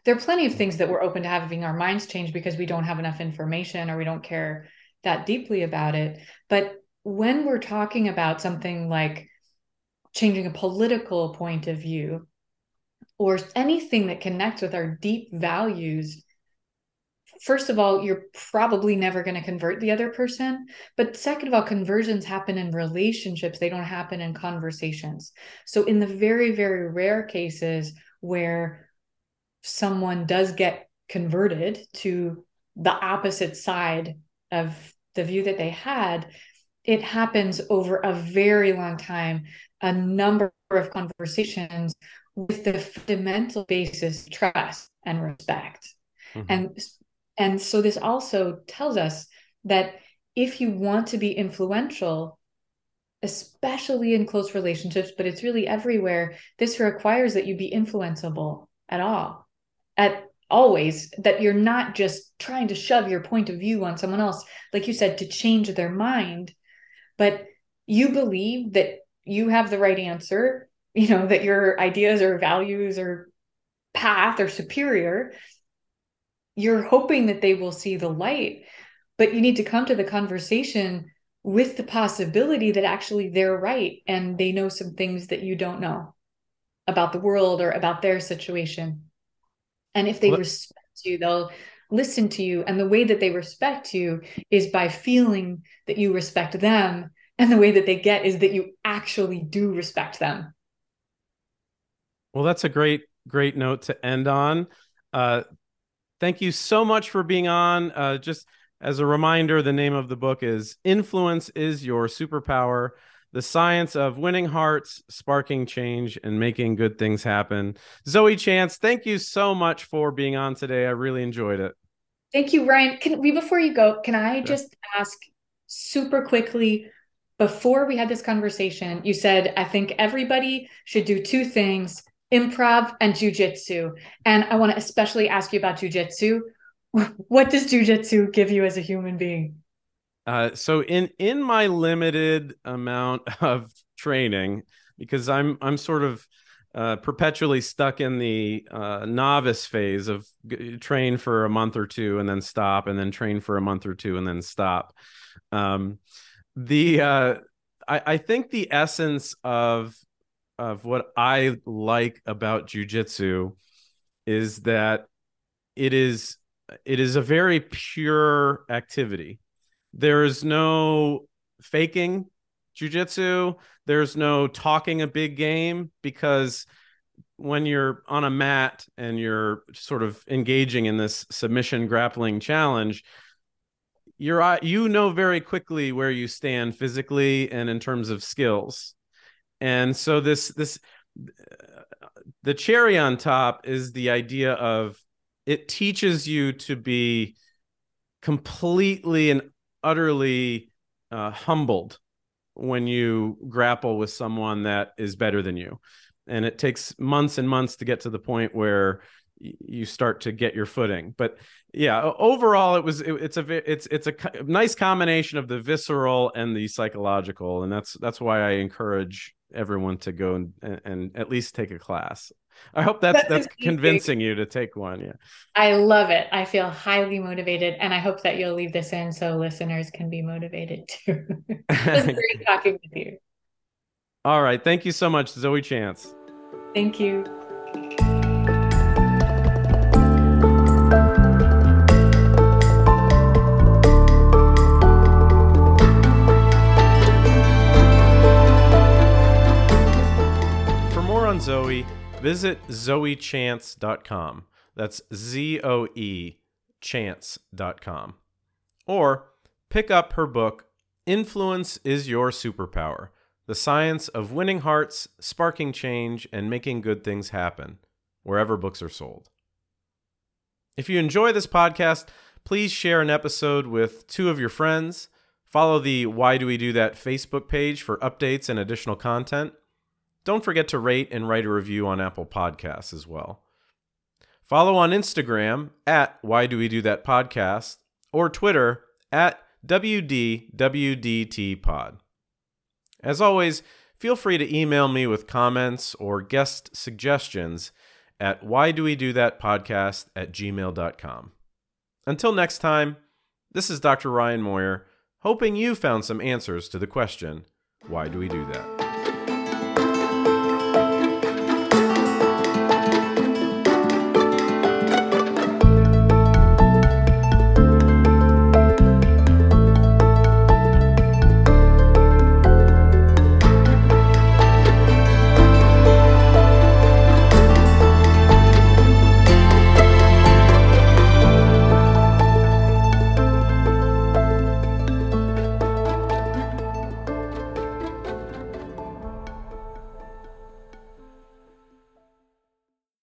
There 0.05 0.15
are 0.15 0.21
plenty 0.21 0.45
of 0.45 0.55
things 0.55 0.77
that 0.77 0.91
we're 0.91 1.03
open 1.03 1.23
to 1.23 1.31
having 1.31 1.65
our 1.65 1.73
minds 1.73 2.05
change 2.05 2.31
because 2.35 2.59
we 2.59 2.67
don't 2.67 2.85
have 2.85 2.99
enough 2.99 3.23
information 3.23 3.89
or 3.89 3.97
we 3.97 4.05
don't 4.05 4.23
care 4.23 4.69
that 5.03 5.25
deeply 5.25 5.63
about 5.63 5.95
it. 5.95 6.21
But 6.51 6.75
when 7.05 7.47
we're 7.47 7.59
talking 7.59 8.11
about 8.11 8.43
something 8.43 8.91
like 8.91 9.31
changing 10.13 10.45
a 10.45 10.51
political 10.51 11.33
point 11.33 11.69
of 11.69 11.79
view 11.79 12.29
or 13.17 13.39
anything 13.57 14.09
that 14.09 14.21
connects 14.21 14.61
with 14.61 14.75
our 14.75 14.99
deep 15.01 15.31
values, 15.33 16.23
first 17.43 17.69
of 17.69 17.79
all, 17.79 18.03
you're 18.03 18.25
probably 18.51 18.97
never 18.97 19.23
going 19.23 19.35
to 19.35 19.43
convert 19.43 19.81
the 19.81 19.91
other 19.91 20.11
person. 20.11 20.67
But 20.97 21.17
second 21.17 21.49
of 21.49 21.55
all, 21.55 21.63
conversions 21.63 22.25
happen 22.25 22.57
in 22.57 22.71
relationships, 22.71 23.59
they 23.59 23.69
don't 23.69 23.83
happen 23.83 24.21
in 24.21 24.33
conversations. 24.33 25.33
So, 25.67 25.85
in 25.85 25.99
the 25.99 26.07
very, 26.07 26.53
very 26.53 26.89
rare 26.89 27.25
cases 27.25 27.93
where 28.21 28.89
someone 29.63 30.27
does 30.27 30.53
get 30.53 30.89
converted 31.09 31.81
to 31.95 32.45
the 32.77 32.93
opposite 32.93 33.57
side 33.57 34.19
of 34.51 34.95
the 35.15 35.25
view 35.25 35.45
that 35.45 35.59
they 35.59 35.71
had, 35.71 36.29
it 36.85 37.03
happens 37.03 37.61
over 37.71 37.97
a 37.97 38.15
very 38.15 38.73
long 38.73 38.97
time, 38.97 39.45
a 39.81 39.93
number 39.93 40.53
of 40.71 40.91
conversations 40.91 41.95
with 42.35 42.65
the 42.65 42.79
fundamental 42.79 43.65
basis 43.65 44.27
trust 44.27 44.89
and 45.05 45.23
respect. 45.23 45.95
Mm-hmm. 46.35 46.47
And 46.49 46.79
and 47.39 47.61
so 47.61 47.81
this 47.81 47.97
also 47.97 48.61
tells 48.67 48.97
us 48.97 49.27
that 49.65 49.95
if 50.35 50.61
you 50.61 50.71
want 50.71 51.09
to 51.09 51.19
be 51.19 51.33
influential, 51.33 52.39
especially 53.23 54.15
in 54.15 54.27
close 54.27 54.55
relationships, 54.55 55.13
but 55.17 55.27
it's 55.27 55.43
really 55.43 55.67
everywhere, 55.67 56.37
this 56.59 56.81
requires 56.81 57.35
that 57.35 57.47
you 57.47 57.57
be 57.57 57.71
influenceable 57.71 58.67
at 58.89 59.01
all. 59.01 59.47
At 59.97 60.25
always 60.53 61.11
that 61.19 61.41
you're 61.41 61.55
not 61.55 61.95
just 61.95 62.39
trying 62.39 62.69
to 62.69 62.75
shove 62.75 63.11
your 63.11 63.23
point 63.23 63.49
of 63.49 63.59
view 63.59 63.87
on 63.87 63.97
someone 63.97 64.21
else 64.21 64.45
like 64.75 64.87
you 64.87 64.93
said 64.93 65.17
to 65.17 65.27
change 65.27 65.73
their 65.75 65.89
mind 65.89 66.53
but 67.17 67.47
you 67.87 68.11
believe 68.11 68.75
that 68.75 68.99
you 69.25 69.49
have 69.49 69.71
the 69.71 69.79
right 69.79 69.99
answer 69.99 70.69
you 70.95 71.09
know 71.09 71.27
that 71.27 71.43
your 71.43 71.81
ideas 71.81 72.21
or 72.21 72.39
values 72.39 72.99
or 72.99 73.31
path 73.95 74.41
are 74.41 74.49
superior 74.49 75.33
you're 76.57 76.83
hoping 76.83 77.27
that 77.27 77.41
they 77.41 77.55
will 77.55 77.73
see 77.73 77.97
the 77.97 78.09
light 78.09 78.65
but 79.19 79.35
you 79.35 79.41
need 79.41 79.57
to 79.57 79.65
come 79.65 79.87
to 79.87 79.95
the 79.95 80.05
conversation 80.05 81.11
with 81.43 81.77
the 81.77 81.83
possibility 81.83 82.73
that 82.73 82.85
actually 82.85 83.29
they're 83.29 83.57
right 83.57 84.03
and 84.07 84.39
they 84.39 84.53
know 84.53 84.69
some 84.69 84.95
things 84.95 85.29
that 85.29 85.43
you 85.43 85.57
don't 85.57 85.81
know 85.81 86.15
about 86.87 87.13
the 87.13 87.21
world 87.21 87.61
or 87.61 87.71
about 87.71 88.03
their 88.03 88.21
situation. 88.21 89.05
And 89.95 90.09
if 90.09 90.21
they 90.21 90.31
well, 90.31 90.39
respect 90.39 90.79
you 91.05 91.19
they'll 91.19 91.51
listen 91.91 92.29
to 92.31 92.43
you. 92.43 92.63
And 92.65 92.79
the 92.79 92.89
way 92.89 93.05
that 93.05 93.21
they 93.21 93.31
respect 93.31 93.93
you 93.93 94.23
is 94.51 94.69
by 94.69 94.89
feeling 94.89 95.65
that 95.87 95.99
you 95.99 96.13
respect 96.13 96.59
them. 96.59 97.11
And 97.39 97.51
the 97.51 97.59
way 97.59 97.73
that 97.73 97.87
they 97.87 97.97
get 97.97 98.25
is 98.25 98.39
that 98.39 98.53
you 98.53 98.73
actually 98.85 99.41
do 99.41 99.75
respect 99.75 100.19
them. 100.19 100.55
Well 102.33 102.45
that's 102.45 102.65
a 102.65 102.69
great 102.69 103.03
great 103.29 103.57
note 103.57 103.83
to 103.83 104.07
end 104.07 104.29
on. 104.29 104.69
Uh, 105.13 105.43
thank 106.23 106.41
you 106.41 106.53
so 106.53 106.85
much 106.85 107.11
for 107.11 107.25
being 107.25 107.49
on. 107.49 107.91
Uh, 107.91 108.17
just 108.17 108.47
as 108.81 109.01
a 109.01 109.07
reminder, 109.07 109.61
the 109.61 109.73
name 109.73 109.93
of 109.93 110.09
the 110.09 110.17
book 110.17 110.45
is 110.45 110.77
Influence 110.85 111.49
is 111.51 111.85
Your 111.85 112.07
Superpower 112.07 112.91
The 113.33 113.43
Science 113.43 113.97
of 113.97 114.19
Winning 114.19 114.47
Hearts, 114.47 115.03
Sparking 115.11 115.67
Change, 115.67 116.21
and 116.23 116.39
Making 116.39 116.77
Good 116.77 116.97
Things 116.97 117.25
Happen. 117.25 117.77
Zoe 118.07 118.37
Chance, 118.37 118.77
thank 118.77 119.05
you 119.05 119.19
so 119.19 119.53
much 119.53 119.83
for 119.85 120.13
being 120.13 120.37
on 120.37 120.55
today. 120.55 120.87
I 120.87 120.91
really 120.91 121.25
enjoyed 121.25 121.59
it. 121.59 121.73
Thank 122.33 122.53
you, 122.53 122.67
Ryan. 122.67 122.99
Can 122.99 123.21
we, 123.21 123.33
before 123.33 123.59
you 123.59 123.75
go, 123.75 124.01
can 124.05 124.15
I 124.15 124.37
sure. 124.37 124.45
just 124.45 124.77
ask 124.97 125.19
super 125.67 126.23
quickly? 126.23 126.87
Before 127.37 127.87
we 127.87 127.97
had 127.97 128.09
this 128.09 128.23
conversation, 128.23 129.01
you 129.03 129.13
said, 129.13 129.53
I 129.57 129.65
think 129.65 129.97
everybody 129.99 130.69
should 130.85 131.05
do 131.05 131.21
two 131.21 131.45
things 131.45 132.05
improv 132.33 132.95
and 133.01 133.15
jujitsu. 133.15 133.93
And 134.25 134.45
I 134.45 134.57
want 134.57 134.73
to 134.73 134.79
especially 134.79 135.29
ask 135.29 135.53
you 135.53 135.59
about 135.59 135.77
jujitsu. 135.77 136.41
What 137.29 137.49
does 137.49 137.73
jujitsu 137.73 138.33
give 138.33 138.51
you 138.51 138.65
as 138.65 138.77
a 138.77 138.83
human 138.83 139.17
being? 139.17 139.63
Uh, 140.27 140.55
so 140.55 140.83
in 140.83 141.11
in 141.19 141.43
my 141.43 141.67
limited 141.67 142.55
amount 142.65 143.23
of 143.43 143.73
training, 143.97 144.63
because 144.99 145.29
I'm 145.29 145.59
I'm 145.61 145.77
sort 145.77 146.03
of 146.03 146.27
uh, 146.75 146.97
perpetually 146.97 147.61
stuck 147.61 148.01
in 148.01 148.19
the 148.19 148.67
uh, 148.71 149.05
novice 149.07 149.67
phase 149.67 150.09
of 150.09 150.27
g- 150.47 150.77
train 150.79 151.19
for 151.19 151.45
a 151.45 151.51
month 151.51 151.77
or 151.77 151.87
two 151.87 152.19
and 152.19 152.29
then 152.29 152.41
stop, 152.41 152.87
and 152.87 152.99
then 152.99 153.11
train 153.11 153.41
for 153.41 153.57
a 153.57 153.61
month 153.61 153.87
or 153.87 153.95
two 153.95 154.17
and 154.17 154.27
then 154.27 154.43
stop. 154.43 154.95
Um, 155.51 155.99
the 156.57 157.01
uh, 157.01 157.35
I, 157.89 158.03
I 158.07 158.17
think 158.17 158.51
the 158.51 158.69
essence 158.71 159.35
of 159.43 159.95
of 160.59 160.85
what 160.85 161.07
I 161.17 161.57
like 161.67 162.21
about 162.27 162.67
jujitsu 162.69 163.57
is 164.27 164.59
that 164.61 165.07
it 165.77 165.93
is 165.93 166.37
it 166.85 167.01
is 167.01 167.17
a 167.17 167.23
very 167.23 167.61
pure 167.61 168.65
activity. 168.71 169.41
There 169.93 170.25
is 170.25 170.45
no 170.45 171.27
faking 171.61 172.27
jujitsu. 172.77 173.57
There's 173.87 174.17
no 174.17 174.47
talking 174.47 175.03
a 175.03 175.07
big 175.07 175.37
game 175.37 175.91
because 176.03 176.67
when 177.37 177.67
you're 177.67 178.03
on 178.07 178.25
a 178.25 178.31
mat 178.31 178.87
and 178.97 179.19
you're 179.19 179.65
sort 179.75 180.03
of 180.03 180.23
engaging 180.29 180.87
in 180.87 180.97
this 180.97 181.27
submission 181.31 181.89
grappling 181.89 182.41
challenge, 182.41 183.05
you're 184.19 184.59
you 184.63 184.89
know 184.89 185.11
very 185.11 185.41
quickly 185.41 185.93
where 185.93 186.11
you 186.11 186.29
stand 186.29 186.77
physically 186.77 187.51
and 187.51 187.69
in 187.69 187.81
terms 187.81 188.09
of 188.09 188.23
skills 188.23 188.95
and 189.63 189.97
so 189.97 190.19
this 190.19 190.49
this 190.49 190.81
the 192.43 192.53
cherry 192.53 192.99
on 192.99 193.17
top 193.17 193.69
is 193.69 193.93
the 193.93 194.11
idea 194.11 194.55
of 194.55 194.99
it 195.47 195.69
teaches 195.69 196.27
you 196.27 196.53
to 196.53 196.75
be 196.75 197.37
completely 198.23 199.31
and 199.31 199.43
utterly 199.85 200.73
uh, 201.13 201.31
humbled 201.31 202.01
when 202.55 202.89
you 202.89 203.39
grapple 203.49 203.99
with 203.99 204.11
someone 204.11 204.65
that 204.65 204.95
is 204.99 205.15
better 205.15 205.43
than 205.43 205.57
you. 205.57 205.79
And 206.27 206.45
it 206.45 206.59
takes 206.59 206.99
months 206.99 207.39
and 207.39 207.49
months 207.49 207.77
to 207.77 207.85
get 207.85 208.01
to 208.01 208.11
the 208.11 208.19
point 208.19 208.57
where 208.57 209.03
you 209.39 209.85
start 209.85 210.23
to 210.23 210.33
get 210.33 210.57
your 210.57 210.67
footing. 210.67 211.15
But 211.17 211.39
yeah 211.75 212.03
overall 212.03 212.77
it 212.77 212.85
was 212.85 213.01
it, 213.01 213.13
it's 213.15 213.37
a 213.39 213.73
it's 213.73 213.87
it's 213.91 214.07
a 214.07 214.15
nice 214.45 214.75
combination 214.75 215.39
of 215.39 215.49
the 215.49 215.61
visceral 215.61 216.33
and 216.35 216.57
the 216.57 216.67
psychological. 216.67 217.63
And 217.63 217.73
that's 217.73 217.95
that's 217.95 218.21
why 218.21 218.41
i 218.41 218.51
encourage 218.53 219.35
everyone 219.55 219.99
to 219.99 220.13
go 220.13 220.35
and, 220.35 220.53
and 220.85 221.17
at 221.17 221.29
least 221.29 221.55
take 221.55 221.71
a 221.71 221.79
class. 221.79 222.33
I 222.75 222.83
hope 222.83 223.01
that's 223.01 223.27
that's, 223.29 223.47
that's 223.47 223.57
convincing 223.61 224.21
you 224.21 224.35
to 224.35 224.47
take 224.47 224.77
one. 224.77 225.01
Yeah. 225.01 225.13
I 225.57 225.75
love 225.77 226.11
it. 226.11 226.27
I 226.33 226.45
feel 226.45 226.69
highly 226.69 227.19
motivated 227.19 227.75
and 227.81 227.93
I 227.95 227.99
hope 227.99 228.23
that 228.23 228.37
you'll 228.37 228.55
leave 228.55 228.73
this 228.73 228.93
in 228.93 229.13
so 229.13 229.37
listeners 229.37 229.91
can 229.91 230.11
be 230.11 230.23
motivated 230.23 230.89
too. 230.89 231.25
it's 231.69 232.07
great 232.07 232.45
talking 232.47 232.73
with 232.83 232.93
you. 232.95 233.19
All 234.25 234.43
right. 234.43 234.63
Thank 234.63 234.85
you 234.85 234.93
so 234.93 235.11
much, 235.11 235.31
Zoe 235.31 235.63
Chance. 235.63 236.15
Thank 236.75 237.01
you. 237.01 237.25
Zoe, 251.53 251.85
visit 252.23 252.67
zoechance.com. 252.69 254.45
That's 254.75 255.03
Z 255.13 255.61
O 255.63 255.87
E 255.95 256.39
chance.com. 256.81 258.15
Or 258.87 259.29
pick 259.69 259.91
up 259.91 260.15
her 260.15 260.27
book, 260.27 260.65
Influence 261.05 261.79
is 261.85 262.09
Your 262.09 262.31
Superpower 262.31 263.09
The 263.47 263.55
Science 263.55 264.09
of 264.09 264.33
Winning 264.33 264.61
Hearts, 264.61 265.09
Sparking 265.21 265.73
Change, 265.73 266.27
and 266.33 266.49
Making 266.49 266.81
Good 266.81 267.05
Things 267.05 267.29
Happen, 267.29 267.79
wherever 268.23 268.57
books 268.57 268.81
are 268.81 268.89
sold. 268.89 269.29
If 270.79 270.89
you 270.89 270.99
enjoy 270.99 271.33
this 271.33 271.47
podcast, 271.47 272.07
Please 272.45 272.73
share 272.73 273.01
an 273.01 273.09
episode 273.09 273.69
with 273.69 274.05
two 274.09 274.29
of 274.29 274.41
your 274.41 274.49
friends. 274.49 275.09
Follow 275.45 275.79
the 275.79 276.07
Why 276.07 276.39
Do 276.39 276.47
We 276.47 276.57
Do 276.57 276.73
That 276.73 276.95
Facebook 276.95 277.47
page 277.47 277.83
for 277.83 277.99
updates 277.99 278.49
and 278.49 278.59
additional 278.59 278.97
content. 278.97 279.53
Don't 280.25 280.45
forget 280.45 280.69
to 280.69 280.79
rate 280.79 281.09
and 281.11 281.29
write 281.29 281.45
a 281.45 281.51
review 281.51 281.87
on 281.87 282.01
Apple 282.01 282.27
Podcasts 282.27 282.93
as 282.93 283.07
well. 283.07 283.43
Follow 284.45 284.75
on 284.77 284.91
Instagram 284.91 285.71
at 285.87 286.19
Why 286.23 286.47
Do 286.47 286.59
We 286.59 286.69
Do 286.69 286.83
That 286.83 287.05
Podcast 287.05 287.79
or 288.13 288.29
Twitter 288.29 288.85
at 289.11 289.41
WDWDTPod. 289.67 290.51
As 293.03 293.21
always, 293.21 293.63
feel 293.99 294.15
free 294.15 294.39
to 294.39 294.57
email 294.57 294.87
me 294.89 295.07
with 295.07 295.27
comments 295.27 295.95
or 295.97 296.23
guest 296.23 296.77
suggestions 296.77 297.73
at 298.21 298.45
why 298.45 298.71
do 298.71 298.85
we 298.85 298.95
do 298.95 299.13
that 299.13 299.41
podcast 299.41 300.07
at 300.15 300.33
gmail.com. 300.33 301.33
Until 302.07 302.33
next 302.33 302.59
time, 302.59 302.97
this 303.53 303.69
is 303.69 303.81
Dr. 303.81 304.11
Ryan 304.11 304.43
Moyer, 304.43 304.87
hoping 305.21 305.57
you 305.57 305.75
found 305.75 306.05
some 306.05 306.21
answers 306.21 306.69
to 306.69 306.79
the 306.79 306.87
question 306.87 307.45
why 307.89 308.07
do 308.07 308.19
we 308.19 308.29
do 308.29 308.47
that? 308.47 308.82